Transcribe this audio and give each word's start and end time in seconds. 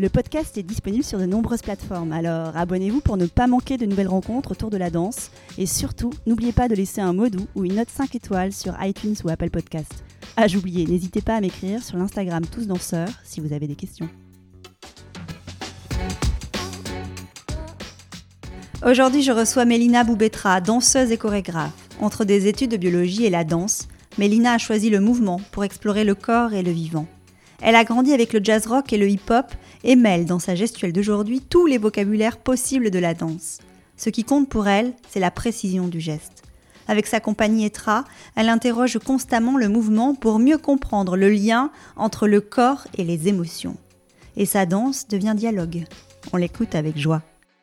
Le 0.00 0.08
podcast 0.08 0.58
est 0.58 0.64
disponible 0.64 1.04
sur 1.04 1.20
de 1.20 1.24
nombreuses 1.24 1.62
plateformes, 1.62 2.10
alors 2.10 2.56
abonnez-vous 2.56 3.00
pour 3.00 3.16
ne 3.16 3.26
pas 3.26 3.46
manquer 3.46 3.76
de 3.76 3.86
nouvelles 3.86 4.08
rencontres 4.08 4.50
autour 4.50 4.68
de 4.68 4.76
la 4.76 4.90
danse. 4.90 5.30
Et 5.56 5.66
surtout, 5.66 6.10
n'oubliez 6.26 6.50
pas 6.50 6.66
de 6.66 6.74
laisser 6.74 7.00
un 7.00 7.12
mot 7.12 7.28
doux 7.28 7.46
ou 7.54 7.64
une 7.64 7.76
note 7.76 7.90
5 7.90 8.12
étoiles 8.16 8.52
sur 8.52 8.74
iTunes 8.82 9.14
ou 9.22 9.28
Apple 9.28 9.50
Podcast. 9.50 10.02
Ah, 10.36 10.48
j'oubliais, 10.48 10.84
n'hésitez 10.84 11.20
pas 11.20 11.36
à 11.36 11.40
m'écrire 11.40 11.80
sur 11.80 11.96
l'Instagram 11.96 12.44
Tous 12.44 12.66
Danseurs 12.66 13.08
si 13.22 13.40
vous 13.40 13.52
avez 13.52 13.68
des 13.68 13.76
questions. 13.76 14.08
Aujourd'hui, 18.84 19.22
je 19.22 19.30
reçois 19.30 19.64
Mélina 19.64 20.02
Boubetra, 20.02 20.60
danseuse 20.60 21.12
et 21.12 21.18
chorégraphe. 21.18 21.70
Entre 22.00 22.24
des 22.24 22.48
études 22.48 22.72
de 22.72 22.76
biologie 22.76 23.26
et 23.26 23.30
la 23.30 23.44
danse, 23.44 23.86
Mélina 24.18 24.54
a 24.54 24.58
choisi 24.58 24.90
le 24.90 24.98
mouvement 24.98 25.40
pour 25.52 25.62
explorer 25.62 26.02
le 26.02 26.16
corps 26.16 26.52
et 26.52 26.64
le 26.64 26.72
vivant. 26.72 27.06
Elle 27.66 27.76
a 27.76 27.84
grandi 27.84 28.12
avec 28.12 28.34
le 28.34 28.40
jazz 28.44 28.66
rock 28.66 28.92
et 28.92 28.98
le 28.98 29.08
hip-hop 29.08 29.46
et 29.84 29.96
mêle 29.96 30.26
dans 30.26 30.38
sa 30.38 30.54
gestuelle 30.54 30.92
d'aujourd'hui 30.92 31.40
tous 31.40 31.64
les 31.64 31.78
vocabulaires 31.78 32.36
possibles 32.36 32.90
de 32.90 32.98
la 32.98 33.14
danse. 33.14 33.58
Ce 33.96 34.10
qui 34.10 34.22
compte 34.22 34.50
pour 34.50 34.68
elle, 34.68 34.92
c'est 35.08 35.18
la 35.18 35.30
précision 35.30 35.88
du 35.88 35.98
geste. 35.98 36.42
Avec 36.88 37.06
sa 37.06 37.20
compagnie 37.20 37.64
Etra, 37.64 38.04
elle 38.36 38.50
interroge 38.50 38.98
constamment 38.98 39.56
le 39.56 39.70
mouvement 39.70 40.14
pour 40.14 40.38
mieux 40.38 40.58
comprendre 40.58 41.16
le 41.16 41.30
lien 41.30 41.70
entre 41.96 42.28
le 42.28 42.42
corps 42.42 42.86
et 42.98 43.02
les 43.02 43.28
émotions. 43.28 43.78
Et 44.36 44.44
sa 44.44 44.66
danse 44.66 45.08
devient 45.08 45.32
dialogue. 45.34 45.84
On 46.34 46.36
l'écoute 46.36 46.74
avec 46.74 46.98
joie. 46.98 47.22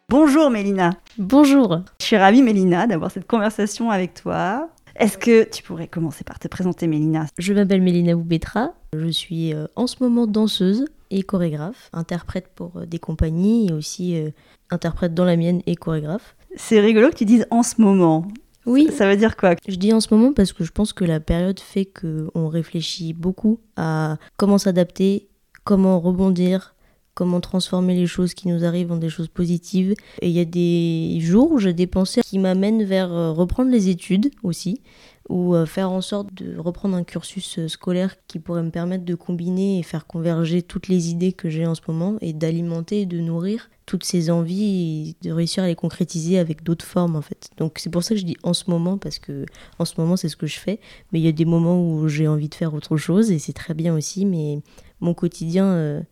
Bonjour 0.10 0.50
Mélina. 0.50 0.96
Bonjour. 1.20 1.82
Je 2.00 2.06
suis 2.08 2.18
ravie 2.18 2.42
Mélina 2.42 2.88
d'avoir 2.88 3.12
cette 3.12 3.28
conversation 3.28 3.92
avec 3.92 4.16
toi. 4.16 4.68
Est-ce 4.96 5.20
que 5.20 5.44
tu 5.44 5.62
pourrais 5.62 5.88
commencer 5.88 6.24
par 6.24 6.40
te 6.40 6.48
présenter, 6.48 6.88
Mélina? 6.88 7.28
Je 7.38 7.54
m'appelle 7.54 7.84
Mélina 7.84 8.16
Oubetra. 8.16 8.74
Je 8.94 9.08
suis 9.08 9.54
euh, 9.54 9.68
en 9.78 9.88
ce 9.88 9.96
moment 10.02 10.28
danseuse 10.28 10.84
et 11.12 11.24
chorégraphe, 11.24 11.90
interprète 11.94 12.50
pour 12.54 12.76
euh, 12.76 12.86
des 12.86 13.00
compagnies 13.00 13.70
et 13.70 13.72
aussi 13.72 14.18
euh, 14.18 14.32
interprète 14.70 15.14
dans 15.14 15.24
la 15.24 15.38
mienne 15.38 15.62
et 15.66 15.78
chorégraphe. 15.78 16.36
C'est 16.58 16.82
rigolo 16.82 17.10
que 17.10 17.16
tu 17.16 17.24
dises 17.24 17.48
en 17.52 17.64
ce 17.64 17.80
moment. 17.80 18.28
Oui. 18.66 18.90
Ça 18.92 19.10
veut 19.10 19.16
dire 19.16 19.38
quoi? 19.38 19.56
Je 19.66 19.76
dis 19.76 19.94
en 19.94 20.02
ce 20.02 20.14
moment 20.14 20.34
parce 20.34 20.52
que 20.52 20.66
je 20.66 20.74
pense 20.74 20.92
que 20.92 21.06
la 21.06 21.22
période 21.22 21.62
fait 21.62 21.86
qu'on 21.86 22.50
réfléchit 22.50 23.14
beaucoup 23.14 23.62
à 23.78 24.18
comment 24.36 24.58
s'adapter, 24.58 25.30
comment 25.64 25.98
rebondir, 26.02 26.76
comment 27.14 27.40
transformer 27.40 27.96
les 27.96 28.08
choses 28.08 28.34
qui 28.34 28.50
nous 28.50 28.66
arrivent 28.66 28.92
en 28.92 28.98
des 28.98 29.10
choses 29.10 29.30
positives. 29.30 29.94
Et 30.22 30.28
il 30.28 30.34
y 30.34 30.42
a 30.42 30.46
des 30.46 31.18
jours 31.22 31.50
où 31.50 31.60
j'ai 31.60 31.72
des 31.72 31.88
pensées 31.88 32.24
qui 32.24 32.40
m'amènent 32.40 32.84
vers 32.84 33.10
reprendre 33.10 33.72
les 33.72 33.88
études 33.88 34.32
aussi, 34.44 34.82
ou 35.30 35.56
euh, 35.56 35.66
faire 35.66 35.92
en 35.92 36.02
sorte 36.02 36.34
de 36.34 36.58
reprendre 36.58 36.96
un 36.96 37.04
cursus 37.04 37.60
euh, 37.60 37.68
scolaire 37.68 38.16
qui 38.28 38.40
pourrait 38.40 38.64
me 38.64 38.72
permettre 38.72 39.06
de 39.06 39.16
combiner 39.16 39.80
et 39.80 39.84
faire 39.84 40.08
converger 40.08 40.62
toutes 40.62 40.88
les 40.88 41.10
idées 41.10 41.34
que 41.34 41.50
j'ai 41.50 41.66
en 41.66 41.76
ce 41.76 41.82
moment 41.88 42.18
et 42.22 42.34
d'alimenter 42.34 43.02
et 43.02 43.06
de 43.06 43.20
nourrir 43.20 43.70
toutes 43.86 44.04
ces 44.04 44.30
envies 44.30 45.16
et 45.22 45.28
de 45.28 45.32
réussir 45.32 45.64
à 45.64 45.68
les 45.68 45.76
concrétiser 45.76 46.40
avec 46.40 46.64
d'autres 46.64 46.86
formes 46.86 47.16
en 47.16 47.22
fait. 47.22 47.50
Donc 47.58 47.78
c'est 47.78 47.90
pour 47.90 48.04
ça 48.04 48.16
que 48.16 48.20
je 48.20 48.26
dis 48.26 48.38
en 48.44 48.54
ce 48.54 48.70
moment 48.70 48.98
parce 48.98 49.20
que 49.20 49.46
en 49.80 49.86
ce 49.86 49.94
moment 49.98 50.16
c'est 50.16 50.30
ce 50.30 50.38
que 50.38 50.48
je 50.48 50.60
fais, 50.60 50.80
mais 51.12 51.20
il 51.20 51.24
y 51.24 51.28
a 51.30 51.34
des 51.34 51.46
moments 51.46 51.82
où 51.82 52.08
j'ai 52.08 52.28
envie 52.28 52.50
de 52.50 52.56
faire 52.56 52.74
autre 52.74 52.98
chose 52.98 53.32
et 53.32 53.40
c'est 53.40 53.54
très 53.54 53.74
bien 53.74 53.96
aussi, 53.96 54.26
mais 54.26 54.60
mon 55.02 55.14
quotidien 55.14 56.04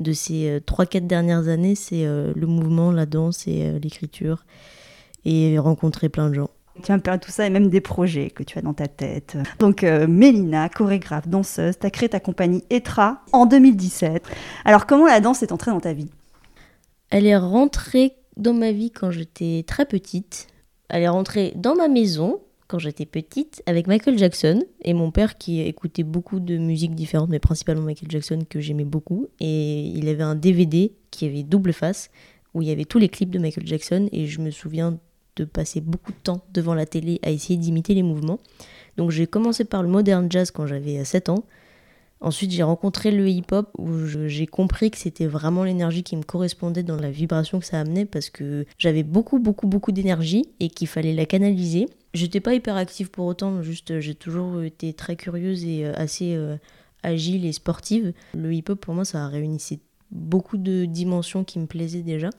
de 0.00 0.12
ces 0.12 0.60
3-4 0.66 0.96
euh, 0.96 1.00
dernières 1.06 1.48
années, 1.48 1.74
c'est 1.74 2.06
euh, 2.06 2.32
le 2.34 2.46
mouvement, 2.46 2.92
la 2.92 3.06
danse 3.06 3.46
et 3.46 3.64
euh, 3.64 3.78
l'écriture, 3.78 4.44
et 5.24 5.58
rencontrer 5.58 6.08
plein 6.08 6.28
de 6.28 6.34
gens. 6.34 6.50
Tu 6.82 6.92
de 6.92 7.16
tout 7.16 7.30
ça 7.30 7.46
et 7.46 7.50
même 7.50 7.68
des 7.68 7.80
projets 7.80 8.30
que 8.30 8.42
tu 8.42 8.58
as 8.58 8.62
dans 8.62 8.74
ta 8.74 8.86
tête. 8.86 9.36
Donc, 9.58 9.82
Mélina, 9.82 10.68
chorégraphe, 10.68 11.28
danseuse, 11.28 11.78
tu 11.78 11.86
as 11.86 11.90
créé 11.90 12.08
ta 12.08 12.20
compagnie 12.20 12.64
Etra 12.70 13.22
en 13.32 13.46
2017. 13.46 14.22
Alors, 14.64 14.86
comment 14.86 15.06
la 15.06 15.20
danse 15.20 15.42
est 15.42 15.52
entrée 15.52 15.70
dans 15.70 15.80
ta 15.80 15.92
vie? 15.92 16.10
Elle 17.10 17.26
est 17.26 17.36
rentrée 17.36 18.16
dans 18.36 18.54
ma 18.54 18.72
vie 18.72 18.90
quand 18.90 19.10
j'étais 19.10 19.64
très 19.66 19.86
petite. 19.86 20.48
Elle 20.88 21.02
est 21.02 21.08
rentrée 21.08 21.52
dans 21.56 21.74
ma 21.74 21.88
maison 21.88 22.40
quand 22.68 22.78
j'étais 22.78 23.06
petite 23.06 23.62
avec 23.66 23.86
Michael 23.86 24.18
Jackson 24.18 24.62
et 24.82 24.92
mon 24.92 25.10
père 25.10 25.38
qui 25.38 25.60
écoutait 25.60 26.02
beaucoup 26.02 26.40
de 26.40 26.58
musiques 26.58 26.94
différentes, 26.94 27.30
mais 27.30 27.38
principalement 27.38 27.82
Michael 27.82 28.10
Jackson 28.10 28.40
que 28.48 28.60
j'aimais 28.60 28.84
beaucoup. 28.84 29.28
Et 29.40 29.82
il 29.82 30.08
avait 30.08 30.22
un 30.22 30.34
DVD 30.34 30.92
qui 31.10 31.26
avait 31.26 31.42
double 31.42 31.72
face 31.72 32.10
où 32.54 32.62
il 32.62 32.68
y 32.68 32.72
avait 32.72 32.84
tous 32.84 32.98
les 32.98 33.08
clips 33.08 33.30
de 33.30 33.38
Michael 33.38 33.66
Jackson 33.66 34.08
et 34.12 34.26
je 34.26 34.40
me 34.40 34.50
souviens 34.50 34.98
de 35.36 35.44
passer 35.44 35.80
beaucoup 35.80 36.12
de 36.12 36.16
temps 36.16 36.42
devant 36.52 36.74
la 36.74 36.86
télé 36.86 37.20
à 37.22 37.30
essayer 37.30 37.58
d'imiter 37.58 37.94
les 37.94 38.02
mouvements. 38.02 38.40
Donc 38.96 39.10
j'ai 39.10 39.26
commencé 39.26 39.64
par 39.64 39.82
le 39.82 39.88
modern 39.88 40.30
jazz 40.30 40.50
quand 40.50 40.66
j'avais 40.66 41.04
7 41.04 41.28
ans. 41.28 41.44
Ensuite, 42.20 42.50
j'ai 42.50 42.62
rencontré 42.62 43.10
le 43.10 43.28
hip-hop 43.28 43.68
où 43.76 44.06
j'ai 44.06 44.46
compris 44.46 44.90
que 44.90 44.96
c'était 44.96 45.26
vraiment 45.26 45.64
l'énergie 45.64 46.02
qui 46.02 46.16
me 46.16 46.22
correspondait 46.22 46.82
dans 46.82 46.96
la 46.96 47.10
vibration 47.10 47.60
que 47.60 47.66
ça 47.66 47.78
amenait 47.78 48.06
parce 48.06 48.30
que 48.30 48.64
j'avais 48.78 49.02
beaucoup, 49.02 49.38
beaucoup, 49.38 49.66
beaucoup 49.66 49.92
d'énergie 49.92 50.46
et 50.58 50.70
qu'il 50.70 50.88
fallait 50.88 51.14
la 51.14 51.26
canaliser. 51.26 51.86
J'étais 52.14 52.40
pas 52.40 52.54
hyper 52.54 52.76
active 52.76 53.10
pour 53.10 53.26
autant, 53.26 53.60
juste 53.62 54.00
j'ai 54.00 54.14
toujours 54.14 54.62
été 54.62 54.94
très 54.94 55.16
curieuse 55.16 55.64
et 55.66 55.84
euh, 55.84 55.92
assez 55.94 56.34
euh, 56.34 56.56
agile 57.02 57.44
et 57.44 57.52
sportive. 57.52 58.14
Le 58.34 58.54
hip-hop 58.54 58.80
pour 58.80 58.94
moi, 58.94 59.04
ça 59.04 59.24
a 59.24 59.28
réunissé 59.28 59.80
beaucoup 60.10 60.56
de 60.56 60.86
dimensions 60.86 61.44
qui 61.44 61.58
me 61.58 61.66
plaisaient 61.66 62.02
déjà. 62.02 62.30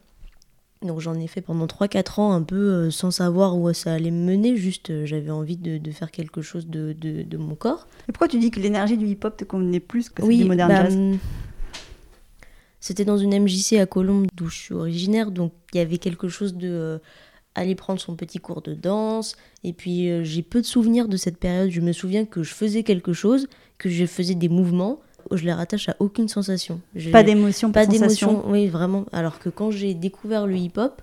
Donc 0.83 0.99
j'en 0.99 1.15
ai 1.15 1.27
fait 1.27 1.41
pendant 1.41 1.65
3-4 1.65 2.21
ans 2.21 2.33
un 2.33 2.43
peu 2.43 2.55
euh, 2.55 2.91
sans 2.91 3.09
savoir 3.09 3.57
où 3.57 3.71
ça 3.73 3.93
allait 3.93 4.11
me 4.11 4.23
mener, 4.23 4.55
juste 4.55 4.91
euh, 4.91 5.05
j'avais 5.05 5.31
envie 5.31 5.57
de, 5.57 5.91
faire 5.91 6.11
quelque 6.11 6.41
chose 6.41 6.67
de, 6.67 6.93
de, 6.93 7.37
mon 7.37 7.55
corps. 7.55 7.87
Et 8.07 8.11
pourquoi 8.11 8.27
tu 8.27 8.37
dis 8.37 8.51
que 8.51 8.59
l'énergie 8.59 8.97
du 8.97 9.07
hip-hop 9.07 9.37
te 9.37 9.43
convenait 9.43 9.79
plus 9.79 10.09
que 10.09 10.23
celle 10.23 10.37
du 10.37 10.45
modern 10.45 10.69
bah, 10.69 10.83
jazz? 10.83 10.95
hum, 10.95 11.17
C'était 12.79 13.05
dans 13.05 13.17
une 13.17 13.37
MJC 13.39 13.73
à 13.73 13.87
Colombes 13.87 14.27
d'où 14.35 14.49
je 14.49 14.57
suis 14.57 14.73
originaire, 14.73 15.31
donc 15.31 15.53
il 15.73 15.77
y 15.77 15.81
avait 15.81 15.97
quelque 15.97 16.27
chose 16.27 16.55
de... 16.55 16.69
Euh, 16.69 16.97
aller 17.55 17.73
prendre 17.73 17.99
son 17.99 18.15
petit 18.15 18.37
cours 18.37 18.61
de 18.61 18.75
danse, 18.75 19.35
et 19.63 19.73
puis 19.73 20.23
j'ai 20.23 20.43
peu 20.43 20.61
de 20.61 20.65
souvenirs 20.67 21.07
de 21.07 21.17
cette 21.17 21.39
période, 21.39 21.71
je 21.71 21.81
me 21.81 21.91
souviens 21.91 22.23
que 22.23 22.43
je 22.43 22.53
faisais 22.53 22.83
quelque 22.83 23.13
chose, 23.13 23.47
que 23.79 23.89
je 23.89 24.05
faisais 24.05 24.35
des 24.35 24.47
mouvements, 24.47 24.99
je 25.31 25.45
les 25.45 25.53
rattache 25.53 25.89
à 25.89 25.95
aucune 25.99 26.27
sensation. 26.27 26.81
Pas 27.11 27.23
d'émotion, 27.23 27.71
pas 27.71 27.85
d'émotion. 27.85 28.43
Oui, 28.49 28.67
vraiment. 28.67 29.05
Alors 29.11 29.39
que 29.39 29.49
quand 29.49 29.71
j'ai 29.71 29.93
découvert 29.93 30.47
le 30.47 30.55
hip-hop, 30.55 31.01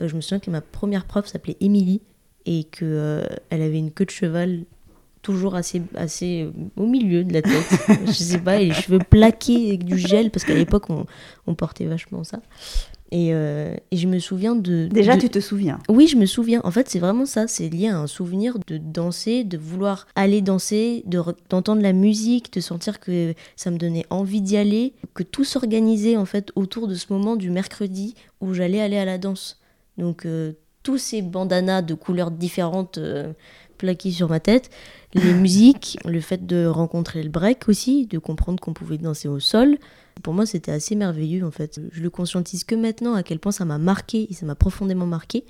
euh, 0.00 0.08
je 0.08 0.16
me 0.16 0.20
souviens 0.20 0.40
que 0.40 0.50
ma 0.50 0.60
première 0.60 1.04
prof 1.04 1.26
s'appelait 1.26 1.56
Émilie 1.60 2.02
et 2.46 2.64
que 2.64 2.84
euh, 2.84 3.24
elle 3.50 3.62
avait 3.62 3.78
une 3.78 3.90
queue 3.90 4.04
de 4.04 4.10
cheval 4.10 4.64
toujours 5.22 5.54
assez, 5.54 5.82
assez 5.94 6.42
euh, 6.42 6.50
au 6.76 6.86
milieu 6.86 7.24
de 7.24 7.32
la 7.32 7.42
tête. 7.42 7.78
je 8.06 8.12
sais 8.12 8.38
pas, 8.38 8.60
et 8.60 8.66
les 8.66 8.74
cheveux 8.74 8.98
plaqués 8.98 9.68
avec 9.68 9.84
du 9.84 9.98
gel, 9.98 10.30
parce 10.30 10.44
qu'à 10.44 10.54
l'époque, 10.54 10.90
on, 10.90 11.06
on, 11.46 11.54
portait 11.54 11.86
vachement 11.86 12.24
ça. 12.24 12.40
Euh, 13.12 13.76
et, 13.90 13.96
je 13.96 14.08
me 14.08 14.18
souviens 14.18 14.54
de... 14.54 14.86
Déjà, 14.86 15.16
tu 15.16 15.28
te 15.28 15.40
souviens 15.40 15.78
Oui, 15.88 16.06
je 16.06 16.16
me 16.16 16.26
souviens. 16.26 16.60
En 16.64 16.70
fait, 16.70 16.88
c'est 16.88 16.98
vraiment 16.98 17.26
ça. 17.26 17.46
C'est 17.46 17.68
lié 17.68 17.88
à 17.88 17.98
un 17.98 18.06
souvenir 18.06 18.58
de 18.66 18.78
danser, 18.78 19.44
de 19.44 19.58
vouloir 19.58 20.06
aller 20.14 20.40
danser, 20.40 21.04
d'entendre 21.06 21.82
la 21.82 21.92
musique, 21.92 22.52
de 22.52 22.60
sentir 22.60 23.00
que 23.00 23.34
ça 23.56 23.70
me 23.70 23.78
donnait 23.78 24.06
envie 24.10 24.40
d'y 24.40 24.56
aller, 24.56 24.94
que 25.14 25.22
tout 25.22 25.44
s'organisait 25.44 26.16
en 26.16 26.24
fait 26.24 26.50
autour 26.54 26.88
de 26.88 26.94
ce 26.94 27.12
moment 27.12 27.36
du 27.36 27.50
mercredi 27.50 28.14
où 28.40 28.54
j'allais 28.54 28.80
aller 28.80 28.98
à 28.98 29.04
la 29.04 29.18
danse. 29.18 29.60
Donc, 29.98 30.24
euh, 30.24 30.52
tous 30.82 30.98
ces 30.98 31.22
bandanas 31.22 31.82
de 31.82 31.94
couleurs 31.94 32.30
différentes 32.30 32.98
euh, 32.98 33.32
plaqués 33.78 34.10
sur 34.10 34.28
ma 34.28 34.40
tête, 34.40 34.70
les 35.14 35.34
musiques, 35.34 35.98
le 36.04 36.20
fait 36.20 36.46
de 36.46 36.66
rencontrer 36.66 37.22
le 37.22 37.28
break 37.28 37.68
aussi, 37.68 38.06
de 38.06 38.18
comprendre 38.18 38.60
qu'on 38.60 38.72
pouvait 38.72 38.98
danser 38.98 39.28
au 39.28 39.38
sol, 39.38 39.76
pour 40.22 40.34
moi, 40.34 40.46
c'était 40.46 40.72
assez 40.72 40.94
merveilleux 40.94 41.44
en 41.44 41.50
fait. 41.50 41.80
Je 41.90 42.02
le 42.02 42.10
conscientise 42.10 42.64
que 42.64 42.74
maintenant 42.74 43.14
à 43.14 43.22
quel 43.22 43.38
point 43.38 43.52
ça 43.52 43.64
m'a 43.64 43.78
marqué 43.78 44.26
et 44.30 44.34
ça 44.34 44.46
m'a 44.46 44.54
profondément 44.54 45.06
marqué. 45.06 45.44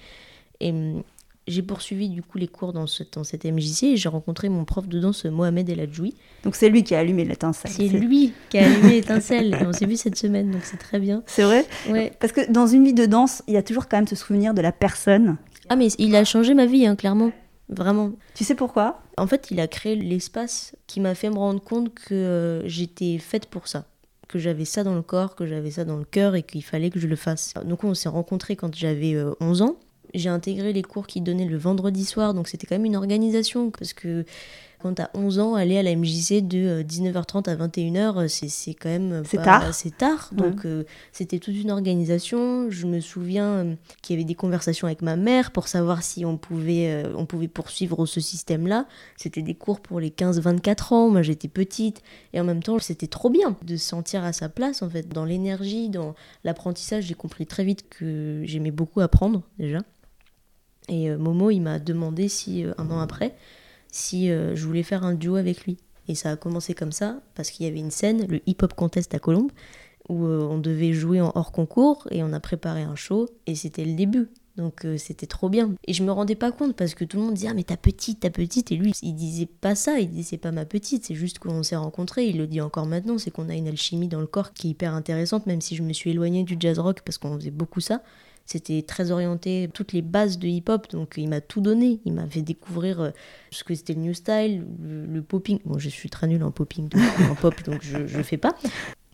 Et 0.61 0.71
hum, 0.71 1.03
j'ai 1.49 1.63
poursuivi 1.63 2.09
du 2.09 2.23
coup 2.23 2.39
les 2.39 2.47
cours 2.47 2.73
dans, 2.73 2.87
ce, 2.87 3.03
dans 3.13 3.25
cette 3.25 3.45
MJC 3.45 3.85
et 3.85 3.97
j'ai 3.97 4.09
rencontré 4.09 4.49
mon 4.49 4.65
prof 4.65 4.87
de 4.87 5.01
danse 5.01 5.25
Mohamed 5.25 5.69
El 5.69 5.81
Adjoui. 5.81 6.15
Donc 6.45 6.55
c'est 6.55 6.69
lui 6.69 6.85
qui 6.85 6.95
a 6.95 7.01
allumé 7.01 7.25
l'étincelle. 7.25 7.73
C'est 7.73 7.89
lui 7.89 8.33
qui 8.49 8.59
a 8.59 8.67
allumé 8.67 8.91
l'étincelle 8.91 9.55
et 9.61 9.67
on 9.67 9.73
s'est 9.73 9.87
vu 9.87 9.97
cette 9.97 10.17
semaine 10.17 10.51
donc 10.51 10.63
c'est 10.65 10.77
très 10.77 11.01
bien. 11.01 11.23
C'est 11.27 11.43
vrai? 11.43 11.67
Ouais. 11.89 12.13
Parce 12.21 12.33
que 12.33 12.51
dans 12.51 12.67
une 12.67 12.85
vie 12.85 12.95
de 12.95 13.07
danse, 13.07 13.43
il 13.49 13.55
y 13.55 13.57
a 13.57 13.63
toujours 13.63 13.89
quand 13.89 13.97
même 13.97 14.07
ce 14.07 14.17
souvenir 14.17 14.55
de 14.55 14.61
la 14.61 14.73
personne. 14.73 15.37
Ah 15.69 15.77
mais 15.77 15.89
il 15.99 16.15
a 16.15 16.25
changé 16.25 16.55
ma 16.55 16.67
vie 16.67 16.87
hein, 16.87 16.95
clairement. 16.95 17.33
vraiment. 17.69 18.13
Tu 18.35 18.45
sais 18.45 18.55
pourquoi? 18.55 19.03
En 19.19 19.27
fait, 19.27 19.49
il 19.51 19.61
a 19.61 19.67
créé 19.67 19.97
l'espace 19.97 20.77
qui 20.87 21.01
m'a 21.01 21.15
fait 21.15 21.29
me 21.29 21.37
rendre 21.37 21.63
compte 21.63 21.93
que 21.93 22.15
euh, 22.15 22.69
j'étais 22.69 23.19
faite 23.19 23.47
pour 23.47 23.69
ça 23.69 23.87
que 24.33 24.39
j'avais 24.39 24.65
ça 24.65 24.83
dans 24.83 24.95
le 24.95 25.03
corps, 25.03 25.37
que 25.37 25.47
j'avais 25.47 25.71
ça 25.71 25.85
dans 25.85 25.99
le 25.99 26.05
cœur 26.05 26.35
et 26.35 26.43
qu'il 26.43 26.65
fallait 26.65 26.91
que 26.91 26.99
je 26.99 27.07
le 27.07 27.17
fasse. 27.17 27.55
Donc 27.65 27.85
on 27.85 27.95
s'est 27.95 28.09
rencontrés 28.09 28.57
quand 28.57 28.75
j'avais 28.75 29.15
11 29.41 29.63
ans. 29.63 29.77
J'ai 30.15 30.29
intégré 30.29 30.73
les 30.73 30.83
cours 30.83 31.07
qu'il 31.07 31.23
donnait 31.23 31.47
le 31.47 31.57
vendredi 31.57 32.05
soir, 32.05 32.35
donc 32.35 32.49
c'était 32.49 32.67
quand 32.67 32.75
même 32.75 32.85
une 32.85 32.97
organisation 32.97 33.71
parce 33.71 33.93
que 33.93 34.25
quand 34.83 34.95
t'as 34.95 35.11
11 35.15 35.39
ans, 35.39 35.55
aller 35.55 35.79
à 35.79 35.83
la 35.83 35.95
MJC 35.95 36.47
de 36.47 36.83
19h30 36.83 37.49
euh, 37.49 37.53
à 37.53 37.69
21h, 37.69 38.25
euh, 38.25 38.29
c'est 38.29 38.75
quand 38.75 38.89
même 38.89 39.13
euh, 39.13 39.23
c'est 39.25 39.41
tard. 39.41 39.73
C'est 39.73 39.97
tard. 39.97 40.31
Donc 40.33 40.67
c'était 41.13 41.39
toute 41.39 41.55
une 41.55 41.71
organisation. 41.71 42.69
Je 42.71 42.87
me 42.87 43.01
souviens 43.01 43.77
qu'il 44.03 44.17
y 44.17 44.19
avait 44.19 44.27
des 44.27 44.35
conversations 44.35 44.87
avec 44.87 45.03
ma 45.03 45.17
mère 45.17 45.53
pour 45.53 45.69
savoir 45.69 46.03
si 46.03 46.25
on 46.25 46.37
pouvait, 46.37 47.05
on 47.15 47.27
pouvait 47.27 47.49
poursuivre 47.49 48.07
ce 48.07 48.21
système-là. 48.21 48.87
C'était 49.17 49.43
des 49.43 49.55
cours 49.55 49.81
pour 49.81 50.01
les 50.01 50.11
15-24 50.11 50.95
ans. 50.95 51.11
Moi 51.11 51.23
j'étais 51.23 51.49
petite 51.49 52.03
et 52.33 52.41
en 52.41 52.45
même 52.45 52.63
temps 52.63 52.79
c'était 52.79 53.07
trop 53.07 53.31
bien 53.31 53.57
de 53.63 53.77
se 53.77 53.87
sentir 53.87 54.25
à 54.25 54.33
sa 54.33 54.49
place 54.49 54.83
en 54.83 54.91
fait 54.91 55.09
dans 55.09 55.25
l'énergie, 55.25 55.89
dans 55.89 56.15
l'apprentissage. 56.45 57.05
J'ai 57.05 57.15
compris 57.15 57.47
très 57.47 57.65
vite 57.65 57.89
que 57.89 58.43
j'aimais 58.45 58.73
beaucoup 58.73 59.01
apprendre 59.01 59.43
déjà. 59.59 59.79
Et 60.89 61.11
Momo, 61.11 61.51
il 61.51 61.61
m'a 61.61 61.79
demandé 61.79 62.29
si 62.29 62.65
un 62.77 62.91
an 62.91 62.99
après, 62.99 63.37
si 63.93 64.31
euh, 64.31 64.57
je 64.57 64.67
voulais 64.67 64.83
faire 64.83 65.05
un 65.05 65.15
duo 65.15 65.37
avec 65.37 65.65
lui. 65.65 65.77
Et 66.09 66.17
ça 66.17 66.33
a 66.33 66.37
commencé 66.37 66.75
comme 66.75 66.91
ça, 66.91 67.21
parce 67.37 67.53
qu'il 67.53 67.65
y 67.65 67.69
avait 67.69 67.79
une 67.79 67.93
scène, 67.93 68.27
le 68.27 68.41
Hip 68.47 68.57
Hop 68.63 68.75
Contest 68.75 69.15
à 69.15 69.21
Colombes, 69.21 69.53
où 70.09 70.25
euh, 70.25 70.41
on 70.41 70.59
devait 70.59 70.93
jouer 70.93 71.21
en 71.21 71.31
hors 71.37 71.53
concours, 71.53 72.09
et 72.11 72.25
on 72.25 72.33
a 72.33 72.41
préparé 72.41 72.83
un 72.83 72.97
show, 72.97 73.29
et 73.47 73.55
c'était 73.55 73.85
le 73.85 73.95
début. 73.95 74.29
Donc 74.57 74.85
euh, 74.85 74.99
c'était 74.99 75.27
trop 75.27 75.49
bien. 75.49 75.75
Et 75.87 75.95
je 75.95 76.03
me 76.03 76.11
rendais 76.11 76.35
pas 76.35 76.53
compte 76.53 76.77
parce 76.77 76.95
que 76.95 77.05
tout 77.05 77.17
le 77.17 77.23
monde 77.23 77.35
disait 77.35 77.49
ah 77.51 77.55
mais 77.55 77.65
ta 77.65 77.79
petite, 77.79 78.21
ta 78.21 78.31
petite 78.31 78.71
et 78.71 78.77
lui 78.77 78.93
il 79.03 79.15
disait 79.15 79.47
pas 79.47 79.75
ça, 79.75 79.99
il 79.99 80.11
disait 80.11 80.23
c'est 80.23 80.37
pas 80.37 80.53
ma 80.53 80.67
petite, 80.67 81.07
c'est 81.07 81.15
juste 81.15 81.39
qu'on 81.39 81.63
s'est 81.63 81.77
rencontrés, 81.77 82.27
il 82.27 82.37
le 82.37 82.47
dit 82.47 82.61
encore 82.61 82.85
maintenant, 82.85 83.17
c'est 83.17 83.31
qu'on 83.31 83.49
a 83.49 83.55
une 83.55 83.67
alchimie 83.67 84.09
dans 84.09 84.21
le 84.21 84.27
corps 84.27 84.53
qui 84.53 84.67
est 84.67 84.71
hyper 84.73 84.93
intéressante 84.93 85.47
même 85.47 85.63
si 85.63 85.75
je 85.75 85.83
me 85.83 85.95
suis 85.95 86.11
éloignée 86.11 86.43
du 86.43 86.57
jazz 86.61 86.79
rock 86.79 87.01
parce 87.03 87.17
qu'on 87.17 87.35
faisait 87.37 87.51
beaucoup 87.51 87.81
ça. 87.81 88.03
C'était 88.47 88.83
très 88.83 89.11
orienté, 89.11 89.69
toutes 89.73 89.93
les 89.93 90.03
bases 90.03 90.39
de 90.39 90.49
hip-hop, 90.49 90.91
donc 90.91 91.15
il 91.17 91.29
m'a 91.29 91.41
tout 91.41 91.61
donné. 91.61 92.01
Il 92.05 92.13
m'a 92.13 92.27
fait 92.27 92.43
découvrir 92.43 93.01
euh, 93.01 93.11
ce 93.51 93.65
que 93.65 93.75
c'était 93.75 93.95
le 93.95 94.01
new 94.01 94.15
style, 94.15 94.65
le, 94.83 95.23
popping. 95.23 95.61
Bon, 95.65 95.79
je 95.79 95.89
suis 95.89 96.11
très 96.11 96.27
nulle 96.27 96.43
en 96.43 96.51
popping, 96.51 96.89
en 97.31 97.35
pop, 97.35 97.55
donc 97.65 97.83
je 97.83 97.99
ne 97.99 98.23
fais 98.23 98.39
pas. 98.39 98.55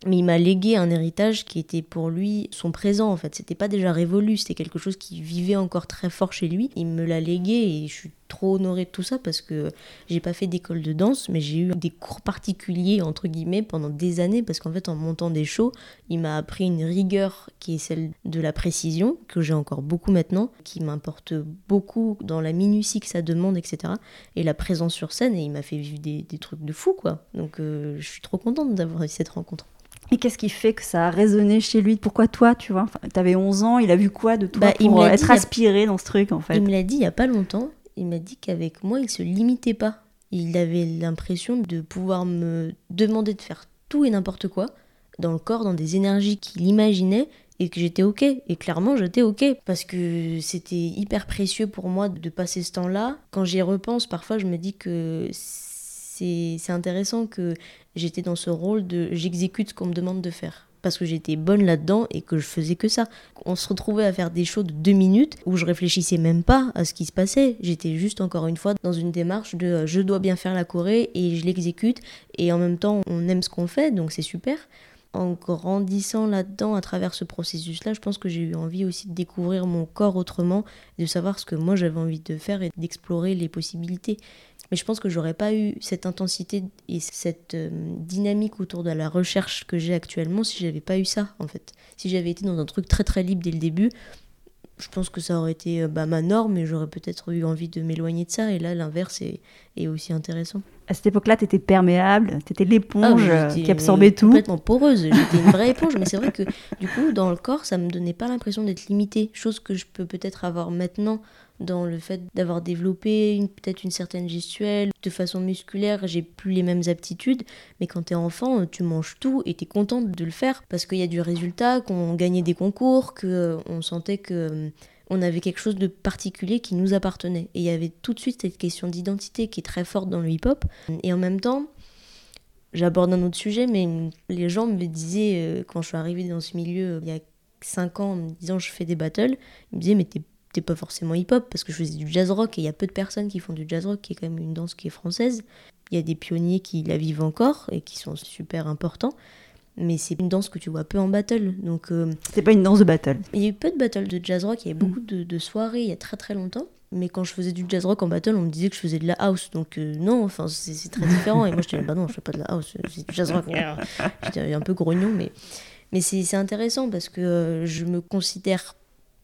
Mais 0.08 0.16
il 0.16 0.24
m'a 0.24 0.38
légué 0.38 0.76
un 0.76 0.88
héritage 0.88 1.44
qui 1.44 1.58
était 1.58 1.82
pour 1.82 2.08
lui 2.08 2.48
son 2.50 2.72
présent 2.72 3.10
en 3.10 3.16
fait. 3.16 3.34
C'était 3.34 3.54
pas 3.54 3.68
déjà 3.68 3.92
révolu, 3.92 4.38
c'était 4.38 4.54
quelque 4.54 4.78
chose 4.78 4.96
qui 4.96 5.20
vivait 5.20 5.56
encore 5.56 5.86
très 5.86 6.08
fort 6.08 6.32
chez 6.32 6.48
lui. 6.48 6.70
Il 6.76 6.86
me 6.86 7.04
l'a 7.04 7.20
légué 7.20 7.52
et 7.52 7.88
je 7.88 7.92
suis 7.92 8.10
trop 8.28 8.54
honorée 8.54 8.84
de 8.84 8.90
tout 8.90 9.02
ça 9.02 9.18
parce 9.18 9.42
que 9.42 9.70
j'ai 10.08 10.20
pas 10.20 10.32
fait 10.32 10.46
d'école 10.46 10.80
de 10.80 10.92
danse, 10.94 11.28
mais 11.28 11.40
j'ai 11.40 11.58
eu 11.58 11.70
des 11.74 11.90
cours 11.90 12.22
particuliers 12.22 13.02
entre 13.02 13.28
guillemets 13.28 13.62
pendant 13.62 13.90
des 13.90 14.20
années 14.20 14.42
parce 14.42 14.60
qu'en 14.60 14.72
fait 14.72 14.88
en 14.88 14.94
montant 14.94 15.28
des 15.28 15.44
shows, 15.44 15.72
il 16.08 16.20
m'a 16.20 16.36
appris 16.38 16.64
une 16.64 16.84
rigueur 16.84 17.50
qui 17.58 17.74
est 17.74 17.78
celle 17.78 18.12
de 18.24 18.40
la 18.40 18.54
précision 18.54 19.18
que 19.28 19.42
j'ai 19.42 19.54
encore 19.54 19.82
beaucoup 19.82 20.10
maintenant, 20.12 20.50
qui 20.64 20.80
m'importe 20.80 21.34
beaucoup 21.68 22.16
dans 22.22 22.40
la 22.40 22.52
minutie 22.52 23.00
que 23.00 23.08
ça 23.08 23.20
demande, 23.20 23.58
etc. 23.58 23.94
Et 24.36 24.42
la 24.42 24.54
présence 24.54 24.94
sur 24.94 25.12
scène 25.12 25.34
et 25.34 25.42
il 25.42 25.50
m'a 25.50 25.62
fait 25.62 25.76
vivre 25.76 25.98
des, 25.98 26.24
trucs 26.38 26.64
de 26.64 26.72
fou 26.72 26.94
quoi. 26.94 27.26
Donc 27.34 27.60
euh, 27.60 27.96
je 27.98 28.08
suis 28.08 28.22
trop 28.22 28.38
contente 28.38 28.74
d'avoir 28.74 29.02
eu 29.02 29.08
cette 29.08 29.28
rencontre. 29.28 29.66
Et 30.10 30.16
qu'est-ce 30.16 30.38
qui 30.38 30.48
fait 30.48 30.72
que 30.72 30.82
ça 30.82 31.08
a 31.08 31.10
résonné 31.10 31.60
chez 31.60 31.82
lui? 31.82 31.96
Pourquoi 31.96 32.28
toi, 32.28 32.54
tu 32.54 32.72
vois? 32.72 32.86
Tu 33.12 33.20
avais 33.20 33.36
11 33.36 33.62
ans, 33.62 33.78
il 33.78 33.90
a 33.90 33.96
vu 33.96 34.10
quoi 34.10 34.36
de 34.36 34.46
toi 34.46 34.60
bah, 34.60 34.72
pour 34.72 35.04
il 35.04 35.12
être 35.12 35.30
aspiré 35.30 35.86
dans 35.86 35.98
ce 35.98 36.04
truc 36.04 36.32
en 36.32 36.40
fait? 36.40 36.56
Il 36.56 36.62
me 36.62 36.70
l'a 36.70 36.82
dit 36.82 36.96
il 36.96 37.02
y 37.02 37.06
a 37.06 37.12
pas 37.12 37.26
longtemps. 37.26 37.70
Il 37.96 38.06
m'a 38.06 38.18
dit 38.18 38.36
qu'avec 38.36 38.82
moi, 38.84 39.00
il 39.00 39.10
se 39.10 39.22
limitait 39.22 39.74
pas. 39.74 39.98
Il 40.30 40.56
avait 40.56 40.84
l'impression 40.84 41.56
de 41.56 41.80
pouvoir 41.80 42.24
me 42.24 42.72
demander 42.90 43.34
de 43.34 43.42
faire 43.42 43.64
tout 43.88 44.04
et 44.04 44.10
n'importe 44.10 44.48
quoi 44.48 44.66
dans 45.18 45.32
le 45.32 45.38
corps, 45.38 45.64
dans 45.64 45.74
des 45.74 45.96
énergies 45.96 46.36
qu'il 46.36 46.62
imaginait 46.66 47.28
et 47.58 47.68
que 47.68 47.80
j'étais 47.80 48.02
ok. 48.02 48.22
Et 48.22 48.56
clairement, 48.56 48.96
j'étais 48.96 49.22
ok 49.22 49.44
parce 49.64 49.84
que 49.84 50.38
c'était 50.40 50.76
hyper 50.76 51.26
précieux 51.26 51.66
pour 51.66 51.88
moi 51.88 52.08
de 52.08 52.28
passer 52.30 52.62
ce 52.62 52.72
temps-là. 52.72 53.18
Quand 53.30 53.44
j'y 53.44 53.62
repense, 53.62 54.06
parfois, 54.06 54.38
je 54.38 54.46
me 54.46 54.56
dis 54.56 54.74
que 54.74 55.28
c'est 56.18 56.72
intéressant 56.72 57.26
que 57.26 57.54
j'étais 57.96 58.22
dans 58.22 58.36
ce 58.36 58.50
rôle 58.50 58.86
de 58.86 59.08
j'exécute 59.12 59.70
ce 59.70 59.74
qu'on 59.74 59.86
me 59.86 59.94
demande 59.94 60.20
de 60.20 60.30
faire 60.30 60.68
parce 60.82 60.98
que 60.98 61.04
j'étais 61.04 61.36
bonne 61.36 61.64
là-dedans 61.64 62.06
et 62.10 62.22
que 62.22 62.38
je 62.38 62.46
faisais 62.46 62.76
que 62.76 62.88
ça. 62.88 63.06
On 63.44 63.56
se 63.56 63.68
retrouvait 63.68 64.04
à 64.04 64.12
faire 64.12 64.30
des 64.30 64.44
shows 64.44 64.62
de 64.62 64.72
deux 64.72 64.92
minutes 64.92 65.36
où 65.46 65.56
je 65.56 65.64
réfléchissais 65.64 66.18
même 66.18 66.42
pas 66.42 66.70
à 66.74 66.84
ce 66.84 66.94
qui 66.94 67.04
se 67.04 67.12
passait. 67.12 67.56
J'étais 67.60 67.96
juste 67.96 68.20
encore 68.20 68.46
une 68.46 68.56
fois 68.56 68.74
dans 68.82 68.92
une 68.92 69.10
démarche 69.10 69.54
de 69.54 69.66
euh, 69.66 69.86
je 69.86 70.00
dois 70.00 70.18
bien 70.18 70.36
faire 70.36 70.54
la 70.54 70.64
Corée 70.64 71.10
et 71.14 71.36
je 71.36 71.44
l'exécute 71.44 72.00
et 72.36 72.52
en 72.52 72.58
même 72.58 72.78
temps 72.78 73.00
on 73.06 73.28
aime 73.28 73.42
ce 73.42 73.48
qu'on 73.48 73.66
fait 73.66 73.90
donc 73.90 74.12
c'est 74.12 74.22
super. 74.22 74.56
En 75.14 75.32
grandissant 75.32 76.26
là-dedans 76.26 76.74
à 76.74 76.82
travers 76.82 77.14
ce 77.14 77.24
processus-là, 77.24 77.94
je 77.94 77.98
pense 77.98 78.18
que 78.18 78.28
j'ai 78.28 78.42
eu 78.42 78.54
envie 78.54 78.84
aussi 78.84 79.08
de 79.08 79.14
découvrir 79.14 79.66
mon 79.66 79.86
corps 79.86 80.16
autrement, 80.16 80.66
de 80.98 81.06
savoir 81.06 81.38
ce 81.38 81.46
que 81.46 81.56
moi 81.56 81.76
j'avais 81.76 81.98
envie 81.98 82.20
de 82.20 82.36
faire 82.36 82.62
et 82.62 82.70
d'explorer 82.76 83.34
les 83.34 83.48
possibilités. 83.48 84.18
Mais 84.70 84.76
je 84.76 84.84
pense 84.84 85.00
que 85.00 85.08
j'aurais 85.08 85.34
pas 85.34 85.54
eu 85.54 85.74
cette 85.80 86.04
intensité 86.04 86.62
et 86.88 87.00
cette 87.00 87.54
euh, 87.54 87.70
dynamique 87.72 88.60
autour 88.60 88.82
de 88.82 88.90
la 88.90 89.08
recherche 89.08 89.64
que 89.66 89.78
j'ai 89.78 89.94
actuellement 89.94 90.44
si 90.44 90.62
j'avais 90.62 90.80
pas 90.80 90.98
eu 90.98 91.04
ça, 91.04 91.28
en 91.38 91.48
fait. 91.48 91.72
Si 91.96 92.08
j'avais 92.08 92.30
été 92.30 92.44
dans 92.44 92.58
un 92.58 92.66
truc 92.66 92.86
très 92.86 93.04
très 93.04 93.22
libre 93.22 93.42
dès 93.42 93.50
le 93.50 93.58
début, 93.58 93.90
je 94.80 94.88
pense 94.88 95.10
que 95.10 95.20
ça 95.20 95.38
aurait 95.38 95.52
été 95.52 95.82
euh, 95.82 95.88
bah, 95.88 96.06
ma 96.06 96.22
norme 96.22 96.56
et 96.56 96.66
j'aurais 96.66 96.86
peut-être 96.86 97.32
eu 97.32 97.44
envie 97.44 97.68
de 97.68 97.80
m'éloigner 97.82 98.24
de 98.24 98.30
ça. 98.30 98.52
Et 98.52 98.58
là, 98.58 98.74
l'inverse 98.74 99.22
est, 99.22 99.40
est, 99.76 99.88
aussi 99.88 100.12
intéressant. 100.12 100.62
À 100.86 100.94
cette 100.94 101.06
époque-là, 101.06 101.36
tu 101.36 101.44
étais 101.44 101.58
perméable, 101.58 102.38
tu 102.46 102.52
étais 102.52 102.64
l'éponge 102.64 103.28
ah, 103.30 103.48
qui 103.48 103.70
absorbait 103.70 104.12
tout. 104.12 104.26
Complètement 104.26 104.58
poreuse, 104.58 105.02
j'étais 105.02 105.42
une 105.44 105.50
vraie 105.50 105.70
éponge. 105.70 105.94
mais 105.98 106.06
c'est 106.06 106.16
vrai 106.16 106.32
que 106.32 106.44
du 106.80 106.88
coup, 106.88 107.12
dans 107.12 107.30
le 107.30 107.36
corps, 107.36 107.64
ça 107.64 107.78
me 107.78 107.88
donnait 107.88 108.12
pas 108.12 108.28
l'impression 108.28 108.64
d'être 108.64 108.86
limitée. 108.86 109.30
Chose 109.32 109.60
que 109.60 109.74
je 109.74 109.86
peux 109.92 110.06
peut-être 110.06 110.44
avoir 110.44 110.70
maintenant 110.70 111.20
dans 111.60 111.84
le 111.84 111.98
fait 111.98 112.22
d'avoir 112.34 112.62
développé 112.62 113.40
peut-être 113.56 113.84
une 113.84 113.90
certaine 113.90 114.28
gestuelle. 114.28 114.90
De 115.02 115.10
façon 115.10 115.40
musculaire, 115.40 116.06
j'ai 116.06 116.22
plus 116.22 116.52
les 116.52 116.62
mêmes 116.62 116.82
aptitudes, 116.86 117.42
mais 117.80 117.86
quand 117.86 118.02
t'es 118.04 118.14
enfant, 118.14 118.66
tu 118.66 118.82
manges 118.82 119.16
tout 119.20 119.42
et 119.46 119.54
t'es 119.54 119.66
contente 119.66 120.10
de 120.10 120.24
le 120.24 120.30
faire 120.30 120.62
parce 120.68 120.86
qu'il 120.86 120.98
y 120.98 121.02
a 121.02 121.06
du 121.06 121.20
résultat, 121.20 121.80
qu'on 121.80 122.14
gagnait 122.14 122.42
des 122.42 122.54
concours, 122.54 123.14
qu'on 123.14 123.26
euh, 123.26 123.80
sentait 123.80 124.18
que 124.18 124.34
euh, 124.34 124.70
on 125.10 125.22
avait 125.22 125.40
quelque 125.40 125.60
chose 125.60 125.76
de 125.76 125.86
particulier 125.86 126.60
qui 126.60 126.74
nous 126.74 126.92
appartenait. 126.92 127.48
Et 127.54 127.60
il 127.60 127.62
y 127.62 127.70
avait 127.70 127.88
tout 128.02 128.12
de 128.12 128.20
suite 128.20 128.42
cette 128.42 128.58
question 128.58 128.88
d'identité 128.88 129.48
qui 129.48 129.60
est 129.60 129.62
très 129.62 129.84
forte 129.84 130.10
dans 130.10 130.20
le 130.20 130.28
hip-hop. 130.28 130.66
Et 131.02 131.12
en 131.14 131.16
même 131.16 131.40
temps, 131.40 131.66
j'aborde 132.74 133.12
un 133.14 133.22
autre 133.22 133.38
sujet, 133.38 133.66
mais 133.66 134.10
les 134.28 134.48
gens 134.50 134.66
me 134.66 134.84
disaient, 134.84 135.34
euh, 135.36 135.64
quand 135.66 135.82
je 135.82 135.88
suis 135.88 135.96
arrivée 135.96 136.28
dans 136.28 136.40
ce 136.40 136.56
milieu 136.56 137.00
il 137.02 137.08
y 137.08 137.12
a 137.12 137.20
5 137.60 138.00
ans, 138.00 138.12
en 138.12 138.16
me 138.16 138.30
disant 138.30 138.58
je 138.58 138.70
fais 138.70 138.84
des 138.84 138.96
battles, 138.96 139.36
ils 139.72 139.76
me 139.76 139.80
disaient 139.80 139.94
mais 139.94 140.04
t'es 140.04 140.22
pas 140.60 140.74
forcément 140.74 141.14
hip-hop 141.14 141.46
parce 141.50 141.64
que 141.64 141.72
je 141.72 141.78
faisais 141.78 141.96
du 141.96 142.08
jazz 142.08 142.30
rock 142.30 142.58
et 142.58 142.62
il 142.62 142.64
y 142.64 142.68
a 142.68 142.72
peu 142.72 142.86
de 142.86 142.92
personnes 142.92 143.28
qui 143.28 143.38
font 143.38 143.52
du 143.52 143.64
jazz 143.66 143.86
rock 143.86 144.00
qui 144.00 144.12
est 144.12 144.16
quand 144.16 144.28
même 144.28 144.38
une 144.38 144.54
danse 144.54 144.74
qui 144.74 144.88
est 144.88 144.90
française. 144.90 145.42
Il 145.90 145.96
y 145.96 145.98
a 145.98 146.02
des 146.02 146.14
pionniers 146.14 146.60
qui 146.60 146.82
la 146.82 146.96
vivent 146.96 147.22
encore 147.22 147.66
et 147.72 147.80
qui 147.80 147.98
sont 147.98 148.16
super 148.16 148.66
importants. 148.66 149.14
Mais 149.80 149.96
c'est 149.96 150.18
une 150.18 150.28
danse 150.28 150.48
que 150.48 150.58
tu 150.58 150.70
vois 150.70 150.84
peu 150.84 150.98
en 150.98 151.08
battle. 151.08 151.54
Donc, 151.62 151.92
euh, 151.92 152.12
c'est 152.32 152.42
pas 152.42 152.50
une 152.50 152.64
danse 152.64 152.80
de 152.80 152.84
battle. 152.84 153.18
Il 153.32 153.42
y 153.42 153.46
a 153.46 153.48
eu 153.48 153.52
peu 153.52 153.70
de 153.70 153.78
battles 153.78 154.08
de 154.08 154.20
jazz 154.22 154.44
rock, 154.44 154.64
il 154.64 154.68
y 154.68 154.70
avait 154.72 154.78
beaucoup 154.78 155.00
mm. 155.00 155.24
de, 155.24 155.38
soirées 155.38 155.82
il 155.82 155.88
y 155.88 155.92
a 155.92 155.96
très 155.96 156.16
très 156.16 156.34
longtemps. 156.34 156.66
Mais 156.90 157.08
quand 157.08 157.22
je 157.22 157.32
faisais 157.32 157.52
du 157.52 157.64
jazz 157.68 157.84
rock 157.84 158.02
en 158.02 158.08
battle, 158.08 158.34
on 158.34 158.42
me 158.42 158.50
disait 158.50 158.70
que 158.70 158.74
je 158.74 158.80
faisais 158.80 158.98
de 158.98 159.06
la 159.06 159.14
house. 159.14 159.50
Donc 159.52 159.78
euh, 159.78 159.94
non, 159.94 160.24
enfin 160.24 160.48
c'est 160.48 160.90
très 160.90 161.06
différent. 161.06 161.46
Et 161.46 161.52
moi 161.52 161.62
je 161.62 161.68
disais, 161.68 161.82
bah 161.82 161.94
non, 161.94 162.08
je 162.08 162.14
fais 162.14 162.20
pas 162.20 162.32
de 162.32 162.38
la 162.38 162.46
house, 162.46 162.74
c'est 162.88 163.06
du 163.06 163.14
jazz 163.14 163.30
rock. 163.30 163.44
J'étais 164.24 164.52
un 164.52 164.60
peu 164.60 164.74
grognon, 164.74 165.10
mais, 165.14 165.30
mais 165.92 166.00
c'est 166.00 166.36
intéressant 166.36 166.90
parce 166.90 167.08
que 167.08 167.20
euh, 167.20 167.66
je 167.66 167.84
me 167.84 168.00
considère 168.00 168.74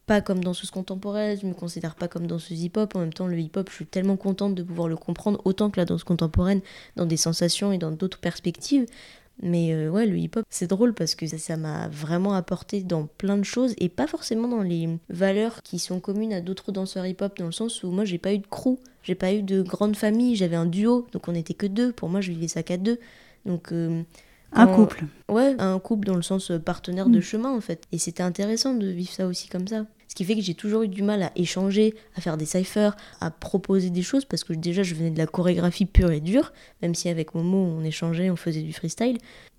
pas 0.07 0.21
comme 0.21 0.43
danseuse 0.43 0.71
contemporaine, 0.71 1.39
je 1.41 1.47
me 1.47 1.55
considère 1.55 1.95
pas 1.95 2.09
comme 2.09 2.27
danseuse 2.27 2.63
hip-hop. 2.63 2.95
En 2.95 3.01
même 3.01 3.13
temps, 3.13 3.27
le 3.27 3.39
hip-hop, 3.39 3.69
je 3.71 3.75
suis 3.75 3.87
tellement 3.87 4.17
contente 4.17 4.55
de 4.55 4.63
pouvoir 4.63 4.89
le 4.89 4.97
comprendre 4.97 5.41
autant 5.45 5.71
que 5.71 5.81
la 5.81 5.85
danse 5.85 6.05
contemporaine 6.05 6.61
dans 6.97 7.07
des 7.07 7.17
sensations 7.17 7.73
et 7.73 7.79
dans 7.79 7.91
d'autres 7.91 8.19
perspectives. 8.19 8.87
Mais 9.43 9.73
euh, 9.75 9.91
ouais, 9.91 10.07
le 10.07 10.17
hip-hop, 10.17 10.45
c'est 10.49 10.69
drôle 10.69 10.95
parce 10.95 11.15
que 11.15 11.27
ça 11.27 11.57
m'a 11.57 11.89
vraiment 11.89 12.35
apporté 12.35 12.83
dans 12.83 13.07
plein 13.07 13.37
de 13.37 13.43
choses 13.43 13.75
et 13.79 13.89
pas 13.89 14.07
forcément 14.07 14.47
dans 14.47 14.63
les 14.63 14.89
valeurs 15.09 15.63
qui 15.63 15.79
sont 15.79 15.99
communes 15.99 16.33
à 16.33 16.41
d'autres 16.41 16.71
danseurs 16.71 17.07
hip-hop, 17.07 17.37
dans 17.39 17.47
le 17.47 17.53
sens 17.53 17.83
où 17.83 17.91
moi 17.91 18.05
j'ai 18.05 18.19
pas 18.19 18.33
eu 18.33 18.39
de 18.39 18.47
crew, 18.47 18.79
j'ai 19.03 19.17
pas 19.17 19.33
eu 19.33 19.43
de 19.43 19.63
grande 19.63 19.97
famille, 19.97 20.37
j'avais 20.37 20.57
un 20.57 20.67
duo, 20.67 21.07
donc 21.13 21.27
on 21.27 21.35
était 21.35 21.55
que 21.55 21.67
deux. 21.67 21.93
Pour 21.93 22.09
moi, 22.09 22.21
je 22.21 22.31
vivais 22.31 22.49
ça 22.49 22.63
qu'à 22.63 22.77
deux. 22.77 22.99
Donc. 23.45 23.73
Euh, 23.73 24.03
un 24.55 24.67
couple. 24.67 25.05
Ouais, 25.29 25.55
un 25.59 25.79
couple 25.79 26.07
dans 26.07 26.17
le 26.17 26.23
sens 26.23 26.51
euh, 26.51 26.59
partenaire 26.59 27.09
de 27.09 27.19
mm. 27.19 27.23
chemin 27.23 27.51
en 27.57 27.61
fait. 27.61 27.85
Et 27.93 27.99
c'était 27.99 28.23
intéressant 28.23 28.75
de 28.75 28.87
vivre 28.87 29.11
ça 29.11 29.27
aussi 29.27 29.49
comme 29.49 29.67
ça. 29.69 29.85
Ce 30.09 30.15
qui 30.15 30.25
fait 30.25 30.37
que 30.37 30.43
j'ai 30.43 30.55
toujours 30.55 30.83
eu 30.83 30.89
du 30.89 31.03
mal 31.03 31.23
à 31.25 31.33
échanger, 31.35 31.95
à 32.15 32.21
faire 32.21 32.37
des 32.37 32.45
cyphers, 32.47 32.97
à 33.21 33.31
proposer 33.31 33.91
des 33.91 34.03
choses, 34.03 34.25
parce 34.25 34.45
que 34.45 34.53
déjà 34.53 34.83
je 34.85 34.95
venais 34.95 35.11
de 35.11 35.19
la 35.19 35.27
chorégraphie 35.27 35.87
pure 35.87 36.13
et 36.13 36.21
dure, 36.21 36.53
même 36.83 36.95
si 36.95 37.09
avec 37.09 37.35
Momo 37.35 37.59
on 37.59 37.83
échangeait, 37.83 38.31
on 38.31 38.37
faisait 38.37 38.63
du 38.63 38.73
freestyle. 38.73 39.19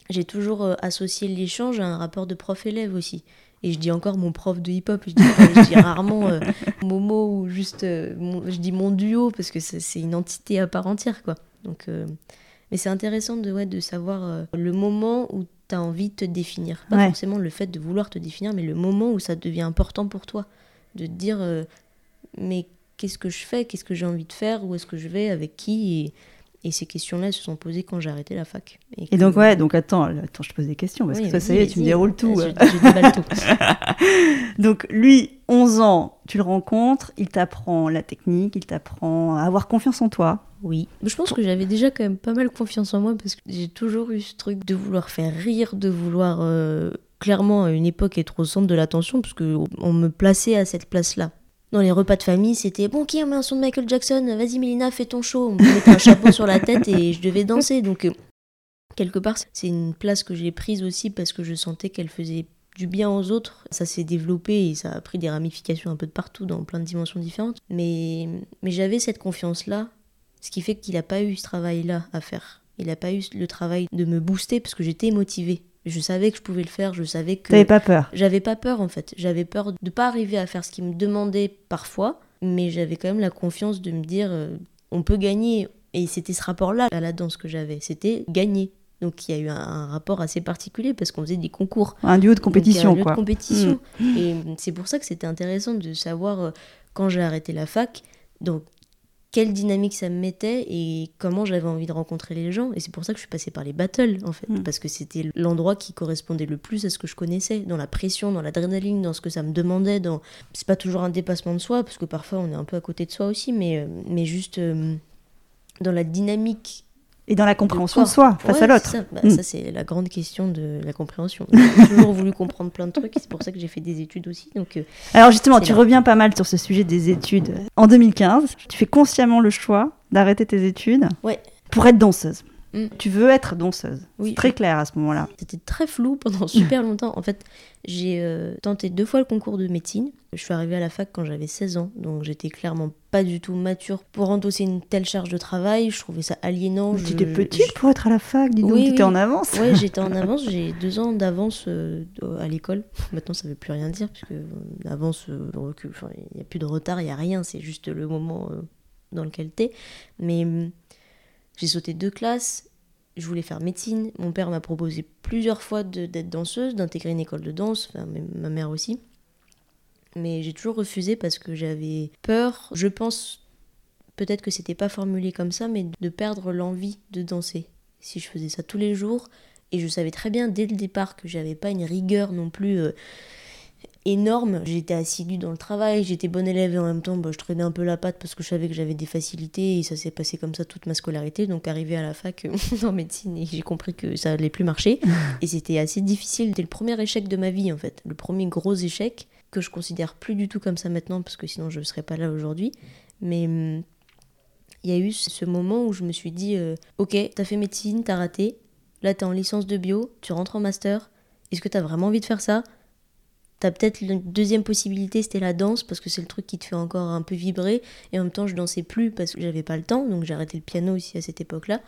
J'ai 0.10 0.24
toujours 0.24 0.64
euh, 0.64 0.76
associé 0.82 1.28
l'échange 1.28 1.80
à 1.80 1.86
un 1.86 1.98
rapport 1.98 2.26
de 2.28 2.36
prof-élève 2.36 2.94
aussi. 2.96 3.24
Et 3.64 3.74
je 3.74 3.80
dis 3.80 3.90
encore 3.92 4.18
mon 4.18 4.32
prof 4.32 4.62
de 4.62 4.72
hip-hop. 4.72 5.04
Je 5.08 5.14
dis, 5.14 5.24
je 5.56 5.68
dis 5.70 5.76
rarement 5.76 6.28
euh, 6.28 6.40
Momo 6.84 7.40
ou 7.40 7.50
juste. 7.50 7.84
euh, 7.84 8.14
mon- 8.18 8.44
je 8.50 8.58
dis 8.60 8.72
mon 8.72 8.92
duo 8.92 9.32
parce 9.32 9.50
que 9.50 9.60
c'est 9.60 9.80
c'est 9.80 10.00
une 10.00 10.14
entité 10.14 10.60
à 10.60 10.68
part 10.68 10.86
entière, 10.86 11.24
quoi. 11.24 11.34
Donc, 11.64 11.86
euh, 11.88 12.06
mais 12.76 12.78
c'est 12.78 12.90
intéressant 12.90 13.38
de, 13.38 13.54
ouais, 13.54 13.66
de 13.66 13.80
savoir 13.80 14.22
euh, 14.26 14.44
le 14.54 14.74
moment 14.74 15.34
où 15.34 15.46
tu 15.70 15.76
as 15.76 15.82
envie 15.82 16.10
de 16.10 16.16
te 16.16 16.26
définir. 16.26 16.86
Pas 16.90 16.98
Ouais. 16.98 17.06
forcément 17.08 17.38
le 17.38 17.50
fait 17.50 17.68
de 17.68 17.80
vouloir 17.80 18.10
te 18.10 18.20
définir, 18.20 18.54
mais 18.54 18.64
le 18.64 18.76
moment 18.76 19.14
où 19.14 19.20
ça 19.20 19.38
devient 19.38 19.62
important 19.62 20.08
pour 20.08 20.26
toi. 20.26 20.46
De 20.96 21.06
te 21.06 21.12
dire, 21.12 21.38
euh, 21.40 21.64
mais 22.38 22.66
qu'est-ce 22.98 23.18
que 23.18 23.30
je 23.30 23.46
fais? 23.46 23.64
Qu'est-ce 23.64 23.86
que 23.86 23.94
j'ai 23.96 24.06
envie 24.06 24.26
de 24.26 24.34
faire? 24.34 24.66
Où 24.66 24.76
est-ce 24.76 24.86
que 24.86 24.98
je 24.98 25.08
vais? 25.08 25.30
Avec 25.30 25.56
qui? 25.56 26.14
Et, 26.64 26.68
et 26.68 26.72
ces 26.72 26.86
questions-là 26.86 27.28
elles 27.28 27.34
se 27.34 27.44
sont 27.44 27.56
posées 27.56 27.84
quand 27.84 28.02
j'ai 28.02 28.10
arrêté 28.10 28.36
la 28.36 28.44
fac. 28.44 28.78
Et 28.98 29.16
donc, 29.18 29.38
ouais, 29.38 29.56
donc 29.56 29.74
attends, 29.74 30.04
attends, 30.04 30.44
je 30.44 30.50
te 30.50 30.54
pose 30.56 30.68
des 30.68 30.76
questions 30.76 31.06
parce 31.08 31.20
Oui, 31.20 31.26
que 31.28 31.30
toi, 31.32 31.40
ça 31.40 31.54
y 31.54 31.60
est, 31.60 31.68
tu 31.68 31.80
me 31.80 31.86
déroules 31.86 32.16
tout. 32.16 32.36
Je, 32.42 32.50
je 32.50 32.78
déballe 32.86 33.12
tout. 33.14 33.24
Donc, 34.62 34.86
lui, 34.90 35.32
11 35.48 35.80
ans, 35.82 36.18
tu 36.28 36.38
le 36.38 36.44
rencontres, 36.44 37.12
il 37.18 37.30
t'apprend 37.30 37.88
la 37.90 38.02
technique, 38.04 38.56
il 38.56 38.66
t'apprend 38.66 39.36
à 39.36 39.44
avoir 39.44 39.68
confiance 39.68 40.02
en 40.02 40.10
toi. 40.10 40.44
Oui. 40.66 40.88
Je 41.04 41.16
pense 41.16 41.32
que 41.32 41.44
j'avais 41.44 41.68
déjà 41.68 41.92
quand 41.92 42.04
même 42.04 42.18
pas 42.18 42.34
mal 42.34 42.50
confiance 42.50 42.96
en 42.96 43.00
moi 43.00 43.16
parce 43.16 43.36
que 43.36 43.42
j'ai 43.46 43.68
toujours 43.68 44.10
eu 44.10 44.20
ce 44.20 44.36
truc 44.36 44.66
de 44.66 44.74
vouloir 44.74 45.12
faire 45.12 45.32
rire, 45.32 45.76
de 45.76 45.90
vouloir 45.90 46.40
euh, 46.42 46.90
clairement 47.20 47.66
à 47.66 47.72
une 47.72 47.86
époque 47.86 48.18
être 48.18 48.40
au 48.40 48.46
centre 48.46 48.66
de 48.66 48.74
l'attention 48.74 49.22
parce 49.22 49.36
que 49.36 49.58
on 49.78 49.94
me 49.94 50.10
plaçait 50.10 50.56
à 50.56 50.66
cette 50.66 50.90
place-là. 50.90 51.32
Dans 51.72 51.82
les 51.82 51.92
repas 51.92 52.16
de 52.16 52.24
famille, 52.24 52.56
c'était 52.56 52.88
bon, 52.88 53.06
qui 53.06 53.24
on 53.24 53.32
un 53.32 53.44
son 53.44 53.58
de 53.58 53.62
Michael 53.62 53.88
Jackson? 53.88 54.26
Vas-y, 54.26 54.58
Mélina, 54.58 54.90
fais 54.90 55.06
ton 55.06 55.22
show. 55.22 55.50
On 55.50 55.56
me 55.56 55.76
mettait 55.76 55.92
un 55.92 55.98
chapeau 56.00 56.32
sur 56.32 56.48
la 56.48 56.60
tête 56.60 56.88
et 56.88 57.14
je 57.14 57.22
devais 57.22 57.44
danser. 57.44 57.84
Donc, 57.84 58.06
euh, 58.06 58.12
quelque 58.96 59.20
part, 59.20 59.36
c'est 59.54 59.68
une 59.68 59.94
place 59.94 60.24
que 60.24 60.34
j'ai 60.34 60.52
prise 60.52 60.82
aussi 60.82 61.12
parce 61.12 61.32
que 61.32 61.44
je 61.44 61.54
sentais 61.54 61.90
qu'elle 61.90 62.10
faisait 62.10 62.48
du 62.76 62.88
bien 62.88 63.12
aux 63.12 63.30
autres. 63.30 63.66
Ça 63.70 63.86
s'est 63.86 64.04
développé 64.04 64.70
et 64.70 64.76
ça 64.76 64.92
a 64.92 65.02
pris 65.02 65.20
des 65.20 65.30
ramifications 65.30 65.92
un 65.92 65.96
peu 65.96 66.08
de 66.08 66.12
partout 66.12 66.46
dans 66.46 66.64
plein 66.64 66.80
de 66.80 66.86
dimensions 66.86 67.20
différentes. 67.20 67.58
Mais, 67.70 68.30
mais 68.64 68.72
j'avais 68.72 68.98
cette 68.98 69.20
confiance-là 69.20 69.90
ce 70.46 70.52
qui 70.52 70.62
fait 70.62 70.76
qu'il 70.76 70.94
n'a 70.94 71.02
pas 71.02 71.24
eu 71.24 71.36
ce 71.36 71.42
travail-là 71.42 72.06
à 72.14 72.22
faire. 72.22 72.62
Il 72.78 72.86
n'a 72.86 72.96
pas 72.96 73.12
eu 73.12 73.24
le 73.34 73.48
travail 73.48 73.88
de 73.92 74.06
me 74.06 74.20
booster 74.20 74.60
parce 74.60 74.76
que 74.76 74.84
j'étais 74.84 75.10
motivée. 75.10 75.64
Je 75.88 76.00
savais 76.00 76.30
que 76.30 76.38
je 76.38 76.44
pouvais 76.44 76.62
le 76.62 76.70
faire, 76.70 76.94
je 76.94 77.04
savais 77.04 77.38
que... 77.38 77.50
T'avais 77.50 77.66
pas 77.66 77.80
peur. 77.80 78.12
J'avais 78.14 78.42
pas 78.42 78.56
peur 78.56 78.80
en 78.80 78.88
fait. 78.88 79.16
J'avais 79.18 79.44
peur 79.44 79.74
de 79.82 79.90
pas 79.90 80.08
arriver 80.08 80.38
à 80.38 80.46
faire 80.46 80.64
ce 80.64 80.72
qu'il 80.72 80.84
me 80.84 80.94
demandait 80.94 81.48
parfois, 81.48 82.20
mais 82.44 82.70
j'avais 82.70 82.96
quand 82.96 83.08
même 83.08 83.20
la 83.20 83.32
confiance 83.32 83.82
de 83.82 83.90
me 83.90 84.04
dire 84.04 84.28
euh, 84.30 84.56
on 84.92 85.02
peut 85.02 85.18
gagner. 85.18 85.68
Et 85.94 86.06
c'était 86.06 86.34
ce 86.34 86.44
rapport-là 86.44 86.90
à 86.92 87.00
la 87.00 87.12
danse 87.12 87.38
que 87.38 87.48
j'avais. 87.48 87.80
C'était 87.82 88.24
gagner. 88.30 88.72
Donc 89.02 89.28
il 89.28 89.36
y 89.36 89.40
a 89.40 89.42
eu 89.42 89.50
un, 89.50 89.56
un 89.56 89.88
rapport 89.88 90.22
assez 90.22 90.42
particulier 90.42 90.94
parce 90.94 91.12
qu'on 91.12 91.22
faisait 91.22 91.38
des 91.38 91.50
concours. 91.50 91.96
Un 92.04 92.20
duo 92.20 92.36
de 92.36 92.40
compétition, 92.40 92.92
un 92.92 92.96
lieu 92.96 93.04
quoi. 93.04 93.14
de 93.14 93.16
compétition. 93.18 93.80
Et 94.00 94.34
euh, 94.34 94.54
c'est 94.58 94.72
pour 94.72 94.88
ça 94.88 95.00
que 95.00 95.06
c'était 95.06 95.28
intéressant 95.28 95.74
de 95.74 95.94
savoir 95.94 96.40
euh, 96.40 96.52
quand 96.94 97.10
j'ai 97.10 97.22
arrêté 97.22 97.52
la 97.52 97.66
fac, 97.66 98.04
donc 98.42 98.64
quelle 99.36 99.52
dynamique 99.52 99.94
ça 99.94 100.08
me 100.08 100.18
mettait 100.18 100.66
et 100.70 101.12
comment 101.18 101.44
j'avais 101.44 101.68
envie 101.68 101.86
de 101.86 101.92
rencontrer 101.92 102.34
les 102.36 102.54
gens. 102.54 102.72
Et 102.72 102.80
c'est 102.80 102.94
pour 102.94 103.04
ça 103.04 103.12
que 103.12 103.18
je 103.18 103.24
suis 103.24 103.30
passée 103.30 103.52
par 103.52 103.66
les 103.66 103.74
battles, 103.74 104.20
en 104.24 104.32
fait, 104.32 104.48
Mm. 104.48 104.64
parce 104.64 104.80
que 104.80 104.88
c'était 104.88 105.30
l'endroit 105.36 105.76
qui 105.76 105.92
correspondait 105.92 106.46
le 106.46 106.56
plus 106.56 106.86
à 106.86 106.90
ce 106.90 106.98
que 106.98 107.06
je 107.06 107.18
connaissais, 107.18 107.60
dans 107.60 107.76
la 107.76 107.86
pression, 107.86 108.32
dans 108.32 108.42
l'adrénaline, 108.42 109.02
dans 109.02 109.12
ce 109.12 109.20
que 109.20 109.30
ça 109.30 109.44
me 109.44 109.52
demandait. 109.52 110.00
Dans... 110.00 110.22
C'est 110.54 110.66
pas 110.66 110.78
toujours 110.78 111.04
un 111.04 111.10
dépassement 111.10 111.54
de 111.54 111.60
soi, 111.60 111.84
parce 111.84 111.98
que 111.98 112.06
parfois 112.06 112.40
on 112.40 112.50
est 112.50 112.56
un 112.56 112.64
peu 112.64 112.78
à 112.78 112.82
côté 112.82 113.06
de 113.06 113.12
soi 113.12 113.26
aussi, 113.26 113.52
mais, 113.52 113.80
euh, 113.80 113.88
mais 114.08 114.24
juste 114.24 114.58
euh, 114.58 114.96
dans 115.82 115.92
la 115.92 116.06
dynamique 116.06 116.85
Et 117.28 117.34
dans 117.36 117.46
la 117.46 117.56
compréhension 117.56 118.04
de 118.04 118.08
soi, 118.08 118.38
face 118.40 118.58
Ouais, 118.58 118.64
à 118.64 118.68
l'autre. 118.68 118.86
Ça, 118.90 119.00
Bah, 119.12 119.22
Mm. 119.24 119.30
ça, 119.32 119.42
c'est 119.44 119.72
la 119.72 119.84
grande 119.84 120.10
question 120.10 120.48
de 120.48 120.80
la 120.86 120.94
compréhension. 120.94 121.48
J'ai 121.52 121.88
toujours 121.88 122.14
voulu 122.14 122.32
comprendre 122.32 122.70
plein 122.72 122.86
de 122.86 122.92
trucs, 122.92 123.14
c'est 123.16 123.28
pour 123.28 123.42
ça 123.42 123.52
que 123.52 123.58
j'ai 123.60 123.68
fait 123.68 123.82
des 123.82 124.00
études 124.02 124.28
aussi. 124.28 124.50
Donc, 124.56 124.78
euh, 124.78 124.84
Alors 125.14 125.32
justement, 125.32 125.60
tu 125.60 125.72
là. 125.72 125.78
reviens 125.80 126.02
pas 126.04 126.14
mal 126.16 126.36
sur 126.36 126.46
ce 126.46 126.58
sujet 126.58 126.84
des 126.84 127.10
études. 127.10 127.52
En 127.78 127.88
2015, 127.88 128.56
tu 128.70 128.78
fais 128.78 128.86
consciemment 128.86 129.40
le 129.40 129.50
choix 129.50 129.92
d'arrêter 130.12 130.46
tes 130.46 130.66
études 130.68 131.08
Ouais. 131.24 131.40
pour 131.72 131.88
être 131.88 131.98
danseuse. 131.98 132.44
Mm. 132.74 132.88
Tu 133.00 133.10
veux 133.10 133.30
être 133.30 133.56
danseuse. 133.56 134.02
oui, 134.20 134.36
Très 134.36 134.52
clair 134.52 134.78
à 134.78 134.86
ce 134.86 134.92
moment-là. 134.98 135.28
C'était 135.40 135.58
très 135.66 135.88
flou 135.88 136.18
pendant 136.18 136.46
super 136.48 136.84
longtemps. 136.84 137.14
En 137.18 137.22
fait, 137.24 137.44
j'ai 137.88 138.22
euh, 138.22 138.56
tenté 138.62 138.90
deux 138.90 139.06
fois 139.06 139.20
le 139.20 139.26
concours 139.26 139.58
de 139.58 139.68
médecine. 139.68 140.12
Je 140.34 140.44
suis 140.44 140.54
arrivée 140.54 140.76
à 140.76 140.80
la 140.80 140.90
fac 140.90 141.10
quand 141.14 141.24
j'avais 141.24 141.48
16 141.48 141.78
ans, 141.78 141.92
donc 141.96 142.24
j'étais 142.24 142.50
clairement 142.50 142.92
pas 143.10 143.24
du 143.24 143.40
tout 143.40 143.56
mature 143.56 144.04
pour 144.04 144.30
endosser 144.30 144.64
une 144.64 144.82
telle 144.82 145.06
charge 145.06 145.30
de 145.30 145.38
travail. 145.38 145.92
Je 145.92 146.00
trouvais 146.00 146.22
ça 146.22 146.38
aliénant. 146.42 146.96
Tu 146.96 147.14
étais 147.14 147.26
petite 147.26 147.74
pour 147.74 147.90
être 147.90 148.08
à 148.08 148.10
la 148.10 148.20
fac, 148.20 148.54
dis 148.54 148.62
donc, 148.62 148.74
Oui, 148.74 148.84
tu 148.86 148.90
étais 148.92 149.04
oui. 149.04 149.10
en 149.10 149.16
avance. 149.16 149.54
Ouais, 149.54 149.76
j'étais 149.76 150.02
en 150.02 150.12
avance, 150.12 150.44
j'ai 150.50 150.74
deux 150.74 151.00
ans 151.00 151.14
d'avance 151.14 151.66
euh, 151.68 152.04
à 152.40 152.48
l'école. 152.48 152.84
Maintenant, 153.14 153.34
ça 153.34 153.48
veut 153.48 153.56
plus 153.56 153.72
rien 153.72 153.90
dire, 153.90 154.10
puisque 154.10 154.32
euh, 154.32 154.44
l'avance, 154.84 155.28
euh, 155.30 155.50
recul, 155.56 155.92
il 156.18 156.36
n'y 156.36 156.42
a 156.42 156.46
plus 156.46 156.60
de 156.60 156.66
retard, 156.66 157.00
il 157.00 157.06
n'y 157.06 157.12
a 157.12 157.16
rien, 157.16 157.44
c'est 157.44 157.62
juste 157.62 157.88
le 157.88 158.08
moment 158.08 158.50
dans 159.14 159.24
lequel 159.24 159.52
t'es. 159.52 159.72
Mais 160.20 160.44
hum, 160.44 160.72
j'ai 161.58 161.68
sauté 161.68 161.94
deux 161.94 162.12
classes, 162.12 162.70
je 163.18 163.28
voulais 163.28 163.42
faire 163.42 163.62
médecine. 163.62 164.12
Mon 164.20 164.32
père 164.32 164.50
m'a 164.50 164.60
proposé 164.60 165.06
plusieurs 165.22 165.62
fois 165.62 165.84
d'être 165.84 166.30
danseuse, 166.30 166.76
d'intégrer 166.76 167.12
une 167.12 167.20
école 167.20 167.42
de 167.42 167.52
danse, 167.52 167.90
enfin, 167.90 168.08
ma 168.36 168.50
mère 168.50 168.70
aussi. 168.70 169.00
Mais 170.16 170.44
j'ai 170.44 170.54
toujours 170.54 170.76
refusé 170.76 171.16
parce 171.16 171.40
que 171.40 171.56
j'avais 171.56 172.12
peur, 172.22 172.70
je 172.74 172.88
pense, 172.88 173.46
peut-être 174.16 174.42
que 174.42 174.52
c'était 174.52 174.76
pas 174.76 174.90
formulé 174.90 175.32
comme 175.32 175.52
ça, 175.52 175.68
mais 175.68 175.86
de 176.00 176.10
perdre 176.10 176.52
l'envie 176.52 177.00
de 177.12 177.22
danser. 177.22 177.68
Si 178.00 178.20
je 178.20 178.30
faisais 178.30 178.50
ça 178.50 178.64
tous 178.64 178.78
les 178.78 178.96
jours, 178.96 179.30
et 179.72 179.80
je 179.80 179.88
savais 179.88 180.12
très 180.12 180.30
bien 180.30 180.48
dès 180.48 180.68
le 180.68 180.76
départ 180.76 181.16
que 181.16 181.28
j'avais 181.28 181.56
pas 181.56 181.70
une 181.70 181.84
rigueur 181.84 182.32
non 182.32 182.50
plus 182.50 182.80
euh, 182.80 182.92
énorme. 184.06 184.62
J'étais 184.66 184.94
assidue 184.94 185.38
dans 185.38 185.52
le 185.52 185.58
travail, 185.58 186.04
j'étais 186.04 186.28
bonne 186.28 186.48
élève 186.48 186.74
et 186.74 186.78
en 186.78 186.86
même 186.86 187.02
temps 187.02 187.18
bah, 187.18 187.32
je 187.32 187.38
traînais 187.38 187.64
un 187.64 187.72
peu 187.72 187.84
la 187.84 187.98
patte 187.98 188.18
parce 188.20 188.36
que 188.36 188.44
je 188.44 188.50
savais 188.50 188.68
que 188.68 188.74
j'avais 188.74 188.94
des 188.94 189.06
facilités 189.06 189.80
et 189.80 189.84
ça 189.84 189.96
s'est 189.96 190.12
passé 190.12 190.38
comme 190.38 190.54
ça 190.54 190.66
toute 190.66 190.86
ma 190.86 190.94
scolarité. 190.94 191.48
Donc 191.48 191.68
arrivé 191.68 191.98
à 191.98 192.02
la 192.02 192.14
fac 192.14 192.46
euh, 192.46 192.56
en 192.88 192.92
médecine 192.92 193.38
et 193.38 193.46
j'ai 193.46 193.62
compris 193.62 193.94
que 193.94 194.16
ça 194.16 194.34
allait 194.34 194.50
plus 194.50 194.64
marcher 194.64 195.00
et 195.42 195.48
c'était 195.48 195.80
assez 195.80 196.02
difficile. 196.02 196.50
C'était 196.50 196.62
le 196.62 196.68
premier 196.68 197.00
échec 197.02 197.28
de 197.28 197.38
ma 197.38 197.50
vie 197.50 197.72
en 197.72 197.78
fait, 197.78 198.02
le 198.06 198.16
premier 198.16 198.46
gros 198.48 198.76
échec 198.76 199.28
que 199.52 199.62
je 199.62 199.70
considère 199.70 200.16
plus 200.16 200.36
du 200.36 200.48
tout 200.48 200.60
comme 200.60 200.78
ça 200.78 200.90
maintenant 200.90 201.22
parce 201.22 201.38
que 201.38 201.48
sinon 201.48 201.70
je 201.70 201.80
ne 201.80 201.86
serais 201.86 202.04
pas 202.04 202.18
là 202.18 202.30
aujourd'hui. 202.32 202.72
Mais 203.22 203.46
hum, 203.46 203.84
il 204.84 204.92
y 204.92 204.94
a 204.94 204.98
eu 204.98 205.12
ce 205.12 205.46
moment 205.46 205.86
où 205.86 205.94
je 205.94 206.04
me 206.04 206.12
suis 206.12 206.32
dit 206.32 206.58
euh, 206.58 206.76
ok 207.00 207.18
t'as 207.34 207.44
fait 207.44 207.58
médecine 207.58 208.04
t'as 208.04 208.18
raté 208.18 208.58
là 209.02 209.16
t'es 209.16 209.24
en 209.24 209.32
licence 209.32 209.66
de 209.66 209.78
bio 209.78 210.12
tu 210.22 210.32
rentres 210.32 210.58
en 210.58 210.60
master 210.60 211.10
est-ce 211.52 211.62
que 211.62 211.70
t'as 211.70 211.82
vraiment 211.82 212.08
envie 212.08 212.20
de 212.20 212.26
faire 212.26 212.42
ça? 212.42 212.64
T'as 213.66 213.72
peut-être 213.72 214.02
une 214.02 214.22
deuxième 214.22 214.62
possibilité, 214.62 215.24
c'était 215.24 215.40
la 215.40 215.52
danse, 215.52 215.82
parce 215.82 216.00
que 216.00 216.08
c'est 216.08 216.22
le 216.22 216.28
truc 216.28 216.46
qui 216.46 216.60
te 216.60 216.66
fait 216.66 216.76
encore 216.76 217.08
un 217.10 217.24
peu 217.24 217.34
vibrer. 217.34 217.82
Et 218.14 218.20
en 218.20 218.26
même 218.26 218.32
temps, 218.32 218.46
je 218.46 218.54
dansais 218.54 218.84
plus 218.84 219.10
parce 219.10 219.34
que 219.34 219.42
j'avais 219.42 219.64
pas 219.64 219.76
le 219.76 219.82
temps, 219.82 220.08
donc 220.08 220.24
j'ai 220.24 220.36
arrêté 220.36 220.56
le 220.56 220.62
piano 220.62 220.94
aussi 220.94 221.18
à 221.18 221.22
cette 221.24 221.42
époque-là. 221.42 221.82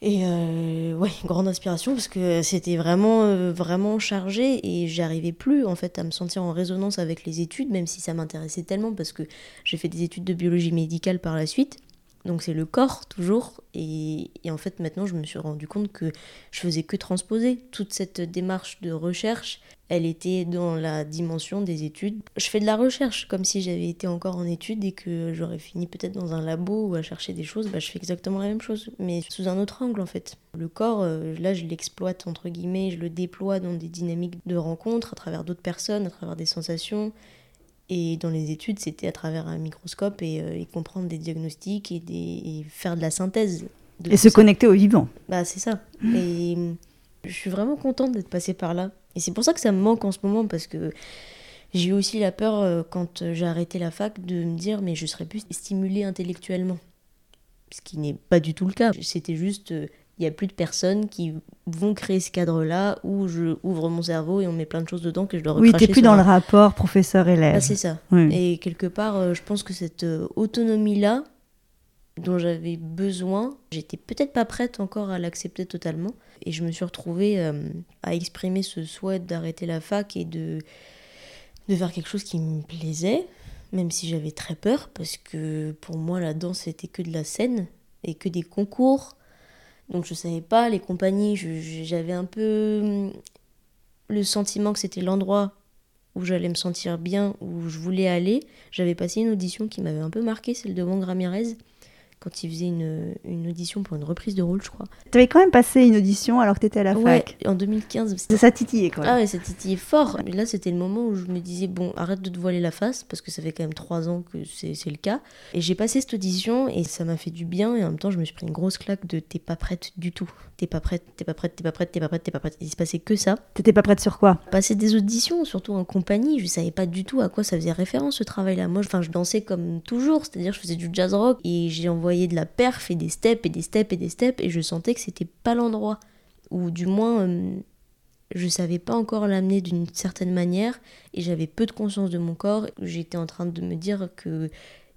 Et 0.00 0.24
euh, 0.24 0.94
ouais, 0.94 1.10
grande 1.26 1.48
inspiration 1.48 1.92
parce 1.92 2.08
que 2.08 2.40
c'était 2.40 2.78
vraiment, 2.78 3.24
euh, 3.24 3.52
vraiment 3.52 3.98
chargé 3.98 4.58
et 4.66 4.88
j'arrivais 4.88 5.32
plus 5.32 5.66
en 5.66 5.74
fait 5.74 5.98
à 5.98 6.02
me 6.02 6.12
sentir 6.12 6.44
en 6.44 6.52
résonance 6.52 6.98
avec 6.98 7.26
les 7.26 7.42
études, 7.42 7.68
même 7.68 7.86
si 7.86 8.00
ça 8.00 8.14
m'intéressait 8.14 8.62
tellement 8.62 8.94
parce 8.94 9.12
que 9.12 9.24
j'ai 9.64 9.76
fait 9.76 9.88
des 9.88 10.02
études 10.02 10.24
de 10.24 10.32
biologie 10.32 10.72
médicale 10.72 11.18
par 11.18 11.36
la 11.36 11.44
suite. 11.44 11.76
Donc 12.24 12.42
c'est 12.42 12.54
le 12.54 12.66
corps 12.66 13.06
toujours. 13.06 13.62
Et, 13.74 14.30
en 14.50 14.56
fait 14.56 14.80
maintenant 14.80 15.06
je 15.06 15.14
me 15.14 15.24
suis 15.24 15.38
rendu 15.38 15.66
compte 15.66 15.92
que 15.92 16.12
je 16.50 16.60
faisais 16.60 16.82
que 16.82 16.96
transposer. 16.96 17.58
Toute 17.70 17.92
cette 17.92 18.20
démarche 18.20 18.80
de 18.80 18.90
recherche, 18.92 19.60
elle 19.88 20.06
était 20.06 20.44
dans 20.44 20.74
la 20.76 21.04
dimension 21.04 21.60
des 21.62 21.84
études. 21.84 22.20
Je 22.36 22.46
fais 22.46 22.60
de 22.60 22.66
la 22.66 22.76
recherche 22.76 23.26
comme 23.26 23.44
si 23.44 23.62
j'avais 23.62 23.88
été 23.88 24.06
encore 24.06 24.36
en 24.36 24.44
études 24.44 24.84
et 24.84 24.92
que 24.92 25.32
j'aurais 25.34 25.58
fini 25.58 25.86
peut-être 25.86 26.12
dans 26.12 26.32
un 26.32 26.42
labo 26.42 26.88
ou 26.88 26.94
à 26.94 27.02
chercher 27.02 27.32
des 27.32 27.44
choses. 27.44 27.68
Bah, 27.68 27.78
je 27.78 27.90
fais 27.90 27.98
exactement 27.98 28.38
la 28.38 28.48
même 28.48 28.60
chose, 28.60 28.90
mais 28.98 29.22
sous 29.28 29.48
un 29.48 29.58
autre 29.58 29.82
angle 29.82 30.00
en 30.00 30.06
fait. 30.06 30.36
Le 30.56 30.68
corps, 30.68 31.02
euh, 31.02 31.34
là 31.38 31.54
je 31.54 31.64
l'exploite 31.64 32.26
entre 32.26 32.48
guillemets, 32.48 32.90
je 32.90 32.98
le 32.98 33.08
déploie 33.08 33.60
dans 33.60 33.72
des 33.72 33.88
dynamiques 33.88 34.38
de 34.46 34.56
rencontres 34.56 35.12
à 35.12 35.16
travers 35.16 35.44
d'autres 35.44 35.62
personnes, 35.62 36.06
à 36.06 36.10
travers 36.10 36.36
des 36.36 36.46
sensations. 36.46 37.12
Et 37.92 38.16
dans 38.16 38.30
les 38.30 38.50
études, 38.52 38.78
c'était 38.78 39.08
à 39.08 39.12
travers 39.12 39.46
un 39.48 39.58
microscope 39.58 40.22
et, 40.22 40.40
euh, 40.40 40.54
et 40.58 40.64
comprendre 40.64 41.08
des 41.08 41.18
diagnostics 41.18 41.90
et, 41.92 41.98
des, 42.00 42.14
et 42.14 42.64
faire 42.70 42.96
de 42.96 43.00
la 43.02 43.10
synthèse. 43.10 43.64
de 43.98 44.10
Et 44.12 44.16
se 44.16 44.28
ça. 44.28 44.34
connecter 44.34 44.66
au 44.68 44.72
vivant. 44.72 45.08
Bah, 45.28 45.44
c'est 45.44 45.58
ça. 45.60 45.80
Et 46.14 46.54
euh, 46.56 46.72
je 47.24 47.32
suis 47.32 47.50
vraiment 47.50 47.76
contente 47.76 48.12
d'être 48.12 48.28
passée 48.30 48.54
par 48.54 48.74
là. 48.74 48.92
Et 49.16 49.20
c'est 49.20 49.32
pour 49.32 49.42
ça 49.44 49.52
que 49.52 49.60
ça 49.60 49.72
me 49.72 49.80
manque 49.80 50.04
en 50.04 50.12
ce 50.12 50.18
moment 50.22 50.46
parce 50.46 50.66
que 50.68 50.92
j'ai 51.74 51.88
eu 51.90 51.92
aussi 51.92 52.20
la 52.20 52.30
peur 52.32 52.60
euh, 52.60 52.82
quand 52.88 53.32
j'ai 53.34 53.44
arrêté 53.46 53.78
la 53.80 53.90
fac 53.90 54.24
de 54.24 54.44
me 54.44 54.56
dire 54.56 54.82
mais 54.82 54.94
je 54.94 55.06
serais 55.06 55.24
plus 55.26 55.42
stimulée 55.50 56.04
intellectuellement. 56.04 56.78
Ce 57.72 57.80
qui 57.80 57.98
n'est 57.98 58.14
pas 58.14 58.38
du 58.40 58.54
tout 58.54 58.66
le 58.66 58.72
cas. 58.72 58.92
C'était 59.02 59.36
juste 59.36 59.72
euh, 59.72 59.86
il 60.20 60.24
y 60.24 60.26
a 60.26 60.30
plus 60.30 60.46
de 60.46 60.52
personnes 60.52 61.08
qui 61.08 61.32
vont 61.66 61.94
créer 61.94 62.20
ce 62.20 62.30
cadre-là 62.30 62.98
où 63.04 63.26
je 63.26 63.56
ouvre 63.62 63.88
mon 63.88 64.02
cerveau 64.02 64.42
et 64.42 64.46
on 64.46 64.52
met 64.52 64.66
plein 64.66 64.82
de 64.82 64.88
choses 64.88 65.00
dedans 65.00 65.24
que 65.24 65.38
je 65.38 65.42
dois 65.42 65.54
Oui, 65.54 65.68
recracher 65.68 65.86
t'es 65.86 65.92
plus 65.92 66.02
dans 66.02 66.14
le 66.14 66.20
rapport 66.20 66.74
professeur-élève. 66.74 67.54
Ah, 67.56 67.60
c'est 67.60 67.74
ça. 67.74 67.98
Oui. 68.12 68.28
Et 68.30 68.58
quelque 68.58 68.86
part, 68.86 69.16
euh, 69.16 69.32
je 69.32 69.42
pense 69.42 69.62
que 69.62 69.72
cette 69.72 70.04
euh, 70.04 70.28
autonomie-là, 70.36 71.24
dont 72.18 72.38
j'avais 72.38 72.76
besoin. 72.76 73.56
J'étais 73.72 73.96
peut-être 73.96 74.34
pas 74.34 74.44
prête 74.44 74.78
encore 74.78 75.08
à 75.08 75.18
l'accepter 75.18 75.64
totalement. 75.64 76.12
Et 76.44 76.52
je 76.52 76.64
me 76.64 76.70
suis 76.70 76.84
retrouvée 76.84 77.40
euh, 77.40 77.70
à 78.02 78.14
exprimer 78.14 78.62
ce 78.62 78.84
souhait 78.84 79.20
d'arrêter 79.20 79.64
la 79.64 79.80
fac 79.80 80.18
et 80.18 80.26
de, 80.26 80.58
de 81.68 81.76
faire 81.76 81.92
quelque 81.92 82.08
chose 82.08 82.24
qui 82.24 82.38
me 82.38 82.60
plaisait, 82.60 83.26
même 83.72 83.90
si 83.90 84.06
j'avais 84.06 84.32
très 84.32 84.54
peur, 84.54 84.90
parce 84.92 85.16
que 85.16 85.72
pour 85.80 85.96
moi, 85.96 86.20
la 86.20 86.34
danse, 86.34 86.58
c'était 86.60 86.88
que 86.88 87.00
de 87.00 87.10
la 87.10 87.24
scène 87.24 87.68
et 88.04 88.14
que 88.14 88.28
des 88.28 88.42
concours. 88.42 89.16
Donc 89.90 90.06
je 90.06 90.14
savais 90.14 90.40
pas, 90.40 90.68
les 90.68 90.78
compagnies, 90.78 91.36
j'avais 91.36 92.12
un 92.12 92.24
peu 92.24 92.80
hum, 92.82 93.12
le 94.08 94.22
sentiment 94.22 94.72
que 94.72 94.78
c'était 94.78 95.00
l'endroit 95.00 95.52
où 96.14 96.24
j'allais 96.24 96.48
me 96.48 96.54
sentir 96.54 96.98
bien, 96.98 97.34
où 97.40 97.68
je 97.68 97.78
voulais 97.78 98.08
aller. 98.08 98.40
J'avais 98.70 98.94
passé 98.94 99.20
une 99.20 99.30
audition 99.30 99.68
qui 99.68 99.80
m'avait 99.80 100.00
un 100.00 100.10
peu 100.10 100.22
marqué, 100.22 100.54
celle 100.54 100.74
de 100.74 100.82
Wang 100.82 101.04
quand 102.20 102.42
il 102.42 102.50
faisait 102.50 102.66
une, 102.66 103.14
une, 103.24 103.48
audition 103.48 103.82
pour 103.82 103.96
une 103.96 104.04
reprise 104.04 104.34
de 104.34 104.42
rôle, 104.42 104.60
je 104.62 104.68
crois. 104.68 104.84
Tu 105.10 105.16
avais 105.16 105.26
quand 105.26 105.40
même 105.40 105.50
passé 105.50 105.80
une 105.80 105.96
audition 105.96 106.38
alors 106.40 106.54
que 106.54 106.60
tu 106.60 106.66
étais 106.66 106.80
à 106.80 106.82
la 106.82 106.94
fac 106.94 107.36
en 107.46 107.54
2015. 107.54 108.14
Ça 108.36 108.50
titillait 108.50 108.90
quand 108.90 109.00
même. 109.00 109.10
Ah 109.10 109.16
ouais, 109.16 109.26
ça 109.26 109.38
titillait 109.38 109.76
fort. 109.76 110.18
Mais 110.26 110.32
là, 110.32 110.44
c'était 110.44 110.70
le 110.70 110.76
moment 110.76 111.06
où 111.06 111.14
je 111.14 111.24
me 111.24 111.40
disais, 111.40 111.66
bon, 111.66 111.94
arrête 111.96 112.20
de 112.20 112.28
te 112.28 112.38
voiler 112.38 112.60
la 112.60 112.70
face, 112.70 113.04
parce 113.04 113.22
que 113.22 113.30
ça 113.30 113.40
fait 113.40 113.52
quand 113.52 113.62
même 113.62 113.72
trois 113.72 114.10
ans 114.10 114.22
que 114.30 114.38
c'est 114.44 114.90
le 114.90 114.98
cas. 114.98 115.20
Et 115.54 115.62
j'ai 115.62 115.74
passé 115.74 116.02
cette 116.02 116.12
audition 116.12 116.68
et 116.68 116.84
ça 116.84 117.06
m'a 117.06 117.16
fait 117.16 117.30
du 117.30 117.46
bien. 117.46 117.74
Et 117.74 117.84
en 117.84 117.88
même 117.88 117.98
temps, 117.98 118.10
je 118.10 118.18
me 118.18 118.24
suis 118.26 118.34
pris 118.34 118.46
une 118.46 118.52
grosse 118.52 118.76
claque 118.76 119.06
de 119.06 119.18
t'es 119.18 119.38
pas 119.38 119.56
prête 119.56 119.92
du 119.96 120.12
tout. 120.12 120.30
T'es 120.58 120.66
pas 120.66 120.80
prête, 120.80 121.02
t'es 121.16 121.24
pas 121.24 121.32
prête, 121.32 121.56
t'es 121.56 121.62
pas 121.62 121.72
prête, 121.72 121.90
t'es 121.90 122.00
pas 122.00 122.08
prête, 122.08 122.22
t'es 122.22 122.30
pas 122.30 122.40
prête. 122.40 122.58
Il 122.60 122.68
se 122.68 122.76
passait 122.76 122.98
que 122.98 123.16
ça. 123.16 123.36
T'étais 123.54 123.72
pas 123.72 123.80
prête 123.80 124.00
sur 124.00 124.18
quoi? 124.18 124.40
Passer 124.50 124.74
des 124.74 124.94
auditions, 124.94 125.46
surtout 125.46 125.72
en 125.72 125.84
compagnie. 125.84 126.38
Je 126.38 126.46
savais 126.46 126.70
pas 126.70 126.84
du 126.84 127.04
tout 127.04 127.22
à 127.22 127.30
quoi 127.30 127.44
ça 127.44 127.56
faisait 127.56 127.72
référence 127.72 128.16
ce 128.16 128.24
travail-là. 128.24 128.68
Moi, 128.68 128.82
enfin, 128.84 129.00
je 129.00 129.10
dansais 129.10 129.40
comme 129.40 129.80
toujours, 129.80 130.26
c'est-à-dire 130.26 130.52
je 130.52 130.60
faisais 130.60 130.76
du 130.76 130.90
jazz 130.92 131.14
rock 131.14 131.38
et 131.44 131.68
j'ai 131.70 131.88
envoyé 131.88 132.09
de 132.10 132.34
la 132.34 132.46
perf 132.46 132.90
des 132.92 133.08
steps 133.08 133.46
et 133.46 133.48
des 133.48 133.62
steps 133.62 133.92
et 133.92 133.96
des 133.96 134.08
steps 134.08 134.42
et 134.42 134.50
je 134.50 134.60
sentais 134.60 134.94
que 134.94 135.00
c'était 135.00 135.28
pas 135.42 135.54
l'endroit. 135.54 136.00
Ou 136.50 136.70
du 136.70 136.86
moins, 136.86 137.20
euh, 137.20 137.56
je 138.34 138.48
savais 138.48 138.78
pas 138.78 138.94
encore 138.94 139.26
l'amener 139.26 139.60
d'une 139.60 139.86
certaine 139.92 140.32
manière 140.32 140.80
et 141.14 141.20
j'avais 141.20 141.46
peu 141.46 141.66
de 141.66 141.72
conscience 141.72 142.10
de 142.10 142.18
mon 142.18 142.34
corps. 142.34 142.66
J'étais 142.80 143.16
en 143.16 143.26
train 143.26 143.46
de 143.46 143.60
me 143.60 143.74
dire 143.74 144.08
que 144.16 144.50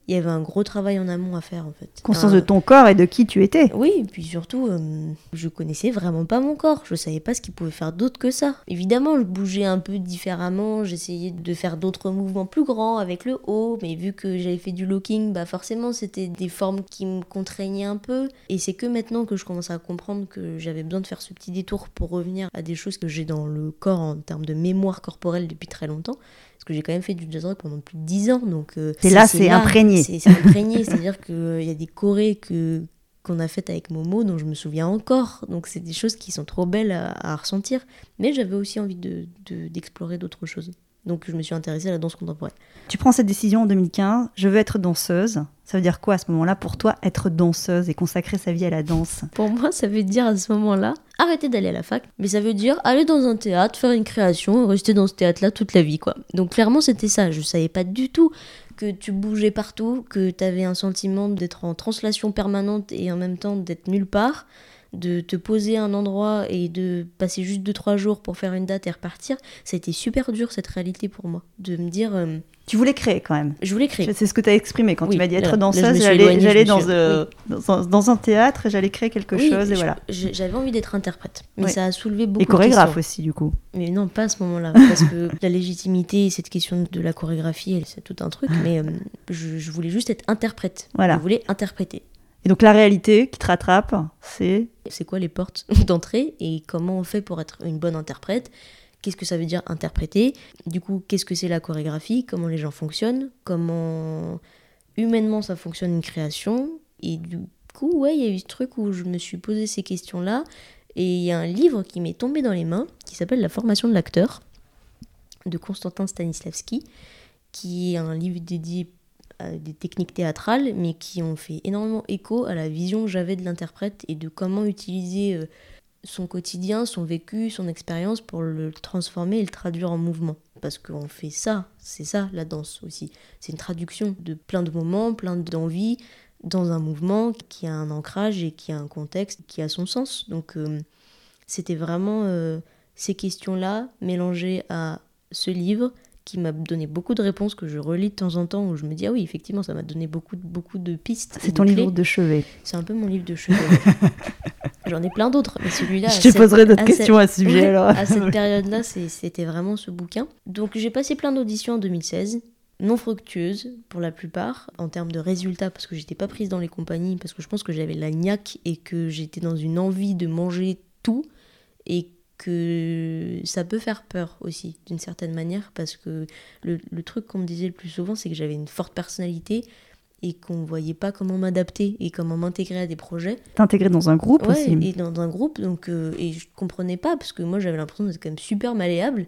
il 0.07 0.15
y 0.15 0.17
avait 0.17 0.29
un 0.29 0.41
gros 0.41 0.63
travail 0.63 0.99
en 0.99 1.07
amont 1.07 1.35
à 1.35 1.41
faire 1.41 1.65
en 1.65 1.71
fait. 1.71 2.01
Conscience 2.03 2.33
de 2.33 2.39
ton 2.39 2.59
corps 2.59 2.87
et 2.87 2.95
de 2.95 3.05
qui 3.05 3.25
tu 3.25 3.43
étais. 3.43 3.71
Oui, 3.73 3.91
et 3.97 4.03
puis 4.03 4.23
surtout, 4.23 4.67
euh, 4.67 5.13
je 5.31 5.47
connaissais 5.47 5.91
vraiment 5.91 6.25
pas 6.25 6.41
mon 6.41 6.55
corps. 6.55 6.83
Je 6.85 6.95
savais 6.95 7.21
pas 7.21 7.33
ce 7.33 7.41
qu'il 7.41 7.53
pouvait 7.53 7.71
faire 7.71 7.93
d'autre 7.93 8.19
que 8.19 8.29
ça. 8.29 8.55
Évidemment, 8.67 9.17
je 9.17 9.23
bougeais 9.23 9.63
un 9.63 9.79
peu 9.79 9.99
différemment. 9.99 10.83
J'essayais 10.83 11.31
de 11.31 11.53
faire 11.53 11.77
d'autres 11.77 12.11
mouvements 12.11 12.45
plus 12.45 12.65
grands 12.65 12.97
avec 12.97 13.23
le 13.23 13.37
haut, 13.47 13.79
mais 13.81 13.95
vu 13.95 14.11
que 14.11 14.37
j'avais 14.37 14.57
fait 14.57 14.73
du 14.73 14.85
locking, 14.85 15.31
bah 15.31 15.45
forcément, 15.45 15.93
c'était 15.93 16.27
des 16.27 16.49
formes 16.49 16.83
qui 16.83 17.05
me 17.05 17.21
contraignaient 17.23 17.85
un 17.85 17.97
peu. 17.97 18.27
Et 18.49 18.57
c'est 18.57 18.73
que 18.73 18.85
maintenant 18.85 19.23
que 19.25 19.37
je 19.37 19.45
commence 19.45 19.71
à 19.71 19.77
comprendre 19.77 20.27
que 20.27 20.59
j'avais 20.59 20.83
besoin 20.83 21.01
de 21.01 21.07
faire 21.07 21.21
ce 21.21 21.33
petit 21.33 21.51
détour 21.51 21.87
pour 21.87 22.09
revenir 22.09 22.49
à 22.53 22.61
des 22.61 22.75
choses 22.75 22.97
que 22.97 23.07
j'ai 23.07 23.25
dans 23.25 23.45
le 23.45 23.71
corps 23.71 23.99
en 23.99 24.15
termes 24.15 24.45
de 24.45 24.53
mémoire 24.53 25.01
corporelle 25.01 25.47
depuis 25.47 25.67
très 25.67 25.87
longtemps 25.87 26.17
parce 26.63 26.69
que 26.69 26.73
j'ai 26.75 26.81
quand 26.81 26.93
même 26.93 27.01
fait 27.01 27.13
du 27.13 27.27
jazz 27.29 27.43
rock 27.43 27.57
pendant 27.57 27.81
plus 27.81 27.97
de 27.97 28.05
10 28.05 28.31
ans. 28.31 28.39
Donc, 28.39 28.77
euh, 28.77 28.93
et 29.03 29.09
là, 29.09 29.27
c'est 29.27 29.49
imprégné. 29.49 30.01
C'est 30.01 30.25
imprégné, 30.29 30.83
c'est-à-dire 30.85 31.19
qu'il 31.19 31.35
euh, 31.35 31.61
y 31.61 31.69
a 31.69 31.73
des 31.73 31.87
chorés 31.87 32.35
que 32.35 32.83
qu'on 33.21 33.39
a 33.39 33.49
faites 33.49 33.69
avec 33.69 33.89
Momo 33.89 34.23
dont 34.23 34.37
je 34.37 34.45
me 34.45 34.53
souviens 34.53 34.87
encore. 34.87 35.45
Donc 35.49 35.67
c'est 35.67 35.79
des 35.79 35.93
choses 35.93 36.15
qui 36.15 36.31
sont 36.31 36.43
trop 36.45 36.65
belles 36.65 36.91
à, 36.91 37.35
ressentir. 37.35 37.85
Mais 38.19 38.33
j'avais 38.33 38.55
aussi 38.55 38.79
envie 38.81 38.95
d'explorer 38.95 40.17
de, 40.17 40.21
d'autres 40.21 40.45
choses. 40.45 40.71
Donc 41.05 41.25
je 41.27 41.33
me 41.33 41.41
suis 41.41 41.53
intéressée 41.53 41.89
à 41.89 41.91
la 41.91 41.97
danse 41.97 42.15
contemporaine. 42.15 42.53
Tu 42.87 42.97
prends 42.97 43.11
cette 43.11 43.25
décision 43.25 43.63
en 43.63 43.65
2015, 43.65 44.29
je 44.35 44.47
veux 44.47 44.57
être 44.57 44.79
danseuse. 44.79 45.43
Ça 45.65 45.77
veut 45.77 45.81
dire 45.81 46.01
quoi 46.01 46.15
à 46.15 46.17
ce 46.17 46.29
moment-là 46.31 46.55
pour 46.55 46.77
toi 46.77 46.95
être 47.03 47.29
danseuse 47.29 47.89
et 47.89 47.93
consacrer 47.93 48.37
sa 48.37 48.51
vie 48.51 48.65
à 48.65 48.69
la 48.69 48.83
danse? 48.83 49.21
Pour 49.33 49.49
moi, 49.49 49.71
ça 49.71 49.87
veut 49.87 50.03
dire 50.03 50.25
à 50.25 50.35
ce 50.35 50.51
moment-là 50.51 50.93
arrêter 51.17 51.47
d'aller 51.47 51.69
à 51.69 51.73
la 51.73 51.83
fac, 51.83 52.03
mais 52.19 52.27
ça 52.27 52.41
veut 52.41 52.53
dire 52.53 52.79
aller 52.83 53.05
dans 53.05 53.25
un 53.25 53.35
théâtre, 53.35 53.79
faire 53.79 53.91
une 53.91 54.03
création 54.03 54.67
rester 54.67 54.93
dans 54.93 55.07
ce 55.07 55.13
théâtre-là 55.13 55.51
toute 55.51 55.73
la 55.73 55.81
vie 55.81 55.99
quoi. 55.99 56.15
Donc 56.33 56.51
clairement, 56.51 56.81
c'était 56.81 57.07
ça, 57.07 57.31
je 57.31 57.41
savais 57.41 57.69
pas 57.69 57.83
du 57.83 58.09
tout 58.09 58.31
que 58.75 58.91
tu 58.91 59.11
bougeais 59.11 59.51
partout, 59.51 60.05
que 60.09 60.31
tu 60.31 60.43
avais 60.43 60.63
un 60.63 60.73
sentiment 60.73 61.29
d'être 61.29 61.65
en 61.65 61.75
translation 61.75 62.31
permanente 62.31 62.91
et 62.91 63.11
en 63.11 63.17
même 63.17 63.37
temps 63.37 63.55
d'être 63.55 63.87
nulle 63.87 64.07
part 64.07 64.45
de 64.93 65.21
te 65.21 65.35
poser 65.35 65.77
à 65.77 65.83
un 65.83 65.93
endroit 65.93 66.45
et 66.49 66.69
de 66.69 67.05
passer 67.17 67.43
juste 67.43 67.61
2-3 67.61 67.97
jours 67.97 68.21
pour 68.21 68.37
faire 68.37 68.53
une 68.53 68.65
date 68.65 68.87
et 68.87 68.91
repartir, 68.91 69.37
ça 69.63 69.75
a 69.75 69.77
été 69.77 69.91
super 69.91 70.31
dur 70.31 70.51
cette 70.51 70.67
réalité 70.67 71.09
pour 71.09 71.27
moi. 71.27 71.43
De 71.59 71.77
me 71.77 71.89
dire. 71.89 72.15
Euh, 72.15 72.37
tu 72.65 72.77
voulais 72.77 72.93
créer 72.93 73.19
quand 73.19 73.35
même. 73.35 73.55
Je 73.61 73.73
voulais 73.73 73.89
créer. 73.89 74.13
C'est 74.13 74.25
ce 74.25 74.33
que 74.33 74.39
tu 74.39 74.49
as 74.49 74.53
exprimé 74.53 74.95
quand 74.95 75.07
tu 75.07 75.17
m'as 75.17 75.27
dit 75.27 75.35
être 75.35 75.57
danseuse. 75.57 76.01
J'allais 76.01 76.63
dans, 76.63 76.79
euh, 76.87 77.25
dans, 77.49 77.85
dans, 77.85 78.09
un 78.09 78.15
théâtre 78.15 78.67
et 78.67 78.69
j'allais 78.69 78.89
créer 78.89 79.09
quelque 79.09 79.37
chose 79.37 79.71
et 79.71 79.75
voilà. 79.75 79.97
J'avais 80.07 80.53
envie 80.53 80.71
d'être 80.71 80.95
interprète, 80.95 81.43
mais 81.57 81.67
ça 81.67 81.85
a 81.85 81.91
soulevé 81.91 82.25
beaucoup. 82.25 82.43
Et 82.43 82.45
chorégraphe 82.45 82.95
aussi 82.95 83.21
du 83.21 83.33
coup. 83.33 83.53
Mais 83.75 83.89
non, 83.89 84.07
pas 84.07 84.23
à 84.23 84.29
ce 84.29 84.41
moment-là, 84.43 84.71
parce 84.71 85.03
que 85.03 85.29
la 85.41 85.49
légitimité, 85.49 86.29
cette 86.29 86.49
question 86.49 86.85
de 86.89 87.01
la 87.01 87.11
chorégraphie, 87.11 87.83
c'est 87.85 88.01
tout 88.01 88.15
un 88.21 88.29
truc. 88.29 88.49
Mais 88.63 88.79
euh, 88.79 88.83
je, 89.29 89.57
je, 89.57 89.71
voulais 89.71 89.89
juste 89.89 90.09
être 90.09 90.23
interprète. 90.27 90.89
Voilà. 90.95 91.15
Je 91.15 91.19
voulais 91.19 91.43
interpréter. 91.47 92.03
Et 92.45 92.49
donc 92.49 92.61
la 92.61 92.73
réalité 92.73 93.29
qui 93.29 93.39
te 93.39 93.47
rattrape, 93.47 93.95
c'est... 94.21 94.67
C'est 94.89 95.05
quoi 95.05 95.19
les 95.19 95.29
portes 95.29 95.65
d'entrée 95.87 96.35
et 96.39 96.61
comment 96.67 96.99
on 96.99 97.03
fait 97.03 97.21
pour 97.21 97.39
être 97.39 97.57
une 97.63 97.79
bonne 97.79 97.95
interprète? 97.95 98.51
Qu'est-ce 99.01 99.17
que 99.17 99.25
ça 99.25 99.37
veut 99.37 99.45
dire 99.45 99.61
interpréter? 99.67 100.33
Du 100.65 100.81
coup, 100.81 101.03
qu'est-ce 101.07 101.25
que 101.25 101.35
c'est 101.35 101.47
la 101.47 101.59
chorégraphie? 101.59 102.25
Comment 102.25 102.47
les 102.47 102.57
gens 102.57 102.71
fonctionnent? 102.71 103.31
Comment 103.43 104.39
humainement 104.97 105.41
ça 105.41 105.55
fonctionne 105.55 105.93
une 105.95 106.01
création? 106.01 106.79
Et 107.01 107.17
du 107.17 107.39
coup, 107.73 107.91
ouais, 107.99 108.15
il 108.15 108.23
y 108.23 108.27
a 108.27 108.29
eu 108.29 108.39
ce 108.39 108.45
truc 108.45 108.77
où 108.77 108.91
je 108.91 109.03
me 109.03 109.17
suis 109.17 109.37
posé 109.37 109.67
ces 109.67 109.83
questions-là. 109.83 110.43
Et 110.95 111.17
il 111.17 111.23
y 111.23 111.31
a 111.31 111.39
un 111.39 111.47
livre 111.47 111.83
qui 111.83 111.99
m'est 111.99 112.17
tombé 112.17 112.41
dans 112.41 112.51
les 112.51 112.65
mains 112.65 112.87
qui 113.05 113.15
s'appelle 113.15 113.41
La 113.41 113.49
formation 113.49 113.87
de 113.87 113.93
l'acteur 113.93 114.41
de 115.45 115.57
Konstantin 115.57 116.07
Stanislavski, 116.07 116.83
qui 117.51 117.93
est 117.93 117.97
un 117.97 118.15
livre 118.15 118.39
dédié 118.39 118.89
des 119.51 119.73
techniques 119.73 120.13
théâtrales, 120.13 120.73
mais 120.75 120.93
qui 120.93 121.21
ont 121.21 121.35
fait 121.35 121.61
énormément 121.63 122.03
écho 122.07 122.45
à 122.45 122.55
la 122.55 122.69
vision 122.69 123.03
que 123.03 123.09
j'avais 123.09 123.35
de 123.35 123.43
l'interprète 123.43 124.03
et 124.07 124.15
de 124.15 124.29
comment 124.29 124.65
utiliser 124.65 125.35
euh, 125.35 125.45
son 126.03 126.27
quotidien, 126.27 126.85
son 126.85 127.03
vécu, 127.03 127.49
son 127.49 127.67
expérience 127.67 128.21
pour 128.21 128.41
le 128.41 128.71
transformer 128.71 129.37
et 129.37 129.41
le 129.41 129.49
traduire 129.49 129.91
en 129.91 129.97
mouvement. 129.97 130.35
Parce 130.61 130.77
qu'on 130.77 131.07
fait 131.07 131.29
ça, 131.29 131.67
c'est 131.77 132.05
ça 132.05 132.29
la 132.33 132.45
danse 132.45 132.81
aussi. 132.83 133.11
C'est 133.39 133.51
une 133.51 133.57
traduction 133.57 134.15
de 134.19 134.33
plein 134.33 134.63
de 134.63 134.71
moments, 134.71 135.13
plein 135.13 135.35
d'envies 135.35 135.97
dans 136.43 136.71
un 136.71 136.79
mouvement 136.79 137.31
qui 137.31 137.67
a 137.67 137.73
un 137.73 137.89
ancrage 137.89 138.43
et 138.43 138.51
qui 138.51 138.71
a 138.71 138.77
un 138.77 138.87
contexte, 138.87 139.41
qui 139.47 139.61
a 139.61 139.69
son 139.69 139.85
sens. 139.85 140.29
Donc 140.29 140.57
euh, 140.57 140.79
c'était 141.47 141.75
vraiment 141.75 142.23
euh, 142.25 142.59
ces 142.95 143.15
questions-là 143.15 143.89
mélangées 144.01 144.63
à 144.69 144.99
ce 145.31 145.51
livre 145.51 145.93
qui 146.25 146.39
m'a 146.39 146.51
donné 146.51 146.87
beaucoup 146.87 147.15
de 147.15 147.21
réponses 147.21 147.55
que 147.55 147.67
je 147.67 147.79
relis 147.79 148.09
de 148.09 148.15
temps 148.15 148.35
en 148.35 148.45
temps 148.45 148.67
où 148.67 148.75
je 148.75 148.85
me 148.85 148.93
dis 148.93 149.07
ah 149.07 149.11
oui 149.11 149.23
effectivement 149.23 149.63
ça 149.63 149.73
m'a 149.73 149.83
donné 149.83 150.07
beaucoup 150.07 150.35
beaucoup 150.37 150.77
de 150.77 150.95
pistes. 150.95 151.37
C'est 151.41 151.53
ton 151.53 151.63
livre 151.63 151.91
de 151.91 152.03
chevet. 152.03 152.45
C'est 152.63 152.77
un 152.77 152.83
peu 152.83 152.93
mon 152.93 153.07
livre 153.07 153.25
de 153.25 153.35
chevet. 153.35 153.57
J'en 154.85 155.01
ai 155.01 155.09
plein 155.09 155.29
d'autres, 155.29 155.57
mais 155.63 155.69
celui-là. 155.69 156.09
Je 156.09 156.29
te 156.29 156.37
poserai 156.37 156.65
d'autres 156.65 156.83
questions 156.83 157.17
à 157.17 157.27
ce 157.27 157.41
sujet 157.41 157.67
alors. 157.67 157.87
à 157.87 158.05
cette 158.05 158.29
période-là, 158.31 158.83
c'était 158.83 159.45
vraiment 159.45 159.77
ce 159.77 159.91
bouquin. 159.91 160.27
Donc 160.45 160.71
j'ai 160.75 160.89
passé 160.89 161.15
plein 161.15 161.31
d'auditions 161.31 161.75
en 161.75 161.77
2016, 161.77 162.41
non 162.79 162.97
fructueuses 162.97 163.71
pour 163.89 164.01
la 164.01 164.11
plupart 164.11 164.69
en 164.77 164.89
termes 164.89 165.11
de 165.11 165.19
résultats 165.19 165.71
parce 165.71 165.87
que 165.87 165.95
j'étais 165.95 166.15
pas 166.15 166.27
prise 166.27 166.49
dans 166.49 166.59
les 166.59 166.67
compagnies 166.67 167.15
parce 167.17 167.33
que 167.33 167.41
je 167.41 167.47
pense 167.47 167.63
que 167.63 167.71
j'avais 167.71 167.93
la 167.93 168.11
niaque 168.11 168.57
et 168.65 168.75
que 168.75 169.09
j'étais 169.09 169.41
dans 169.41 169.55
une 169.55 169.79
envie 169.79 170.15
de 170.15 170.27
manger 170.27 170.79
tout 171.01 171.23
et 171.85 172.09
que 172.37 173.39
ça 173.43 173.63
peut 173.63 173.79
faire 173.79 174.03
peur 174.03 174.37
aussi, 174.41 174.77
d'une 174.85 174.99
certaine 174.99 175.33
manière, 175.33 175.71
parce 175.73 175.97
que 175.97 176.25
le, 176.63 176.79
truc 177.03 177.27
qu'on 177.27 177.39
me 177.39 177.45
disait 177.45 177.67
le 177.67 177.73
plus 177.73 177.89
souvent, 177.89 178.15
c'est 178.15 178.29
que 178.29 178.35
j'avais 178.35 178.53
une 178.53 178.67
forte 178.67 178.93
personnalité 178.93 179.65
et 180.21 180.33
qu'on 180.33 180.63
voyait 180.63 180.93
pas 180.93 181.11
comment 181.11 181.37
m'adapter 181.37 181.97
et 181.99 182.09
comment 182.09 182.37
m'intégrer 182.37 182.79
à 182.79 182.87
des 182.87 182.95
projets. 182.95 183.37
T'intégrer 183.55 183.89
dans 183.89 184.09
un 184.09 184.15
groupe 184.15 184.47
ouais, 184.47 184.51
aussi. 184.51 184.77
et 184.81 184.93
dans 184.93 185.19
un 185.19 185.27
groupe, 185.27 185.59
donc, 185.59 185.89
euh, 185.89 186.13
et 186.17 186.31
je 186.33 186.47
comprenais 186.55 186.97
pas, 186.97 187.17
parce 187.17 187.33
que 187.33 187.43
moi 187.43 187.59
j'avais 187.59 187.77
l'impression 187.77 188.05
d'être 188.05 188.21
quand 188.21 188.29
même 188.29 188.39
super 188.39 188.73
malléable, 188.73 189.27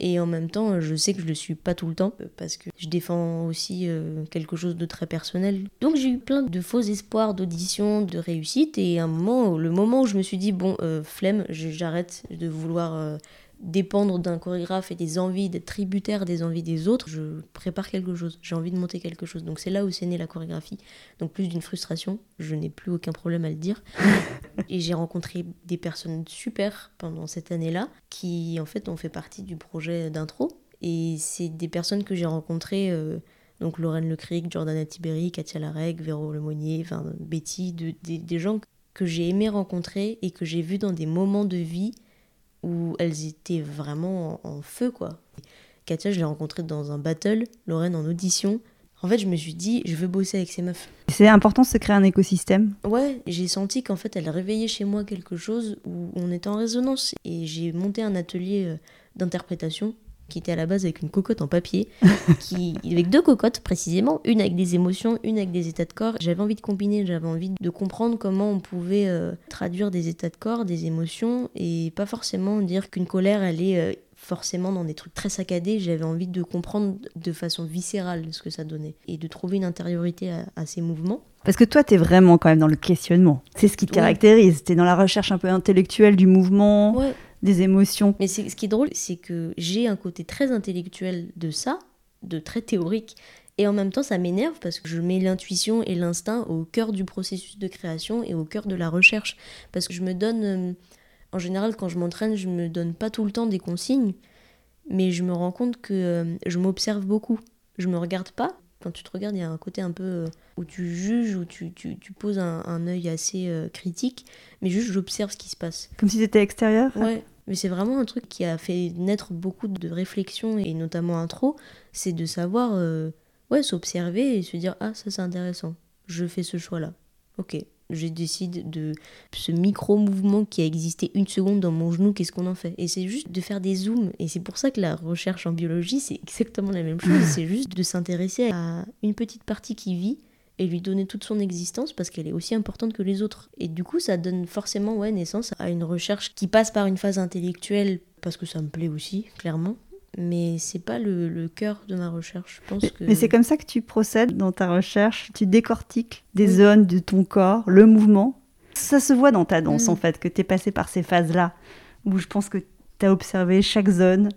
et 0.00 0.18
en 0.18 0.26
même 0.26 0.50
temps, 0.50 0.80
je 0.80 0.94
sais 0.94 1.14
que 1.14 1.20
je 1.20 1.26
le 1.26 1.34
suis 1.34 1.54
pas 1.54 1.74
tout 1.74 1.86
le 1.86 1.94
temps 1.94 2.12
parce 2.36 2.56
que 2.56 2.70
je 2.76 2.88
défends 2.88 3.46
aussi 3.46 3.86
euh, 3.88 4.24
quelque 4.30 4.56
chose 4.56 4.76
de 4.76 4.86
très 4.86 5.06
personnel. 5.06 5.64
Donc 5.80 5.96
j'ai 5.96 6.08
eu 6.08 6.18
plein 6.18 6.42
de 6.42 6.60
faux 6.60 6.80
espoirs 6.80 7.34
d'audition, 7.34 8.02
de 8.02 8.18
réussite. 8.18 8.78
Et 8.78 8.98
à 8.98 9.04
un 9.04 9.06
moment, 9.06 9.58
le 9.58 9.70
moment 9.70 10.02
où 10.02 10.06
je 10.06 10.16
me 10.16 10.22
suis 10.22 10.38
dit, 10.38 10.52
bon, 10.52 10.76
euh, 10.80 11.02
flemme, 11.02 11.44
j'arrête 11.50 12.22
de 12.30 12.48
vouloir 12.48 12.94
euh, 12.94 13.18
dépendre 13.60 14.18
d'un 14.18 14.38
chorégraphe 14.38 14.90
et 14.90 14.94
des 14.94 15.18
envies, 15.18 15.50
d'être 15.50 15.66
tributaire 15.66 16.24
des 16.24 16.42
envies 16.42 16.62
des 16.62 16.88
autres, 16.88 17.08
je 17.08 17.40
prépare 17.52 17.88
quelque 17.88 18.14
chose, 18.14 18.38
j'ai 18.42 18.54
envie 18.54 18.70
de 18.70 18.78
monter 18.78 19.00
quelque 19.00 19.26
chose. 19.26 19.44
Donc 19.44 19.60
c'est 19.60 19.70
là 19.70 19.84
où 19.84 19.90
c'est 19.90 20.06
né 20.06 20.16
la 20.16 20.26
chorégraphie. 20.26 20.78
Donc 21.18 21.32
plus 21.32 21.48
d'une 21.48 21.60
frustration, 21.60 22.18
je 22.38 22.54
n'ai 22.54 22.70
plus 22.70 22.90
aucun 22.90 23.12
problème 23.12 23.44
à 23.44 23.50
le 23.50 23.56
dire. 23.56 23.82
et 24.68 24.80
j'ai 24.80 24.94
rencontré 24.94 25.44
des 25.66 25.76
personnes 25.76 26.24
super 26.26 26.90
pendant 26.98 27.26
cette 27.26 27.52
année-là 27.52 27.88
qui 28.08 28.58
en 28.60 28.66
fait 28.66 28.88
ont 28.88 28.96
fait 28.96 29.10
partie 29.10 29.42
du 29.42 29.56
projet 29.56 30.10
d'intro. 30.10 30.50
Et 30.80 31.16
c'est 31.18 31.50
des 31.50 31.68
personnes 31.68 32.04
que 32.04 32.14
j'ai 32.14 32.26
rencontrées 32.26 32.90
euh, 32.90 33.18
Donc 33.60 33.78
Lorraine 33.78 34.08
Lecric, 34.08 34.50
Jordana 34.50 34.86
Tiberi, 34.86 35.30
Katia 35.30 35.60
Lareg, 35.60 36.00
Véro 36.00 36.32
Lemonnier, 36.32 36.80
enfin 36.82 37.04
Betty, 37.20 37.74
des 37.74 38.38
gens 38.38 38.60
que 38.94 39.04
j'ai 39.04 39.28
aimé 39.28 39.50
rencontrer 39.50 40.18
et 40.22 40.30
que 40.30 40.46
j'ai 40.46 40.62
vu 40.62 40.78
dans 40.78 40.92
des 40.92 41.06
moments 41.06 41.44
de 41.44 41.58
vie 41.58 41.92
où 42.62 42.96
elles 42.98 43.26
étaient 43.26 43.60
vraiment 43.60 44.40
en, 44.44 44.62
feu, 44.62 44.90
quoi. 44.90 45.18
Katia, 45.86 46.12
je 46.12 46.18
l'ai 46.18 46.24
rencontrée 46.24 46.62
dans 46.62 46.92
un 46.92 46.98
battle, 46.98 47.44
Lorraine 47.66 47.96
en 47.96 48.04
audition. 48.04 48.60
En 49.02 49.08
fait, 49.08 49.18
je 49.18 49.26
me 49.26 49.36
suis 49.36 49.54
dit, 49.54 49.82
je 49.86 49.96
veux 49.96 50.06
bosser 50.06 50.36
avec 50.36 50.52
ces 50.52 50.60
meufs. 50.60 50.88
C'est 51.08 51.26
important 51.26 51.62
de 51.62 51.66
se 51.66 51.78
créer 51.78 51.96
un 51.96 52.02
écosystème. 52.02 52.74
Ouais, 52.84 53.22
j'ai 53.26 53.48
senti 53.48 53.82
qu'en 53.82 53.96
fait, 53.96 54.14
elle 54.14 54.28
réveillait 54.28 54.68
chez 54.68 54.84
moi 54.84 55.04
quelque 55.04 55.36
chose 55.36 55.78
où 55.86 56.10
on 56.14 56.30
était 56.30 56.48
en 56.48 56.56
résonance. 56.56 57.14
Et 57.24 57.46
j'ai 57.46 57.72
monté 57.72 58.02
un 58.02 58.14
atelier 58.14 58.66
euh, 58.66 58.76
d'interprétation 59.16 59.94
qui 60.30 60.38
était 60.38 60.52
à 60.52 60.56
la 60.56 60.64
base 60.64 60.84
avec 60.84 61.02
une 61.02 61.10
cocotte 61.10 61.42
en 61.42 61.48
papier, 61.48 61.88
qui, 62.40 62.74
avec 62.90 63.10
deux 63.10 63.20
cocottes 63.20 63.60
précisément, 63.60 64.20
une 64.24 64.40
avec 64.40 64.56
des 64.56 64.74
émotions, 64.74 65.18
une 65.22 65.36
avec 65.36 65.52
des 65.52 65.68
états 65.68 65.84
de 65.84 65.92
corps. 65.92 66.14
J'avais 66.20 66.40
envie 66.40 66.54
de 66.54 66.62
combiner, 66.62 67.04
j'avais 67.04 67.28
envie 67.28 67.50
de 67.60 67.70
comprendre 67.70 68.16
comment 68.16 68.50
on 68.50 68.60
pouvait 68.60 69.08
euh, 69.08 69.32
traduire 69.50 69.90
des 69.90 70.08
états 70.08 70.30
de 70.30 70.36
corps, 70.36 70.64
des 70.64 70.86
émotions, 70.86 71.50
et 71.54 71.92
pas 71.94 72.06
forcément 72.06 72.60
dire 72.60 72.88
qu'une 72.88 73.06
colère, 73.06 73.42
elle 73.42 73.60
est 73.60 73.78
euh, 73.78 73.92
forcément 74.16 74.72
dans 74.72 74.84
des 74.84 74.94
trucs 74.94 75.14
très 75.14 75.28
saccadés. 75.28 75.80
J'avais 75.80 76.04
envie 76.04 76.26
de 76.26 76.42
comprendre 76.42 76.96
de 77.16 77.32
façon 77.32 77.64
viscérale 77.64 78.24
ce 78.30 78.42
que 78.42 78.50
ça 78.50 78.64
donnait, 78.64 78.94
et 79.08 79.18
de 79.18 79.26
trouver 79.26 79.56
une 79.56 79.64
intériorité 79.64 80.32
à, 80.56 80.66
ces 80.66 80.80
mouvements. 80.80 81.20
Parce 81.44 81.56
que 81.56 81.64
toi, 81.64 81.82
tu 81.82 81.94
es 81.94 81.96
vraiment 81.96 82.36
quand 82.36 82.50
même 82.50 82.58
dans 82.58 82.66
le 82.66 82.76
questionnement. 82.76 83.42
C'est 83.56 83.68
ce 83.68 83.76
qui 83.78 83.86
te 83.86 83.92
caractérise. 83.92 84.62
Tu 84.62 84.72
es 84.72 84.74
dans 84.76 84.84
la 84.84 84.94
recherche 84.94 85.32
un 85.32 85.38
peu 85.38 85.48
intellectuelle 85.48 86.14
du 86.14 86.26
mouvement. 86.26 86.94
Ouais 86.94 87.14
des 87.42 87.62
émotions. 87.62 88.14
Mais 88.20 88.28
ce 88.28 88.54
qui 88.54 88.64
est 88.66 88.68
drôle, 88.68 88.90
c'est 88.92 89.16
que 89.16 89.54
j'ai 89.56 89.86
un 89.86 89.96
côté 89.96 90.24
très 90.24 90.52
intellectuel 90.52 91.28
de 91.36 91.50
ça, 91.50 91.78
de 92.22 92.38
très 92.38 92.62
théorique, 92.62 93.16
et 93.58 93.66
en 93.66 93.72
même 93.72 93.92
temps 93.92 94.02
ça 94.02 94.18
m'énerve 94.18 94.58
parce 94.60 94.80
que 94.80 94.88
je 94.88 95.00
mets 95.00 95.20
l'intuition 95.20 95.82
et 95.82 95.94
l'instinct 95.94 96.42
au 96.48 96.64
cœur 96.64 96.92
du 96.92 97.04
processus 97.04 97.58
de 97.58 97.68
création 97.68 98.22
et 98.22 98.34
au 98.34 98.44
cœur 98.44 98.66
de 98.66 98.74
la 98.74 98.88
recherche. 98.88 99.36
Parce 99.72 99.86
que 99.86 99.94
je 99.94 100.02
me 100.02 100.14
donne, 100.14 100.44
euh, 100.44 100.72
en 101.32 101.38
général 101.38 101.76
quand 101.76 101.88
je 101.88 101.98
m'entraîne, 101.98 102.36
je 102.36 102.48
me 102.48 102.68
donne 102.68 102.94
pas 102.94 103.10
tout 103.10 103.24
le 103.24 103.32
temps 103.32 103.46
des 103.46 103.58
consignes, 103.58 104.14
mais 104.88 105.10
je 105.12 105.22
me 105.22 105.32
rends 105.32 105.52
compte 105.52 105.80
que 105.80 105.94
euh, 105.94 106.36
je 106.46 106.58
m'observe 106.58 107.04
beaucoup. 107.04 107.40
Je 107.78 107.88
me 107.88 107.98
regarde 107.98 108.30
pas. 108.30 108.59
Quand 108.82 108.90
tu 108.90 109.02
te 109.02 109.10
regardes, 109.10 109.36
il 109.36 109.40
y 109.40 109.42
a 109.42 109.50
un 109.50 109.58
côté 109.58 109.82
un 109.82 109.90
peu 109.92 110.02
euh, 110.02 110.26
où 110.56 110.64
tu 110.64 110.94
juges, 110.94 111.36
où 111.36 111.44
tu, 111.44 111.72
tu, 111.72 111.98
tu 111.98 112.12
poses 112.12 112.38
un, 112.38 112.62
un 112.66 112.86
œil 112.86 113.08
assez 113.08 113.50
critique, 113.72 114.26
mais 114.62 114.70
juste 114.70 114.90
j'observe 114.90 115.30
ce 115.30 115.36
qui 115.36 115.48
se 115.48 115.56
passe. 115.56 115.90
Comme 115.98 116.08
si 116.08 116.18
c'était 116.18 116.42
extérieur 116.42 116.96
Ouais, 116.96 117.22
mais 117.46 117.54
c'est 117.54 117.68
vraiment 117.68 117.98
un 117.98 118.04
truc 118.04 118.28
qui 118.28 118.44
a 118.44 118.56
fait 118.58 118.92
naître 118.96 119.32
beaucoup 119.32 119.68
de 119.68 119.88
réflexions, 119.90 120.56
et 120.58 120.72
notamment 120.74 121.18
intro, 121.18 121.56
c'est 121.92 122.12
de 122.12 122.24
savoir 122.24 122.70
euh, 122.74 123.10
ouais, 123.50 123.62
s'observer 123.62 124.38
et 124.38 124.42
se 124.42 124.56
dire 124.56 124.76
Ah, 124.80 124.94
ça 124.94 125.10
c'est 125.10 125.22
intéressant, 125.22 125.74
je 126.06 126.26
fais 126.26 126.42
ce 126.42 126.56
choix-là. 126.56 126.94
Ok, 127.38 127.56
je 127.90 128.06
décide 128.06 128.70
de 128.70 128.92
ce 129.32 129.52
micro-mouvement 129.52 130.44
qui 130.44 130.62
a 130.62 130.64
existé 130.64 131.10
une 131.14 131.26
seconde 131.26 131.60
dans 131.60 131.70
mon 131.70 131.92
genou, 131.92 132.12
qu'est-ce 132.12 132.32
qu'on 132.32 132.46
en 132.46 132.54
fait? 132.54 132.74
Et 132.78 132.88
c'est 132.88 133.08
juste 133.08 133.30
de 133.30 133.40
faire 133.40 133.60
des 133.60 133.74
zooms. 133.74 134.12
Et 134.18 134.28
c'est 134.28 134.40
pour 134.40 134.58
ça 134.58 134.70
que 134.70 134.80
la 134.80 134.96
recherche 134.96 135.46
en 135.46 135.52
biologie, 135.52 136.00
c'est 136.00 136.20
exactement 136.22 136.70
la 136.70 136.82
même 136.82 137.00
chose. 137.00 137.22
c'est 137.24 137.46
juste 137.46 137.76
de 137.76 137.82
s'intéresser 137.82 138.50
à 138.52 138.84
une 139.02 139.14
petite 139.14 139.44
partie 139.44 139.74
qui 139.74 139.94
vit 139.94 140.18
et 140.58 140.66
lui 140.66 140.82
donner 140.82 141.06
toute 141.06 141.24
son 141.24 141.40
existence 141.40 141.92
parce 141.92 142.10
qu'elle 142.10 142.28
est 142.28 142.32
aussi 142.32 142.54
importante 142.54 142.92
que 142.92 143.02
les 143.02 143.22
autres. 143.22 143.50
Et 143.58 143.66
du 143.66 143.82
coup, 143.82 143.98
ça 143.98 144.16
donne 144.16 144.46
forcément 144.46 144.96
ouais, 144.96 145.10
naissance 145.10 145.52
à 145.58 145.70
une 145.70 145.84
recherche 145.84 146.34
qui 146.34 146.46
passe 146.46 146.70
par 146.70 146.86
une 146.86 146.98
phase 146.98 147.18
intellectuelle 147.18 148.00
parce 148.20 148.36
que 148.36 148.46
ça 148.46 148.60
me 148.60 148.68
plaît 148.68 148.88
aussi, 148.88 149.26
clairement. 149.38 149.76
Mais 150.18 150.56
c'est 150.58 150.84
pas 150.84 150.98
le, 150.98 151.28
le, 151.28 151.48
cœur 151.48 151.82
de 151.88 151.94
ma 151.94 152.08
recherche. 152.08 152.60
Je 152.62 152.68
pense 152.68 152.90
que... 152.90 153.04
Mais 153.04 153.14
c'est 153.14 153.28
comme 153.28 153.42
ça 153.42 153.56
que 153.56 153.64
tu 153.64 153.80
procèdes 153.80 154.36
dans 154.36 154.52
ta 154.52 154.68
recherche. 154.68 155.30
Tu 155.34 155.46
décortiques 155.46 156.24
des 156.34 156.48
zones 156.48 156.84
de 156.86 156.98
ton 156.98 157.24
corps, 157.24 157.62
le 157.68 157.86
mouvement. 157.86 158.40
Ça 158.74 158.98
se 158.98 159.12
voit 159.12 159.30
dans 159.30 159.44
ta 159.44 159.60
danse 159.60 159.86
mm. 159.86 159.90
en 159.90 159.96
fait, 159.96 160.18
que 160.18 160.28
tu 160.28 160.40
es 160.40 160.44
passé 160.44 160.72
par 160.72 160.88
ces 160.88 161.02
phases-là, 161.02 161.54
où 162.04 162.18
je 162.18 162.26
pense 162.26 162.48
que 162.48 162.58
tu 162.98 163.06
as 163.06 163.12
observé 163.12 163.62
chaque 163.62 163.88
zone, 163.88 164.30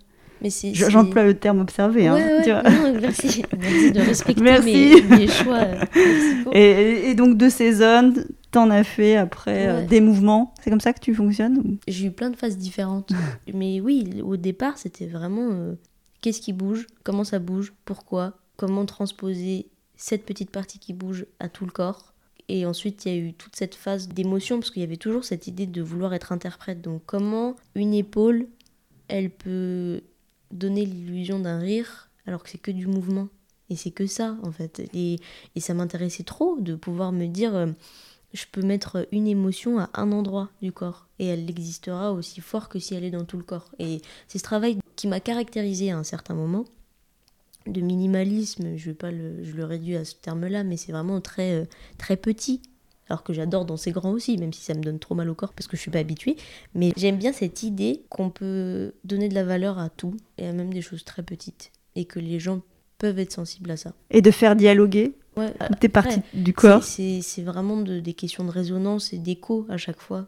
J'emploie 0.73 1.23
le 1.23 1.33
terme 1.36 1.62
observé. 1.62 2.07
Hein, 2.07 2.17
merci. 3.01 3.43
de 3.53 3.99
respecter 4.05 5.01
Mes, 5.03 5.27
choix. 5.27 5.67
Et, 6.53 7.13
donc 7.15 7.38
de 7.38 7.49
ces 7.49 7.73
zones, 7.73 8.25
t'en 8.53 8.69
as 8.69 8.83
fait 8.83 9.17
après 9.17 9.67
euh, 9.67 9.85
des 9.85 9.99
mouvements. 9.99 10.53
C'est 10.61 10.69
comme 10.69 10.79
ça 10.79 10.93
que 10.93 10.99
tu 10.99 11.13
fonctionnes 11.13 11.77
J'ai 11.87 12.07
eu 12.07 12.11
plein 12.11 12.29
de 12.29 12.35
phases 12.35 12.57
différentes. 12.57 13.11
Mais 13.53 13.81
oui, 13.81 14.21
au 14.23 14.37
départ, 14.37 14.77
c'était 14.77 15.07
vraiment 15.07 15.49
euh, 15.51 15.73
qu'est-ce 16.21 16.39
qui 16.39 16.53
bouge, 16.53 16.87
comment 17.03 17.23
ça 17.23 17.39
bouge, 17.39 17.73
pourquoi, 17.83 18.37
comment 18.55 18.85
transposer 18.85 19.67
cette 19.95 20.25
petite 20.25 20.51
partie 20.51 20.79
qui 20.79 20.93
bouge 20.93 21.25
à 21.39 21.49
tout 21.49 21.65
le 21.65 21.71
corps? 21.71 22.13
Et 22.47 22.65
ensuite, 22.65 23.05
il 23.05 23.11
y 23.11 23.15
a 23.15 23.19
eu 23.19 23.33
toute 23.33 23.55
cette 23.55 23.73
phase 23.73 24.07
d'émotion, 24.07 24.59
parce 24.59 24.69
qu'il 24.69 24.81
y 24.81 24.85
avait 24.85 24.97
toujours 24.97 25.25
cette 25.25 25.47
idée 25.47 25.65
de 25.65 25.81
vouloir 25.81 26.13
être 26.13 26.31
interprète. 26.31 26.81
Donc, 26.81 27.01
comment 27.05 27.55
une 27.73 27.93
épaule, 27.93 28.47
elle 29.07 29.31
peut 29.31 30.01
donner 30.51 30.85
l'illusion 30.85 31.39
d'un 31.39 31.57
rire 31.57 32.09
alors 32.27 32.43
que 32.43 32.49
c'est 32.49 32.61
que 32.61 32.71
du 32.71 32.85
mouvement? 32.85 33.29
Et 33.69 33.75
c'est 33.75 33.91
que 33.91 34.05
ça, 34.05 34.37
en 34.43 34.51
fait. 34.51 34.83
Et, 34.93 35.19
et 35.55 35.59
ça 35.59 35.73
m'intéressait 35.73 36.23
trop 36.23 36.59
de 36.59 36.75
pouvoir 36.75 37.11
me 37.11 37.25
dire, 37.25 37.55
euh, 37.55 37.67
je 38.34 38.46
peux 38.52 38.62
mettre 38.62 39.08
une 39.12 39.28
émotion 39.28 39.80
à 39.80 39.89
un 39.93 40.12
endroit 40.12 40.50
du 40.62 40.72
corps. 40.72 41.08
Et 41.19 41.28
elle 41.28 41.50
existera 41.50 42.12
aussi 42.12 42.41
fort 42.41 42.69
que 42.69 42.80
si 42.80 42.96
elle 42.96 43.04
est 43.04 43.12
dans 43.12 43.26
tout 43.26 43.38
le 43.38 43.43
corps. 43.43 43.69
Et 43.80 44.02
c'est 44.28 44.39
ce 44.39 44.43
travail 44.43 44.80
qui 44.96 45.08
m'a 45.08 45.19
caractérisé 45.19 45.91
à 45.91 45.98
un 45.98 46.04
certain 46.04 46.34
moment. 46.34 46.65
De 47.67 47.80
minimalisme, 47.80 48.76
je, 48.76 48.88
vais 48.88 48.96
pas 48.96 49.12
le, 49.12 49.43
je 49.43 49.54
le 49.54 49.63
réduis 49.63 49.96
à 49.96 50.04
ce 50.04 50.15
terme-là, 50.15 50.63
mais 50.63 50.76
c'est 50.76 50.91
vraiment 50.91 51.22
très, 51.22 51.54
euh, 51.54 51.65
très 51.98 52.17
petit 52.17 52.62
alors 53.10 53.24
que 53.24 53.34
j'adore 53.34 53.65
danser 53.65 53.91
grand 53.91 54.12
aussi, 54.12 54.38
même 54.38 54.54
si 54.54 54.62
ça 54.62 54.74
me 54.74 54.82
donne 54.82 55.00
trop 55.00 55.15
mal 55.15 55.30
au 55.30 55.36
corps 55.36 55.54
parce 55.54 55.67
que 55.67 55.76
je 55.76 55.82
suis 55.82 55.91
pas 55.91 56.00
habituée. 56.00 56.38
Mais 56.74 56.93
j'aime 56.98 57.17
bien 57.17 57.34
cette 57.34 57.63
idée 57.63 58.04
qu'on 58.10 58.30
peut 58.30 58.93
donner 59.04 59.30
de 59.30 59.36
la 59.36 59.43
valeur 59.43 59.78
à 59.78 59.89
tout 59.89 60.15
et 60.38 60.48
à 60.48 60.54
même 60.54 60.74
des 60.74 60.82
choses 60.82 61.04
très 61.04 61.24
petites 61.24 61.72
et 61.96 62.06
que 62.06 62.19
les 62.19 62.39
gens 62.39 62.62
peuvent 62.98 63.19
être 63.19 63.34
sensibles 63.34 63.72
à 63.72 63.78
ça. 63.78 63.93
Et 64.10 64.22
de 64.22 64.32
faire 64.32 64.56
dialoguer 64.56 65.13
ouais, 65.38 65.54
tes 65.80 65.89
parties 65.89 66.22
du 66.34 66.54
corps. 66.54 66.84
C'est 66.84 67.22
vraiment 67.43 67.78
des 67.78 68.13
questions 68.13 68.43
de 68.43 68.52
résonance 68.52 69.13
et 69.13 69.17
d'écho 69.17 69.65
à 69.69 69.78
chaque 69.78 70.00
fois. 70.00 70.28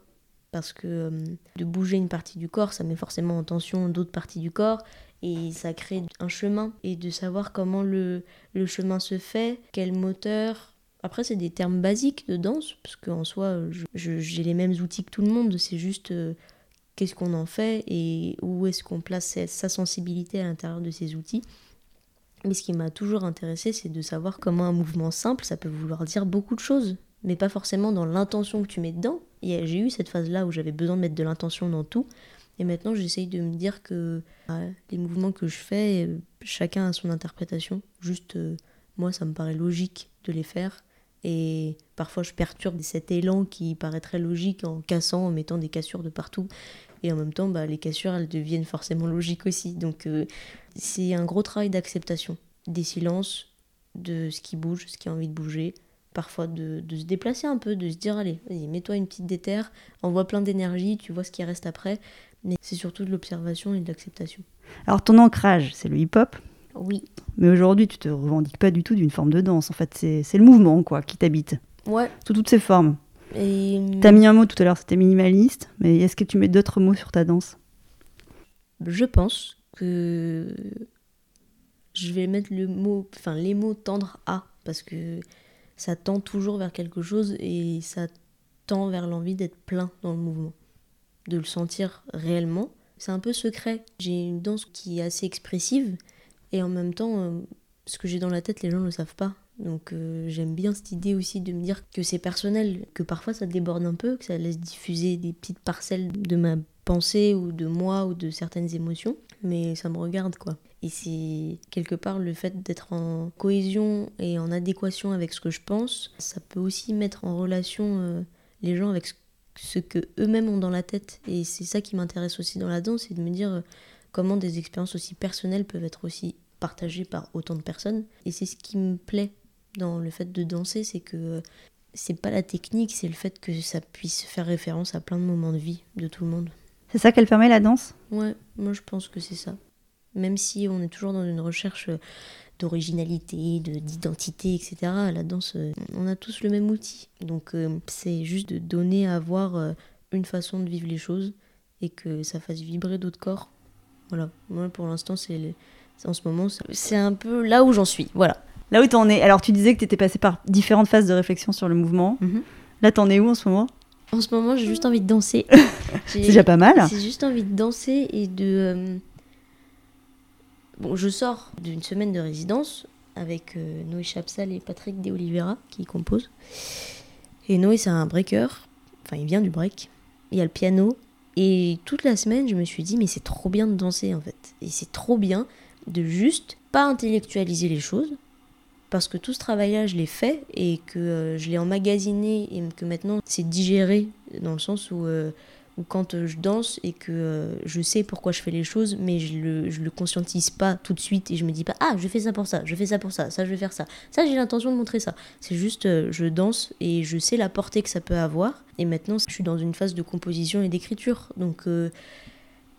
Parce 0.52 0.72
que 0.72 0.86
euh, 0.86 1.10
de 1.56 1.64
bouger 1.64 1.96
une 1.96 2.08
partie 2.08 2.38
du 2.38 2.48
corps, 2.48 2.72
ça 2.72 2.84
met 2.84 2.96
forcément 2.96 3.36
en 3.36 3.44
tension 3.44 3.88
d'autres 3.88 4.12
parties 4.12 4.40
du 4.40 4.50
corps 4.50 4.78
et 5.22 5.50
ça 5.52 5.74
crée 5.74 6.02
un 6.20 6.28
chemin. 6.28 6.72
Et 6.82 6.96
de 6.96 7.10
savoir 7.10 7.52
comment 7.52 7.82
le, 7.82 8.22
le 8.54 8.66
chemin 8.66 9.00
se 9.00 9.18
fait, 9.18 9.60
quel 9.72 9.92
moteur, 9.92 10.74
après, 11.02 11.24
c'est 11.24 11.36
des 11.36 11.50
termes 11.50 11.80
basiques 11.80 12.26
de 12.28 12.36
danse, 12.36 12.74
parce 12.82 12.96
qu'en 12.96 13.24
soi, 13.24 13.60
j'ai 13.94 14.42
les 14.42 14.54
mêmes 14.54 14.72
outils 14.72 15.04
que 15.04 15.10
tout 15.10 15.22
le 15.22 15.30
monde, 15.30 15.56
c'est 15.56 15.78
juste 15.78 16.10
euh, 16.10 16.34
qu'est-ce 16.96 17.14
qu'on 17.14 17.34
en 17.34 17.46
fait 17.46 17.84
et 17.86 18.36
où 18.42 18.66
est-ce 18.66 18.82
qu'on 18.82 19.00
place 19.00 19.38
sa 19.46 19.68
sensibilité 19.68 20.40
à 20.40 20.44
l'intérieur 20.44 20.80
de 20.80 20.90
ces 20.90 21.14
outils. 21.14 21.42
Mais 22.46 22.54
ce 22.54 22.62
qui 22.62 22.72
m'a 22.72 22.90
toujours 22.90 23.24
intéressé, 23.24 23.72
c'est 23.72 23.88
de 23.88 24.00
savoir 24.02 24.38
comment 24.38 24.64
un 24.64 24.72
mouvement 24.72 25.10
simple, 25.10 25.44
ça 25.44 25.56
peut 25.56 25.68
vouloir 25.68 26.04
dire 26.04 26.26
beaucoup 26.26 26.54
de 26.54 26.60
choses, 26.60 26.96
mais 27.24 27.36
pas 27.36 27.48
forcément 27.48 27.92
dans 27.92 28.06
l'intention 28.06 28.62
que 28.62 28.68
tu 28.68 28.80
mets 28.80 28.92
dedans. 28.92 29.20
Et 29.42 29.66
j'ai 29.66 29.78
eu 29.78 29.90
cette 29.90 30.08
phase-là 30.08 30.46
où 30.46 30.52
j'avais 30.52 30.72
besoin 30.72 30.96
de 30.96 31.00
mettre 31.00 31.14
de 31.14 31.22
l'intention 31.24 31.68
dans 31.68 31.84
tout. 31.84 32.06
Et 32.58 32.64
maintenant, 32.64 32.94
j'essaye 32.94 33.26
de 33.26 33.40
me 33.40 33.54
dire 33.54 33.82
que 33.82 34.22
bah, 34.48 34.60
les 34.90 34.98
mouvements 34.98 35.32
que 35.32 35.46
je 35.46 35.56
fais, 35.56 36.08
chacun 36.40 36.88
a 36.88 36.92
son 36.92 37.10
interprétation. 37.10 37.82
Juste, 38.00 38.36
euh, 38.36 38.56
moi, 38.96 39.12
ça 39.12 39.24
me 39.24 39.34
paraît 39.34 39.54
logique 39.54 40.10
de 40.24 40.32
les 40.32 40.42
faire. 40.42 40.84
Et 41.24 41.76
parfois, 41.96 42.22
je 42.22 42.32
perturbe 42.32 42.80
cet 42.82 43.10
élan 43.10 43.44
qui 43.44 43.74
paraît 43.74 44.00
logique 44.14 44.64
en 44.64 44.80
cassant, 44.80 45.26
en 45.26 45.30
mettant 45.30 45.58
des 45.58 45.68
cassures 45.68 46.02
de 46.02 46.08
partout. 46.08 46.46
Et 47.02 47.12
en 47.12 47.16
même 47.16 47.32
temps, 47.32 47.48
bah, 47.48 47.66
les 47.66 47.78
cassures, 47.78 48.14
elles 48.14 48.28
deviennent 48.28 48.64
forcément 48.64 49.06
logiques 49.06 49.46
aussi. 49.46 49.74
Donc, 49.74 50.06
euh, 50.06 50.24
c'est 50.74 51.14
un 51.14 51.24
gros 51.24 51.42
travail 51.42 51.70
d'acceptation 51.70 52.36
des 52.66 52.82
silences, 52.82 53.46
de 53.94 54.30
ce 54.30 54.40
qui 54.40 54.56
bouge, 54.56 54.86
ce 54.88 54.98
qui 54.98 55.08
a 55.08 55.12
envie 55.12 55.28
de 55.28 55.34
bouger. 55.34 55.74
Parfois, 56.14 56.46
de, 56.46 56.82
se 56.90 57.04
déplacer 57.04 57.46
un 57.46 57.58
peu, 57.58 57.76
de 57.76 57.90
se 57.90 57.96
dire 57.96 58.16
allez, 58.16 58.40
vas-y, 58.48 58.66
mets-toi 58.66 58.96
une 58.96 59.06
petite 59.06 59.26
déterre, 59.26 59.70
envoie 60.02 60.26
plein 60.26 60.40
d'énergie, 60.40 60.96
tu 60.96 61.12
vois 61.12 61.24
ce 61.24 61.30
qui 61.30 61.44
reste 61.44 61.66
après. 61.66 62.00
Mais 62.42 62.56
c'est 62.60 62.76
surtout 62.76 63.04
de 63.04 63.10
l'observation 63.10 63.74
et 63.74 63.80
de 63.80 63.88
l'acceptation. 63.88 64.42
Alors, 64.86 65.02
ton 65.02 65.18
ancrage, 65.18 65.74
c'est 65.74 65.88
le 65.88 65.98
hip-hop 65.98 66.36
oui. 66.78 67.04
Mais 67.38 67.48
aujourd'hui, 67.48 67.88
tu 67.88 67.98
te 67.98 68.08
revendiques 68.08 68.58
pas 68.58 68.70
du 68.70 68.82
tout 68.82 68.94
d'une 68.94 69.10
forme 69.10 69.32
de 69.32 69.40
danse. 69.40 69.70
En 69.70 69.74
fait, 69.74 69.94
c'est 69.94 70.38
le 70.38 70.44
mouvement 70.44 70.82
quoi 70.82 71.02
qui 71.02 71.16
t'habite. 71.16 71.56
Ouais. 71.86 72.10
Sous 72.26 72.32
toutes 72.32 72.48
ses 72.48 72.58
formes. 72.58 72.96
Et... 73.36 73.80
as 74.02 74.12
mis 74.12 74.26
un 74.26 74.32
mot 74.32 74.46
tout 74.46 74.60
à 74.60 74.64
l'heure, 74.64 74.78
c'était 74.78 74.96
minimaliste. 74.96 75.70
Mais 75.78 75.98
est-ce 75.98 76.16
que 76.16 76.24
tu 76.24 76.38
mets 76.38 76.48
d'autres 76.48 76.80
mots 76.80 76.94
sur 76.94 77.12
ta 77.12 77.24
danse? 77.24 77.58
Je 78.84 79.04
pense 79.04 79.56
que 79.76 80.54
je 81.94 82.12
vais 82.12 82.26
mettre 82.26 82.52
le 82.52 82.66
mot, 82.66 83.08
enfin 83.16 83.34
les 83.34 83.54
mots 83.54 83.74
tendre 83.74 84.18
à 84.26 84.44
parce 84.64 84.82
que 84.82 85.20
ça 85.76 85.96
tend 85.96 86.20
toujours 86.20 86.58
vers 86.58 86.72
quelque 86.72 87.02
chose 87.02 87.36
et 87.38 87.80
ça 87.80 88.06
tend 88.66 88.88
vers 88.88 89.06
l'envie 89.06 89.34
d'être 89.34 89.56
plein 89.56 89.90
dans 90.02 90.12
le 90.12 90.18
mouvement, 90.18 90.52
de 91.28 91.38
le 91.38 91.44
sentir 91.44 92.04
réellement. 92.12 92.70
C'est 92.98 93.12
un 93.12 93.18
peu 93.18 93.32
secret. 93.32 93.84
J'ai 93.98 94.26
une 94.26 94.40
danse 94.40 94.64
qui 94.64 94.98
est 94.98 95.02
assez 95.02 95.26
expressive 95.26 95.96
et 96.52 96.62
en 96.62 96.68
même 96.68 96.94
temps, 96.94 97.20
euh, 97.20 97.40
ce 97.86 97.98
que 97.98 98.08
j'ai 98.08 98.18
dans 98.18 98.28
la 98.28 98.42
tête, 98.42 98.62
les 98.62 98.70
gens 98.70 98.80
ne 98.80 98.86
le 98.86 98.90
savent 98.90 99.14
pas. 99.14 99.34
Donc 99.58 99.92
euh, 99.92 100.28
j'aime 100.28 100.54
bien 100.54 100.74
cette 100.74 100.92
idée 100.92 101.14
aussi 101.14 101.40
de 101.40 101.52
me 101.52 101.62
dire 101.62 101.88
que 101.90 102.02
c'est 102.02 102.18
personnel, 102.18 102.86
que 102.94 103.02
parfois 103.02 103.32
ça 103.32 103.46
déborde 103.46 103.84
un 103.84 103.94
peu, 103.94 104.16
que 104.16 104.24
ça 104.24 104.36
laisse 104.36 104.58
diffuser 104.58 105.16
des 105.16 105.32
petites 105.32 105.58
parcelles 105.58 106.12
de 106.12 106.36
ma 106.36 106.56
pensée 106.84 107.34
ou 107.34 107.52
de 107.52 107.66
moi 107.66 108.06
ou 108.06 108.14
de 108.14 108.30
certaines 108.30 108.74
émotions, 108.74 109.16
mais 109.42 109.74
ça 109.74 109.88
me 109.88 109.98
regarde 109.98 110.36
quoi. 110.36 110.56
Et 110.82 110.88
c'est 110.88 111.58
quelque 111.70 111.94
part 111.94 112.18
le 112.18 112.34
fait 112.34 112.62
d'être 112.62 112.92
en 112.92 113.30
cohésion 113.38 114.10
et 114.18 114.38
en 114.38 114.52
adéquation 114.52 115.12
avec 115.12 115.32
ce 115.32 115.40
que 115.40 115.50
je 115.50 115.60
pense, 115.64 116.12
ça 116.18 116.40
peut 116.40 116.60
aussi 116.60 116.92
mettre 116.92 117.24
en 117.24 117.38
relation 117.38 117.98
euh, 117.98 118.22
les 118.62 118.76
gens 118.76 118.90
avec 118.90 119.14
ce 119.56 119.78
que 119.78 120.00
eux-mêmes 120.18 120.48
ont 120.48 120.58
dans 120.58 120.70
la 120.70 120.82
tête. 120.82 121.20
Et 121.26 121.44
c'est 121.44 121.64
ça 121.64 121.80
qui 121.80 121.96
m'intéresse 121.96 122.38
aussi 122.38 122.58
dans 122.58 122.68
la 122.68 122.82
danse, 122.82 123.06
c'est 123.08 123.14
de 123.14 123.22
me 123.22 123.30
dire 123.30 123.50
euh, 123.50 123.60
comment 124.12 124.36
des 124.36 124.58
expériences 124.58 124.94
aussi 124.94 125.14
personnelles 125.14 125.64
peuvent 125.64 125.84
être 125.84 126.04
aussi 126.04 126.36
partagées 126.60 127.04
par 127.04 127.30
autant 127.32 127.54
de 127.54 127.62
personnes. 127.62 128.04
Et 128.26 128.32
c'est 128.32 128.46
ce 128.46 128.56
qui 128.56 128.76
me 128.76 128.96
plaît 128.96 129.32
dans 129.76 129.98
le 129.98 130.10
fait 130.10 130.32
de 130.32 130.42
danser, 130.42 130.84
c'est 130.84 131.00
que 131.00 131.42
c'est 131.94 132.20
pas 132.20 132.30
la 132.30 132.42
technique, 132.42 132.94
c'est 132.94 133.08
le 133.08 133.14
fait 133.14 133.38
que 133.38 133.58
ça 133.60 133.80
puisse 133.80 134.22
faire 134.22 134.46
référence 134.46 134.94
à 134.94 135.00
plein 135.00 135.18
de 135.18 135.24
moments 135.24 135.52
de 135.52 135.58
vie 135.58 135.82
de 135.96 136.08
tout 136.08 136.24
le 136.24 136.30
monde. 136.30 136.50
C'est 136.88 136.98
ça 136.98 137.12
qu'elle 137.12 137.26
permet 137.26 137.48
la 137.48 137.60
danse? 137.60 137.94
Ouais, 138.10 138.34
moi 138.56 138.72
je 138.72 138.82
pense 138.84 139.08
que 139.08 139.20
c'est 139.20 139.34
ça. 139.34 139.56
Même 140.14 140.36
si 140.36 140.66
on 140.70 140.80
est 140.82 140.88
toujours 140.88 141.12
dans 141.12 141.24
une 141.24 141.40
recherche 141.40 141.90
d'originalité, 142.58 143.60
d'identité, 143.60 144.54
etc., 144.54 144.76
la 145.12 145.22
danse, 145.22 145.56
euh, 145.56 145.72
on 145.94 146.06
a 146.06 146.16
tous 146.16 146.42
le 146.42 146.50
même 146.50 146.70
outil. 146.70 147.08
Donc 147.20 147.54
euh, 147.54 147.78
c'est 147.86 148.24
juste 148.24 148.48
de 148.48 148.58
donner 148.58 149.06
à 149.06 149.18
voir 149.18 149.56
euh, 149.56 149.72
une 150.12 150.24
façon 150.24 150.60
de 150.60 150.68
vivre 150.68 150.86
les 150.86 150.96
choses 150.96 151.34
et 151.82 151.90
que 151.90 152.22
ça 152.22 152.40
fasse 152.40 152.60
vibrer 152.60 152.98
d'autres 152.98 153.18
corps. 153.18 153.50
Voilà, 154.08 154.30
moi 154.48 154.68
pour 154.68 154.86
l'instant, 154.86 155.16
c'est 155.16 155.54
en 156.04 156.12
ce 156.12 156.22
moment, 156.24 156.48
c'est 156.70 156.96
un 156.96 157.12
peu 157.12 157.44
là 157.44 157.64
où 157.64 157.72
j'en 157.72 157.84
suis. 157.84 158.08
Voilà. 158.14 158.42
Là 158.70 158.82
où 158.82 158.86
t'en 158.86 159.08
es. 159.08 159.22
Alors, 159.22 159.40
tu 159.40 159.52
disais 159.52 159.74
que 159.74 159.78
tu 159.78 159.84
étais 159.84 159.96
passé 159.96 160.18
par 160.18 160.38
différentes 160.46 160.88
phases 160.88 161.06
de 161.06 161.14
réflexion 161.14 161.52
sur 161.52 161.68
le 161.68 161.74
mouvement. 161.74 162.18
Là, 162.20 162.26
mhm. 162.26 162.42
Là, 162.82 162.92
t'en 162.92 163.08
es 163.08 163.20
où 163.20 163.28
en 163.28 163.34
ce 163.34 163.48
moment? 163.48 163.68
En 164.12 164.20
ce 164.20 164.34
moment, 164.34 164.56
j'ai 164.56 164.66
juste 164.66 164.84
envie 164.86 165.00
de 165.00 165.06
danser. 165.06 165.46
c'est 166.06 166.20
déjà 166.20 166.44
pas 166.44 166.56
mal. 166.56 166.86
J'ai 166.90 167.00
juste 167.00 167.24
envie 167.24 167.42
de 167.42 167.54
danser 167.54 168.08
et 168.10 168.26
de. 168.26 168.44
Euh, 168.44 168.96
bon, 170.78 170.96
je 170.96 171.08
sors 171.08 171.52
d'une 171.60 171.82
semaine 171.82 172.12
de 172.12 172.20
résidence 172.20 172.86
avec 173.16 173.56
euh, 173.56 173.82
Noé 173.90 174.02
Chapsal 174.02 174.52
et 174.52 174.60
Patrick 174.60 175.00
De 175.00 175.10
Oliveira 175.10 175.56
qui 175.70 175.84
composent. 175.84 176.30
Et 177.48 177.58
Noé, 177.58 177.76
c'est 177.76 177.90
un 177.90 178.06
breaker. 178.06 178.46
Enfin, 179.04 179.16
il 179.16 179.26
vient 179.26 179.40
du 179.40 179.50
break. 179.50 179.90
Il 180.30 180.38
y 180.38 180.40
a 180.40 180.44
le 180.44 180.50
piano. 180.50 180.96
Et 181.36 181.78
toute 181.84 182.04
la 182.04 182.16
semaine, 182.16 182.48
je 182.48 182.54
me 182.54 182.64
suis 182.64 182.82
dit, 182.82 182.96
mais 182.96 183.06
c'est 183.06 183.22
trop 183.22 183.48
bien 183.48 183.66
de 183.66 183.74
danser 183.74 184.14
en 184.14 184.20
fait. 184.20 184.54
Et 184.62 184.68
c'est 184.68 184.90
trop 184.90 185.18
bien 185.18 185.46
de 185.86 186.02
juste 186.02 186.56
pas 186.72 186.84
intellectualiser 186.84 187.68
les 187.68 187.80
choses, 187.80 188.16
parce 188.90 189.08
que 189.08 189.18
tout 189.18 189.32
ce 189.32 189.38
travail-là, 189.38 189.86
je 189.86 189.96
l'ai 189.96 190.06
fait 190.06 190.44
et 190.54 190.80
que 190.86 190.98
euh, 190.98 191.38
je 191.38 191.50
l'ai 191.50 191.58
emmagasiné 191.58 192.48
et 192.52 192.62
que 192.76 192.84
maintenant 192.84 193.20
c'est 193.24 193.48
digéré 193.48 194.08
dans 194.40 194.52
le 194.52 194.58
sens 194.58 194.90
où, 194.90 195.06
euh, 195.06 195.32
quand 195.88 196.14
euh, 196.14 196.26
je 196.26 196.38
danse 196.38 196.78
et 196.84 196.92
que 196.92 197.58
je 197.64 197.82
sais 197.82 198.04
pourquoi 198.04 198.32
je 198.32 198.40
fais 198.42 198.52
les 198.52 198.64
choses, 198.64 198.96
mais 198.98 199.18
je 199.18 199.38
le, 199.38 199.68
le 199.68 199.90
conscientise 199.90 200.50
pas 200.50 200.74
tout 200.76 200.94
de 200.94 201.00
suite 201.00 201.30
et 201.30 201.36
je 201.36 201.44
me 201.44 201.50
dis 201.50 201.64
pas 201.64 201.74
ah 201.80 201.96
je 201.98 202.06
fais 202.06 202.20
ça 202.20 202.32
pour 202.32 202.46
ça, 202.46 202.62
je 202.64 202.74
fais 202.76 202.86
ça 202.86 202.98
pour 202.98 203.12
ça, 203.12 203.30
ça 203.30 203.44
je 203.44 203.50
vais 203.50 203.56
faire 203.56 203.72
ça, 203.72 203.86
ça 204.10 204.24
j'ai 204.24 204.34
l'intention 204.34 204.70
de 204.70 204.76
montrer 204.76 205.00
ça. 205.00 205.14
C'est 205.40 205.56
juste 205.56 205.86
je 206.12 206.26
danse 206.26 206.72
et 206.80 207.02
je 207.02 207.18
sais 207.18 207.36
la 207.36 207.48
portée 207.48 207.82
que 207.82 207.90
ça 207.90 208.00
peut 208.00 208.16
avoir 208.16 208.62
et 208.78 208.84
maintenant 208.84 209.18
je 209.18 209.32
suis 209.32 209.44
dans 209.44 209.58
une 209.58 209.74
phase 209.74 209.94
de 209.94 210.02
composition 210.02 210.62
et 210.62 210.68
d'écriture 210.68 211.32
donc 211.36 211.66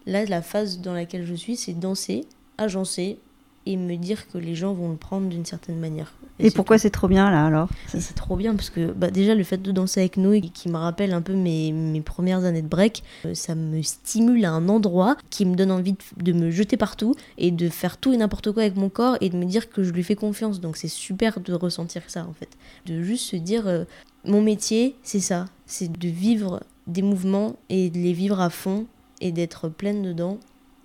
là 0.07 0.25
la 0.25 0.41
phase 0.41 0.79
dans 0.79 0.93
laquelle 0.93 1.25
je 1.25 1.35
suis 1.35 1.57
c'est 1.57 1.73
danser, 1.73 2.25
agencer 2.57 3.19
et 3.67 3.75
me 3.75 3.97
dire 3.97 4.29
que 4.29 4.37
les 4.37 4.55
gens 4.55 4.73
vont 4.73 4.89
le 4.89 4.95
prendre 4.95 5.27
d'une 5.27 5.45
certaine 5.45 5.77
manière. 5.77 6.13
Et, 6.39 6.51
pourquoi 6.51 6.77
c'est 6.77 6.89
trop 6.89 7.07
bien 7.07 7.29
là 7.29 7.45
alors? 7.45 7.67
C'est 7.87 8.15
trop 8.15 8.35
bien 8.35 8.55
parce 8.55 8.69
que 8.69 8.91
bah, 8.91 9.09
déjà 9.09 9.35
le 9.35 9.43
fait 9.43 9.57
de 9.57 9.71
danser 9.71 9.99
avec 9.99 10.17
nous, 10.17 10.39
qui 10.53 10.69
me 10.69 10.77
rappelle 10.77 11.11
un 11.11 11.21
peu 11.21 11.33
mes, 11.33 11.71
mes 11.71 12.01
premières 12.01 12.45
années 12.45 12.61
de 12.61 12.67
break, 12.67 13.03
euh, 13.25 13.33
ça 13.33 13.55
me 13.55 13.81
stimule 13.81 14.45
à 14.45 14.51
un 14.51 14.69
endroit 14.69 15.17
qui 15.29 15.45
me 15.45 15.55
donne 15.55 15.71
envie 15.71 15.95
de, 16.17 16.33
me 16.33 16.49
jeter 16.49 16.77
partout 16.77 17.13
et 17.37 17.51
de 17.51 17.67
faire 17.67 17.97
tout 17.97 18.13
et 18.13 18.17
n'importe 18.17 18.51
quoi 18.51 18.63
avec 18.63 18.77
mon 18.77 18.89
corps 18.89 19.17
et 19.19 19.29
de 19.29 19.35
me 19.35 19.45
dire 19.45 19.69
que 19.69 19.83
je 19.83 19.91
lui 19.91 20.03
fais 20.03 20.15
confiance. 20.15 20.61
Donc 20.61 20.77
c'est 20.77 20.87
super 20.87 21.39
de 21.39 21.53
ressentir 21.53 22.03
ça 22.07 22.25
en 22.25 22.33
fait. 22.33 22.49
De 22.85 23.01
juste 23.01 23.25
se 23.25 23.35
dire 23.35 23.67
euh, 23.67 23.83
mon 24.23 24.41
métier 24.41 24.95
c'est 25.03 25.19
ça, 25.19 25.45
c'est 25.65 25.91
de 25.91 26.07
vivre 26.07 26.61
des 26.85 27.01
mouvements 27.01 27.57
et 27.69 27.89
de 27.89 27.97
les 27.97 28.13
vivre 28.13 28.39
à 28.39 28.49
fond 28.49 28.85
et 29.19 29.31
d'être 29.31 29.67
pleine 29.67 30.03
dedans 30.03 30.37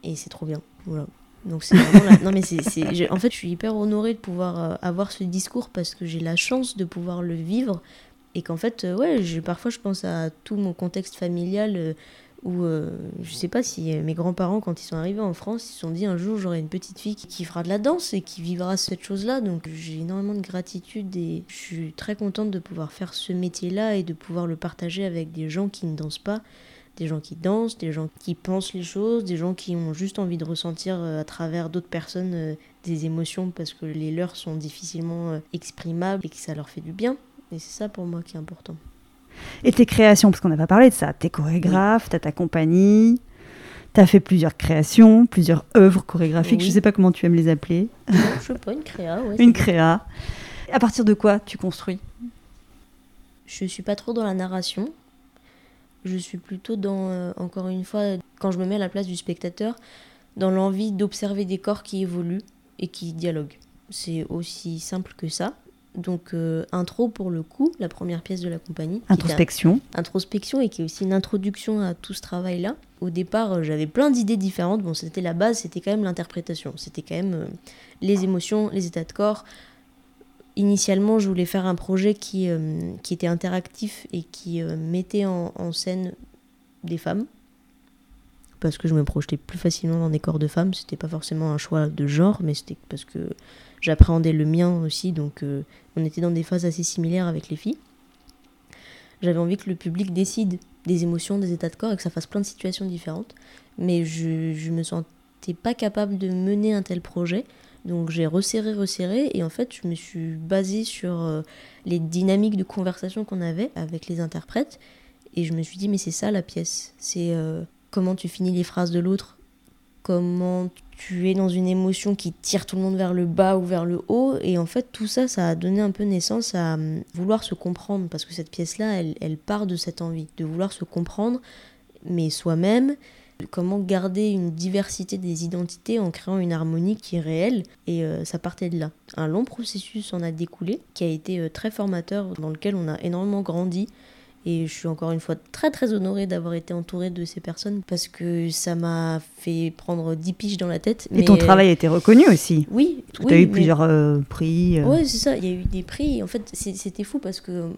et 0.03 0.16
c'est 0.16 0.31
trop 0.31 0.47
bien. 0.47 0.61
Voilà. 0.87 1.07
Donc 1.45 1.65
c'est 1.65 1.77
vraiment 1.77 2.19
non 2.23 2.31
mais 2.33 2.43
c'est 2.43 3.11
en 3.11 3.17
fait 3.17 3.31
je 3.31 3.37
suis 3.37 3.51
hyper 3.51 3.77
honorée 3.77 4.15
de 4.15 4.19
pouvoir 4.19 4.59
euh, 4.59 4.75
avoir 4.81 5.11
ce 5.11 5.25
discours 5.25 5.69
parce 5.71 5.95
que 5.95 6.07
j'ai 6.07 6.21
la 6.21 6.37
chance 6.37 6.77
de 6.77 6.85
pouvoir 6.85 7.23
le 7.23 7.35
vivre 7.35 7.83
et 8.35 8.43
qu'en 8.43 8.57
fait 8.57 8.85
euh, 8.85 8.97
ouais 8.97 9.21
parfois 9.41 9.71
je 9.71 9.79
pense 9.79 10.05
à 10.05 10.31
tout 10.45 10.57
mon 10.57 10.73
contexte 10.73 11.17
familial 11.17 11.75
euh, 11.77 11.95
où 12.45 12.65
je 13.23 13.35
sais 13.35 13.47
pas 13.47 13.63
si 13.63 13.95
mes 14.01 14.15
grands-parents 14.15 14.61
quand 14.61 14.81
ils 14.81 14.85
sont 14.85 14.97
arrivés 14.97 15.21
en 15.21 15.33
France 15.33 15.65
ils 15.65 15.75
se 15.75 15.79
sont 15.79 15.93
dit 15.93 16.07
un 16.07 16.17
jour 16.17 16.39
j'aurai 16.39 16.59
une 16.59 16.69
petite 16.69 16.99
fille 16.99 17.15
qui, 17.15 17.45
fera 17.45 17.63
de 17.63 17.69
la 17.69 17.79
danse 17.79 18.15
et 18.15 18.21
qui 18.21 18.43
vivra 18.43 18.77
cette 18.77 19.05
chose 19.05 19.25
là 19.25 19.41
donc 19.41 19.69
j'ai 19.73 20.01
énormément 20.01 20.35
de 20.35 20.41
gratitude 20.41 21.15
et 21.17 21.45
je 21.47 21.55
suis 21.55 21.93
très 21.93 22.17
contente 22.17 22.51
de 22.51 22.59
pouvoir 22.59 22.91
faire 22.91 23.15
ce 23.15 23.33
métier 23.33 23.71
là 23.71 23.95
et 23.95 24.03
de 24.03 24.13
pouvoir 24.13 24.49
le 24.49 24.57
partager 24.57 25.05
avec 25.05 25.31
des 25.31 25.51
gens 25.51 25.69
qui 25.69 25.87
ne 25.87 25.95
dansent 25.95 26.19
pas 26.19 26.43
des 26.97 27.07
gens 27.07 27.21
qui 27.21 27.37
dansent, 27.37 27.79
des 27.79 27.93
gens 27.93 28.09
qui 28.19 28.35
pensent 28.35 28.75
les 28.75 28.83
choses, 28.83 29.25
des 29.25 29.37
gens 29.37 29.55
qui 29.55 29.75
ont 29.75 29.93
juste 29.95 30.19
envie 30.19 30.37
de 30.37 30.45
ressentir 30.45 30.97
euh, 30.99 31.21
à 31.21 31.25
travers 31.25 31.71
d'autres 31.71 31.89
personnes 31.89 32.33
euh, 32.35 32.55
des 32.85 33.07
émotions 33.07 33.51
parce 33.51 33.73
que 33.73 33.87
les 33.87 34.11
leurs 34.11 34.37
sont 34.37 34.57
difficilement 34.57 35.31
euh, 35.31 35.39
exprimables 35.53 36.27
et 36.27 36.29
que 36.29 36.37
ça 36.37 36.55
leur 36.55 36.69
fait 36.69 36.81
du 36.81 36.93
bien. 36.93 37.17
Et 37.51 37.59
c'est 37.59 37.73
ça 37.79 37.89
pour 37.89 38.05
moi 38.05 38.23
qui 38.23 38.37
est 38.37 38.41
important. 38.41 38.77
Et 39.65 39.73
tes 39.73 39.87
créations, 39.87 40.31
parce 40.31 40.41
qu'on 40.41 40.51
n'a 40.51 40.57
pas 40.57 40.67
parlé 40.67 40.91
de 40.91 40.95
ça, 40.95 41.13
t'es 41.13 41.31
chorégraphe, 41.31 42.11
t'as 42.11 42.19
ta 42.19 42.33
compagnie, 42.33 43.21
t'as 43.95 44.07
fait 44.07 44.21
plusieurs 44.21 44.57
créations, 44.57 45.27
plusieurs 45.27 45.65
œuvres 45.77 46.05
chorégraphiques, 46.05 46.61
je 46.61 46.71
sais 46.71 46.83
pas 46.83 46.93
comment 46.93 47.13
tu 47.13 47.25
aimes 47.25 47.35
les 47.35 47.49
appeler. 47.49 47.89
Non, 48.13 48.19
je 48.41 48.47
sais 48.49 48.55
pas, 48.55 48.73
une 48.75 48.83
créa, 48.83 49.23
ouais. 49.23 49.37
une 49.39 49.55
créa. 49.55 50.07
À 50.71 50.79
partir 50.79 51.05
de 51.07 51.15
quoi 51.15 51.41
tu 51.41 51.57
construis? 51.57 51.99
Je 53.47 53.65
suis 53.67 53.83
pas 53.83 53.97
trop 53.97 54.13
dans 54.13 54.25
la 54.25 54.35
narration, 54.35 54.91
je 56.05 56.17
suis 56.17 56.38
plutôt 56.38 56.77
dans, 56.77 57.11
euh, 57.11 57.33
encore 57.37 57.69
une 57.69 57.85
fois, 57.85 58.03
quand 58.38 58.51
je 58.51 58.59
me 58.59 58.67
mets 58.67 58.77
à 58.77 58.79
la 58.79 58.88
place 58.88 59.07
du 59.07 59.17
spectateur, 59.17 59.77
dans 60.37 60.51
l'envie 60.51 60.93
d'observer 60.93 61.45
des 61.45 61.59
corps 61.59 61.83
qui 61.83 62.03
évoluent 62.03 62.43
et 62.79 62.88
qui 62.88 63.12
dialoguent. 63.12 63.59
C'est 63.91 64.25
aussi 64.29 64.81
simple 64.81 65.15
que 65.17 65.29
ça. 65.29 65.55
Donc, 65.95 66.33
euh, 66.33 66.65
intro 66.73 67.09
pour 67.09 67.31
le 67.31 67.43
coup, 67.43 67.71
la 67.79 67.88
première 67.88 68.23
pièce 68.23 68.41
de 68.41 68.49
la 68.49 68.59
compagnie. 68.59 69.03
Introspection. 69.11 69.81
introspection 69.95 70.61
et 70.62 70.71
qui 70.71 70.81
est 70.81 70.85
aussi 70.87 71.05
une 71.05 71.12
introduction 71.12 71.81
à 71.81 71.93
tout 71.93 72.15
ce 72.15 72.23
travail-là. 72.23 72.77
Au 73.03 73.11
départ, 73.11 73.53
euh, 73.53 73.62
j'avais 73.62 73.87
plein 73.87 74.11
d'idées 74.11 74.38
différentes. 74.38 74.83
Bon, 74.83 74.95
c'était 74.95 75.21
la 75.21 75.35
base, 75.35 75.59
c'était 75.59 75.81
quand 75.83 75.91
même 75.91 76.05
l'interprétation. 76.05 76.73
C'était 76.77 77.03
quand 77.03 77.17
même 77.17 77.47
les 78.01 78.25
émotions, 78.25 78.71
les 78.71 78.87
états 78.87 79.05
de 79.05 79.12
corps, 79.12 79.45
initialement, 80.57 81.19
je 81.19 81.29
voulais 81.29 81.47
faire 81.47 81.67
un 81.67 81.75
projet 81.75 82.15
qui, 82.15 82.49
euh, 82.49 82.93
était 83.11 83.27
interactif 83.27 84.07
et 84.12 84.23
qui 84.23 84.62
euh, 84.62 84.77
mettait 84.77 85.25
en, 85.25 85.73
scène 85.73 86.15
des 86.85 86.99
femmes. 86.99 87.27
Parce 88.61 88.79
que 88.79 88.87
je 88.87 88.95
me 88.95 89.05
projetais 89.05 89.37
plus 89.37 89.59
facilement 89.59 89.99
dans 89.99 90.11
des 90.11 90.21
corps 90.21 90.38
de 90.38 90.47
femmes. 90.47 90.73
C'était 90.73 90.97
pas 90.97 91.09
forcément 91.09 91.53
un 91.53 91.59
choix 91.59 91.88
de 91.88 92.07
genre, 92.07 92.41
mais 92.43 92.55
c'était 92.55 92.77
parce 92.88 93.05
que 93.05 93.31
j'appréhendais 93.81 94.33
le 94.33 94.45
mien 94.45 94.83
aussi. 94.83 95.12
Donc, 95.12 95.43
euh, 95.43 95.62
on 95.97 96.05
était 96.05 96.21
dans 96.21 96.31
des 96.31 96.43
phases 96.43 96.65
assez 96.65 96.83
similaires 96.83 97.27
avec 97.27 97.49
les 97.49 97.57
filles. 97.57 97.79
J'avais 99.21 99.38
envie 99.38 99.57
que 99.57 99.69
le 99.69 99.77
public 99.77 100.12
décide 100.12 100.59
des 100.87 101.03
émotions, 101.03 101.38
des 101.38 101.53
états 101.53 101.69
de 101.69 101.77
corps 101.77 101.93
et 101.93 101.97
que 101.97 102.03
ça 102.03 102.11
fasse 102.11 102.27
plein 102.27 102.41
de 102.41 102.47
situations 102.47 102.87
différentes. 102.87 103.35
Mais 103.79 104.05
je, 104.05 104.53
je 104.53 104.71
me 104.71 104.83
sentais 104.83 105.55
pas 105.55 105.75
capable 105.75 106.19
de 106.19 106.29
mener 106.29 106.75
un 106.75 106.83
tel 106.83 107.01
projet 107.01 107.45
donc 107.85 108.11
j'ai 108.11 108.27
resserré, 108.27 108.73
resserré, 108.73 109.31
et 109.35 109.42
en 109.42 109.49
fait 109.49 109.73
je 109.73 109.88
me 109.88 109.95
suis 109.95 110.37
basée 110.37 110.85
sur 110.85 111.21
euh, 111.21 111.42
les 111.85 111.99
dynamiques 111.99 112.57
de 112.57 112.64
conversation 112.64 113.25
qu'on 113.25 113.40
avait 113.40 113.71
avec 113.75 114.07
les 114.07 114.21
interprètes, 114.21 114.79
et 115.35 115.45
je 115.45 115.53
me 115.53 115.62
suis 115.62 115.79
dit 115.79 115.88
mais 115.88 115.99
c'est 115.99 116.11
ça 116.11 116.31
la 116.31 116.42
pièce, 116.42 116.95
c'est 116.99 117.35
euh, 117.35 117.62
comment 117.90 118.14
tu 118.14 118.29
finis 118.29 118.53
les 118.53 118.64
phrases 118.64 118.90
de 118.90 119.01
l'autre, 119.01 119.38
comment 120.03 120.71
tu 120.90 121.29
es 121.29 121.35
dans 121.35 121.49
une 121.49 121.66
émotion 121.66 122.14
qui 122.14 122.33
tire 122.33 122.66
tout 122.66 122.77
le 122.77 122.83
monde 122.83 122.97
vers 122.97 123.14
le 123.14 123.27
bas 123.27 123.57
ou 123.57 123.64
vers 123.64 123.85
le 123.85 124.03
haut, 124.09 124.37
et 124.42 124.59
en 124.59 124.66
fait 124.66 124.87
tout 124.92 125.09
ça, 125.09 125.27
ça 125.27 125.49
a 125.49 125.55
donné 125.57 125.81
un 125.81 125.90
peu 125.90 126.05
naissance 126.05 126.55
à 126.55 126.77
euh, 126.77 127.01
vouloir 127.14 127.42
se 127.42 127.55
comprendre, 127.55 128.09
parce 128.09 128.25
que 128.25 128.33
cette 128.33 128.51
pièce-là, 128.51 129.01
elle, 129.01 129.14
elle 129.21 129.37
part 129.37 129.66
de 129.66 129.75
cette 129.77 130.03
envie, 130.03 130.29
de 130.37 130.45
vouloir 130.45 130.73
se 130.73 130.85
comprendre, 130.85 131.40
mais 132.05 132.31
soi-même, 132.31 132.97
comment 133.51 133.79
garder 133.79 134.31
une 134.31 134.51
diversité 134.51 135.19
des 135.19 135.45
identités 135.45 135.99
en 135.99 136.11
créant 136.11 136.39
une 136.39 136.53
harmonie 136.53 136.97
qui 136.97 137.17
est 137.17 137.21
réelle. 137.21 137.63
Et 137.87 138.05
euh, 138.05 138.25
ça 138.25 138.39
partait 138.39 138.71
de 138.71 138.79
là. 138.79 138.91
Un 139.17 139.29
long 139.29 139.45
processus 139.45 140.13
en 140.13 140.23
a 140.23 140.31
découlé, 140.31 140.81
qui 140.95 141.05
a 141.05 141.09
été 141.09 141.39
euh, 141.39 141.49
très 141.49 141.71
formateur, 141.71 142.29
dans 142.41 142.51
lequel 142.51 142.75
on 142.77 142.89
a 142.89 143.01
énormément 143.03 143.43
grandi 143.43 143.89
Et 144.47 144.67
je 144.67 144.73
suis 144.73 144.89
encore 144.89 145.13
une 145.13 145.21
fois 145.21 145.37
très 145.53 145.71
très 145.71 145.93
honorée 145.93 146.27
d'avoir 146.27 146.55
été 146.55 146.75
entourée 146.75 147.11
de 147.11 147.25
ces 147.25 147.41
personnes 147.41 147.83
parce 147.87 148.09
que 148.09 148.51
ça 148.51 148.75
m'a 148.75 149.21
fait 149.39 149.73
prendre 149.77 150.15
10 150.15 150.33
piges 150.33 150.57
dans 150.57 150.69
la 150.69 150.79
tête. 150.79 151.09
Et 151.15 151.25
ton 151.25 151.37
travail 151.37 151.69
a 151.69 151.73
été 151.73 151.89
reconnu 151.89 152.27
aussi. 152.29 152.67
Oui. 152.71 153.05
Tu 153.13 153.33
as 153.33 153.41
eu 153.41 153.49
plusieurs 153.49 153.83
euh, 153.83 154.19
prix. 154.29 154.79
Euh. 154.79 154.85
Oui, 154.87 155.07
c'est 155.07 155.19
ça. 155.19 155.37
Il 155.37 155.45
y 155.45 155.49
a 155.49 155.53
eu 155.53 155.65
des 155.65 155.83
prix. 155.83 156.23
En 156.23 156.27
fait, 156.27 156.49
c'était 156.53 157.05
fou 157.05 157.19
parce 157.19 157.41
que 157.41 157.71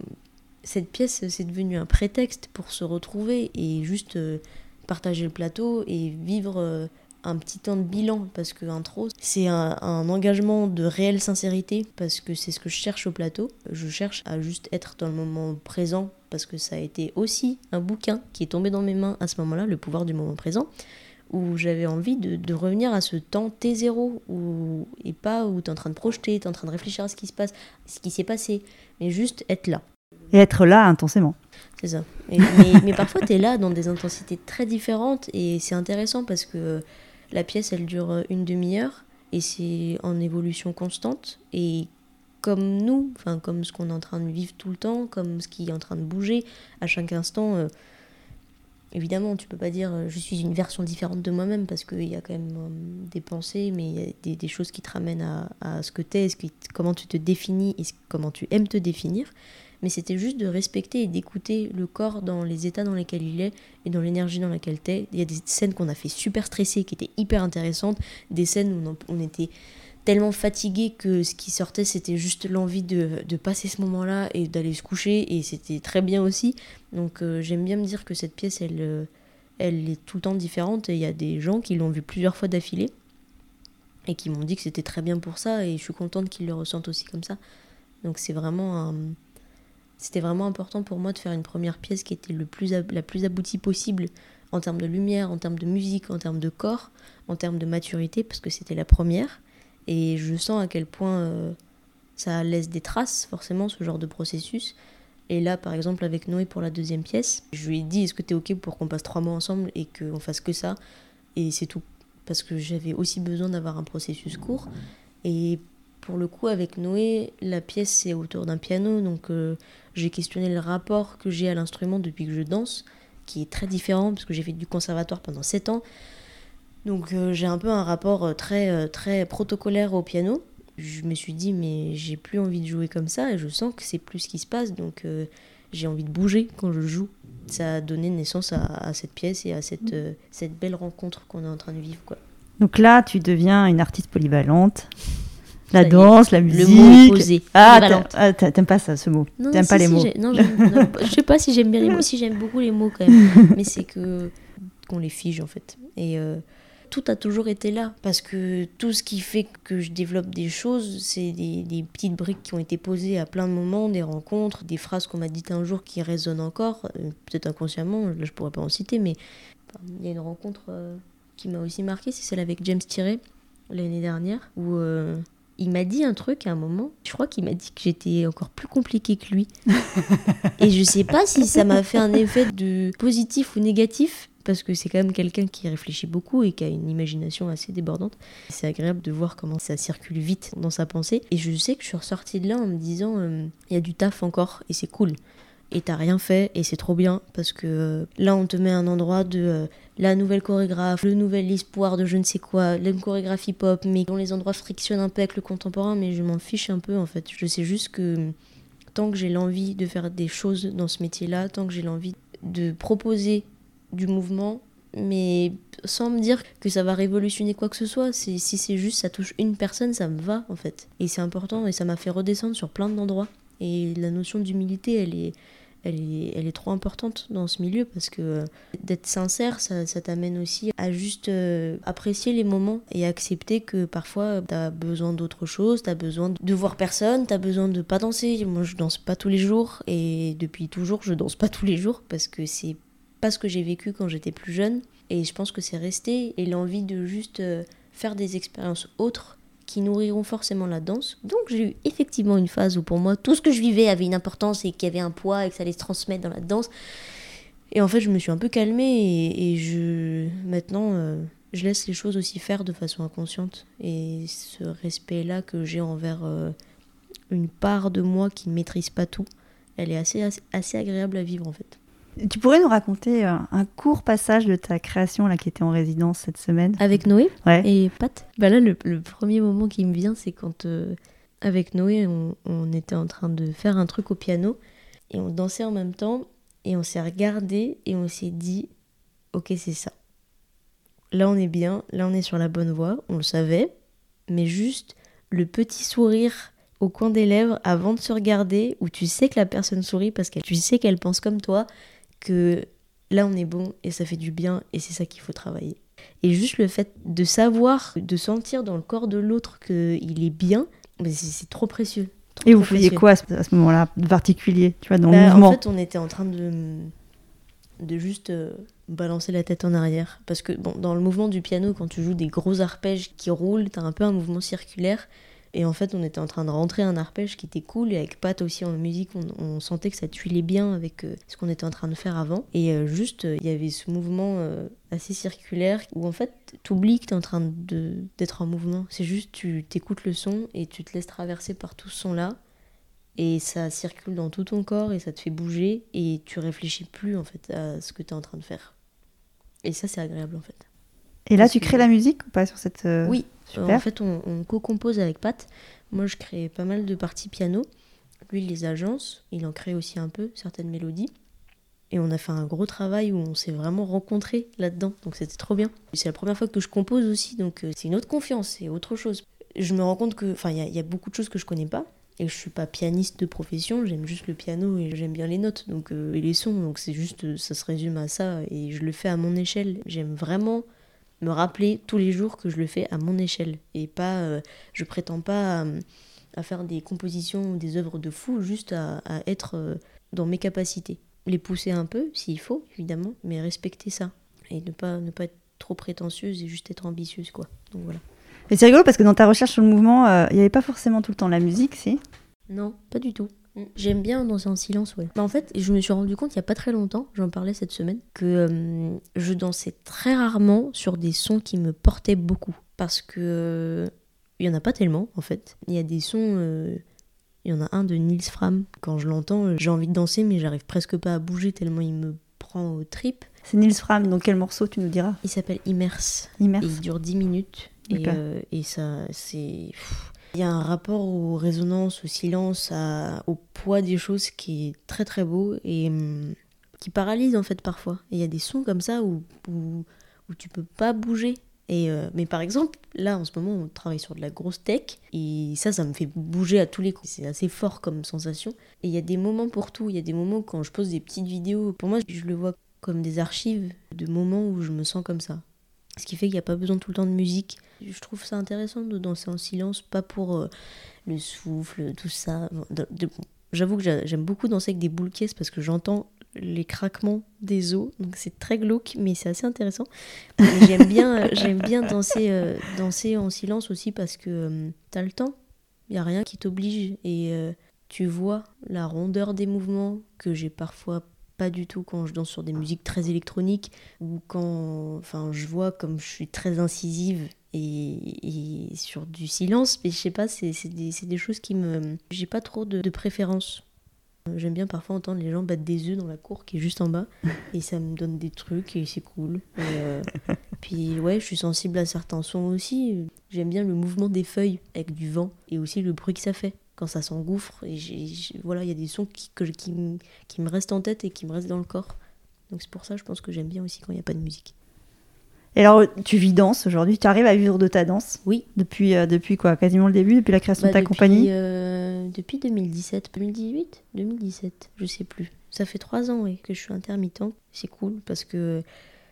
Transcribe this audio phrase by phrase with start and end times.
[0.64, 4.38] cette pièce, c'est devenu un prétexte pour se retrouver et juste euh,
[4.84, 6.88] partager le plateau et vivre
[7.24, 8.28] un petit temps de bilan.
[8.34, 11.86] Parce que intro c'est un, engagement de réelle sincérité.
[11.96, 13.50] Parce que c'est ce que je cherche au plateau.
[13.70, 16.10] Je cherche à juste être dans le moment présent.
[16.30, 19.26] Parce que ça a été aussi un bouquin qui est tombé dans mes mains à
[19.26, 20.66] ce moment-là le pouvoir du moment présent.
[21.32, 25.70] Où j'avais envie de, revenir à ce temps T0 où, et pas où tu es
[25.70, 27.52] en train de projeter, tu es en train de réfléchir à ce qui se passe,
[27.86, 28.62] ce qui s'est passé,
[29.00, 29.82] mais juste être là.
[30.32, 31.34] Et être là intensément.
[31.80, 32.04] C'est ça.
[32.28, 36.82] mais, parfois, tu es là dans des intensités très différentes et c'est intéressant parce que
[37.32, 41.38] la pièce, elle dure euh, une demi-heure et c'est en évolution constante.
[41.52, 41.86] Et
[42.40, 45.40] comme nous, enfin comme ce qu'on est en train de vivre tout le temps, comme
[45.40, 46.44] ce qui est en train de bouger
[46.80, 47.68] à chaque instant, euh,
[48.92, 52.04] évidemment, tu peux pas dire euh, je suis une version différente de moi-même parce qu'il
[52.04, 55.48] y a quand même des pensées, mais il y a des, choses qui te ramènent
[55.60, 56.28] à, ce que tu es,
[56.72, 59.28] comment tu te définis et comment tu aimes te définir
[59.84, 63.42] mais c'était juste de respecter et d'écouter le corps dans les états dans lesquels il
[63.42, 63.52] est
[63.84, 65.08] et dans l'énergie dans laquelle t'es.
[65.12, 67.98] Il y a des scènes qu'on a fait super stressées qui étaient hyper intéressantes,
[68.30, 69.50] des scènes où on, était
[70.06, 74.72] tellement fatigué que ce qui sortait c'était juste l'envie de, passer ce moment-là et d'aller
[74.72, 76.56] se coucher et c'était très bien aussi.
[76.94, 79.04] Donc euh, j'aime bien me dire que cette pièce elle, euh,
[79.58, 82.00] elle est tout le temps différente et il y a des gens qui l'ont vue
[82.00, 82.88] plusieurs fois d'affilée
[84.06, 86.46] et qui m'ont dit que c'était très bien pour ça et je suis contente qu'ils
[86.46, 87.36] le ressentent aussi comme ça.
[88.02, 88.94] Donc c'est vraiment un
[90.04, 93.02] c'était vraiment important pour moi de faire une première pièce qui était le plus la
[93.02, 94.04] plus aboutie possible
[94.52, 96.90] en termes de lumière, en termes de musique, en termes de corps,
[97.26, 99.40] en termes de maturité, parce que c'était la première.
[99.86, 101.52] Et je sens à quel point euh,
[102.16, 104.76] ça laisse des traces, forcément, ce genre de processus.
[105.30, 108.12] Et là, par exemple, avec Noé pour la deuxième pièce, je lui ai dit est-ce
[108.12, 110.74] que tu es OK pour qu'on passe trois mois ensemble et qu'on fasse que ça?
[111.34, 111.82] Et c'est tout.
[112.26, 114.68] Parce que j'avais aussi besoin d'avoir un processus court.
[115.24, 115.58] Et
[116.04, 119.56] pour le coup, avec Noé, la pièce c'est autour d'un piano, donc euh,
[119.94, 122.84] j'ai questionné le rapport que j'ai à l'instrument depuis que je danse,
[123.24, 125.82] qui est très différent parce que j'ai fait du conservatoire pendant 7 ans.
[126.84, 130.44] Donc euh, j'ai un peu un rapport euh, très, très protocolaire au piano.
[130.76, 133.72] Je me suis dit, mais j'ai plus envie de jouer comme ça et je sens
[133.74, 135.06] que c'est plus ce qui se passe, donc
[135.72, 137.08] j'ai envie de bouger quand je joue.
[137.46, 139.94] Ça a donné naissance à, cette pièce et à cette,
[140.60, 142.00] belle rencontre qu'on est en train de vivre.
[142.58, 144.88] Donc là, tu deviens une artiste polyvalente
[145.72, 146.68] la danse, la musique.
[146.68, 147.42] Le mot posé.
[147.54, 149.26] Ah, ah t'aimes pas ça, ce mot.
[149.52, 150.04] T'aimes pas les mots.
[150.18, 150.32] Non,
[151.02, 152.02] je sais pas si j'aime bien les mots.
[152.02, 153.48] Si j'aime beaucoup les mots quand même.
[153.56, 154.30] Mais c'est que
[154.88, 155.78] qu'on les fige en fait.
[155.96, 156.36] Et euh,
[156.90, 157.94] tout a toujours été là.
[158.02, 162.14] Parce que tout ce qui fait que je développe des choses, c'est des, des, petites
[162.14, 165.28] briques qui ont été posées à plein de moments, des rencontres, des phrases qu'on m'a
[165.28, 166.88] dites un jour qui résonnent encore.
[166.98, 169.14] Euh, peut-être inconsciemment, là je pourrais pas en citer, mais
[169.98, 170.96] il y a une rencontre euh,
[171.36, 173.18] qui m'a aussi marqué, c'est celle avec James Tiré
[173.70, 174.76] l'année dernière, où
[175.58, 176.90] il m'a dit un truc à un moment.
[177.04, 179.48] Je crois qu'il m'a dit que j'étais encore plus compliquée que lui.
[180.58, 184.62] et je sais pas si ça m'a fait un effet de positif ou négatif, parce
[184.62, 188.16] que c'est quand même quelqu'un qui réfléchit beaucoup et qui a une imagination assez débordante.
[188.48, 191.22] C'est agréable de voir comment ça circule vite dans sa pensée.
[191.30, 193.76] Et je sais que je suis ressortie de là en me disant, euh, il y
[193.76, 195.12] a du taf encore et c'est cool
[195.74, 198.70] et t'as rien fait et c'est trop bien parce que euh, là on te met
[198.70, 199.66] un endroit de euh,
[199.98, 204.04] la nouvelle chorégraphe, le nouvel espoir de je ne sais quoi, la chorégraphie pop, mais
[204.04, 206.96] dont les endroits frictionnent un peu avec le contemporain, mais je m'en fiche un peu
[206.96, 207.26] en fait.
[207.36, 208.30] Je sais juste que
[208.94, 212.14] tant que j'ai l'envie de faire des choses dans ce métier-là, tant que j'ai l'envie
[212.42, 213.44] de proposer
[213.92, 214.60] du mouvement,
[214.96, 215.52] mais
[215.84, 218.12] sans me dire que ça va révolutionner quoi que ce soit.
[218.12, 220.88] Si c'est juste ça touche une personne, ça me va en fait.
[221.00, 223.28] Et c'est important et ça m'a fait redescendre sur plein d'endroits.
[223.60, 225.32] Et la notion d'humilité, elle est,
[225.84, 228.44] elle est, trop importante dans ce milieu parce que
[228.82, 234.42] d'être sincère, ça, t'amène aussi à juste euh, apprécier les moments et accepter que parfois
[234.46, 237.82] tu as besoin d'autre chose, tu as besoin de voir personne, tu as besoin de
[237.82, 238.44] pas danser.
[238.44, 241.76] Moi, je danse pas tous les jours et depuis toujours, je danse pas tous les
[241.76, 242.76] jours parce que c'est
[243.20, 246.34] pas ce que j'ai vécu quand j'étais plus jeune et je pense que c'est resté
[246.36, 251.18] et l'envie de juste euh, faire des expériences autres qui nourriront forcément la danse.
[251.24, 254.04] Donc j'ai eu effectivement une phase où pour moi tout ce que je vivais avait
[254.04, 256.34] une importance et qu'il y avait un poids et que ça allait se transmettre dans
[256.34, 256.70] la danse.
[257.72, 261.22] Et en fait je me suis un peu calmée et, je maintenant euh,
[261.52, 263.66] je laisse les choses aussi faire de façon inconsciente.
[263.80, 266.50] Et ce respect-là que j'ai envers euh,
[267.30, 269.26] une part de moi qui ne maîtrise pas tout,
[269.76, 271.78] elle est assez, assez agréable à vivre en fait.
[272.30, 275.70] Tu pourrais nous raconter euh, un court passage de ta création là qui était en
[275.70, 276.76] résidence cette semaine?
[276.78, 277.30] Avec Noé?
[277.64, 278.26] Et Pat?
[278.38, 280.94] Bah là, le, premier moment qui me vient, c'est quand euh,
[281.40, 284.58] avec Noé, on, était en train de faire un truc au piano
[285.10, 286.26] et on dansait en même temps.
[286.64, 288.68] et on s'est regardé et on s'est dit,
[289.32, 289.92] ok, c'est ça.
[291.12, 293.72] Là, on est bien, là, on est sur la bonne voie, on le savait,
[294.28, 294.96] mais juste
[295.30, 299.38] le petit sourire au coin des lèvres avant de se regarder, où tu sais que
[299.38, 301.66] la personne sourit parce que tu sais qu'elle pense comme toi,
[302.24, 302.64] que
[303.10, 305.76] là, on est bon et ça fait du bien et c'est ça qu'il faut travailler.
[306.22, 310.30] Et juste le fait de savoir, de sentir dans le corps de l'autre qu'il est
[310.30, 310.66] bien,
[311.10, 312.08] c'est trop précieux.
[312.46, 315.48] et vous faisiez quoi à ce, moment-là, de particulier, tu vois, dans le bah, mouvement
[315.48, 316.78] En fait, on était en train de,
[317.80, 318.52] de juste euh,
[318.88, 320.20] balancer la tête en arrière.
[320.26, 323.30] Parce que bon, dans le mouvement du piano, quand tu joues des gros arpèges qui
[323.30, 325.08] roulent, t'as un peu un mouvement circulaire.
[325.54, 327.92] Et en fait, on était en train de rentrer un arpège qui était cool.
[327.92, 331.36] Et avec Pat aussi en musique, on, sentait que ça tuilait bien avec euh, ce
[331.36, 332.44] qu'on était en train de faire avant.
[332.52, 334.44] Et euh, juste, il y avait ce mouvement
[334.90, 336.32] assez circulaire où en fait,
[336.62, 338.84] tu oublies que tu es en train d'être en mouvement.
[338.90, 342.36] C'est juste, tu t'écoutes le son et tu te laisses traverser par tout ce son-là
[343.16, 346.84] et ça circule dans tout ton corps et ça te fait bouger et tu réfléchis
[346.84, 348.74] plus en fait à ce que tu es en train de faire.
[349.62, 350.66] Et ça c'est agréable en fait.
[351.28, 353.08] Et là tu crées la musique ou pas sur cette euh,
[353.56, 355.46] En fait on, co-compose avec Pat.
[355.92, 357.62] Moi je crée pas mal de parties piano.
[358.30, 361.10] Lui il les agences, il en crée aussi un peu certaines mélodies.
[361.90, 364.92] Et on a fait un gros travail où on s'est vraiment rencontrés là-dedans.
[365.04, 365.70] Donc c'était trop bien.
[365.92, 368.68] C'est la première fois que je compose aussi, donc euh, c'est une autre confiance, c'est
[368.68, 369.22] autre chose.
[369.54, 371.44] Je me rends compte que, enfin, il y, y, a beaucoup de choses que je
[371.44, 371.86] connais pas.
[372.18, 375.38] Et je suis pas pianiste de profession, j'aime juste le piano et j'aime bien les
[375.38, 376.60] notes donc, euh, et les sons.
[376.60, 379.80] Donc c'est juste, ça se résume à ça et je le fais à mon échelle.
[379.86, 380.62] J'aime vraiment
[381.24, 384.40] me rappeler tous les jours que je le fais à mon échelle et pas, euh,
[384.72, 385.64] je prétends pas
[386.36, 389.74] à, faire des compositions ou des œuvres de fou, juste à, être euh,
[390.12, 390.98] dans mes capacités.
[391.26, 394.10] Les pousser un peu s'il faut évidemment, mais respecter ça
[394.50, 397.46] et ne pas, ne pas être trop prétentieuse et juste être ambitieuse quoi.
[397.72, 398.00] Donc voilà.
[398.50, 400.50] Et c'est rigolo parce que dans ta recherche sur le mouvement, euh, il n'y avait
[400.50, 401.98] pas forcément tout le temps la musique, si?
[402.50, 403.28] Non, pas du tout.
[403.56, 403.62] Mm.
[403.76, 405.08] J'aime bien danser en silence, ouais.
[405.14, 407.28] Bah, en fait, je me suis rendu compte il n'y a pas très longtemps, j'en
[407.28, 412.16] parlais cette semaine, que euh, je dansais très rarement sur des sons qui me portaient
[412.16, 412.56] beaucoup.
[412.76, 413.86] Parce que euh,
[414.40, 415.56] il y en a pas tellement, en fait.
[415.68, 416.76] Il y a des sons.
[417.44, 418.64] Il y en a un de Nils Fram.
[418.80, 421.92] Quand je l'entends, j'ai envie de danser, mais j'arrive presque pas à bouger tellement il
[421.92, 423.24] me prend aux tripes.
[423.44, 425.14] C'est Nils Fram, donc quel morceau tu nous diras?
[425.22, 426.30] Il s'appelle Immerse.
[426.40, 426.64] Immerse.
[426.66, 427.70] il dure 10 minutes.
[427.90, 429.72] Et, euh, et, ça, c'est.
[430.34, 432.72] Il y a un rapport aux résonances, au silence,
[433.26, 436.34] au poids des choses qui est très très beau et hum,
[436.80, 438.00] qui paralyse en fait parfois.
[438.10, 439.84] Il y a des sons comme ça où, où,
[440.28, 441.34] où tu peux pas bouger.
[441.68, 444.62] Et euh, mais par exemple, là en ce moment, on travaille sur de la grosse
[444.62, 447.10] tech et ça, ça me fait bouger à tous les coups.
[447.10, 448.52] C'est assez fort comme sensation.
[448.82, 449.88] Et il y a des moments pour tout.
[449.88, 451.72] Il y a des moments quand je pose des petites vidéos.
[451.72, 455.20] Pour moi, je le vois comme des archives de moments où je me sens comme
[455.20, 455.40] ça.
[455.96, 457.58] Ce qui fait qu'il n'y a pas besoin tout le temps de musique.
[457.84, 460.48] Je trouve ça intéressant de danser en silence, pas pour euh,
[461.06, 462.50] le souffle, tout ça.
[463.52, 467.74] J'avoue que j'aime beaucoup danser avec des boules caisses parce que j'entends les craquements des
[467.74, 469.84] os, donc c'est très glauque, mais c'est assez intéressant.
[470.66, 475.12] J'aime bien, bien danser, euh, danser en silence aussi parce que euh, tu as le
[475.12, 475.36] temps,
[475.88, 477.54] il n'y a rien qui t'oblige et
[477.88, 481.04] tu vois la rondeur des mouvements que j'ai parfois
[481.36, 485.46] pas du tout quand je danse sur des musiques très électroniques ou quand enfin je
[485.46, 490.52] vois comme je suis très incisive et, sur du silence mais je sais pas c'est
[490.68, 493.62] des, des, choses qui me j'ai pas trop de, préférence.
[494.36, 496.80] J'aime bien parfois entendre les gens battre des œufs dans la cour qui est juste
[496.80, 497.06] en bas
[497.52, 499.40] et ça me donne des trucs et c'est cool.
[499.58, 500.02] Euh,
[500.60, 503.06] puis ouais je suis sensible à certains sons aussi.
[503.28, 506.32] J'aime bien le mouvement des feuilles avec du vent et aussi le bruit que ça
[506.32, 507.62] fait quand ça s'engouffre.
[507.64, 507.78] Et
[508.42, 509.72] voilà, il y a des sons qui, que, qui,
[510.28, 511.96] qui, me restent en tête et qui me restent dans le corps.
[512.50, 514.14] Donc c'est pour ça, je pense que j'aime bien aussi quand il n'y a pas
[514.14, 514.54] de musique.
[515.56, 518.44] Et alors, tu vis danse aujourd'hui Tu arrives à vivre de ta danse Oui.
[518.56, 519.56] Depuis, euh, depuis quoi?
[519.56, 521.26] Quasiment le début Depuis la création de ta compagnie?
[521.30, 525.30] euh, Depuis 2017, 2018 2017, je sais plus.
[525.50, 527.34] Ça fait trois ans que je suis intermittente.
[527.52, 528.64] C'est cool parce que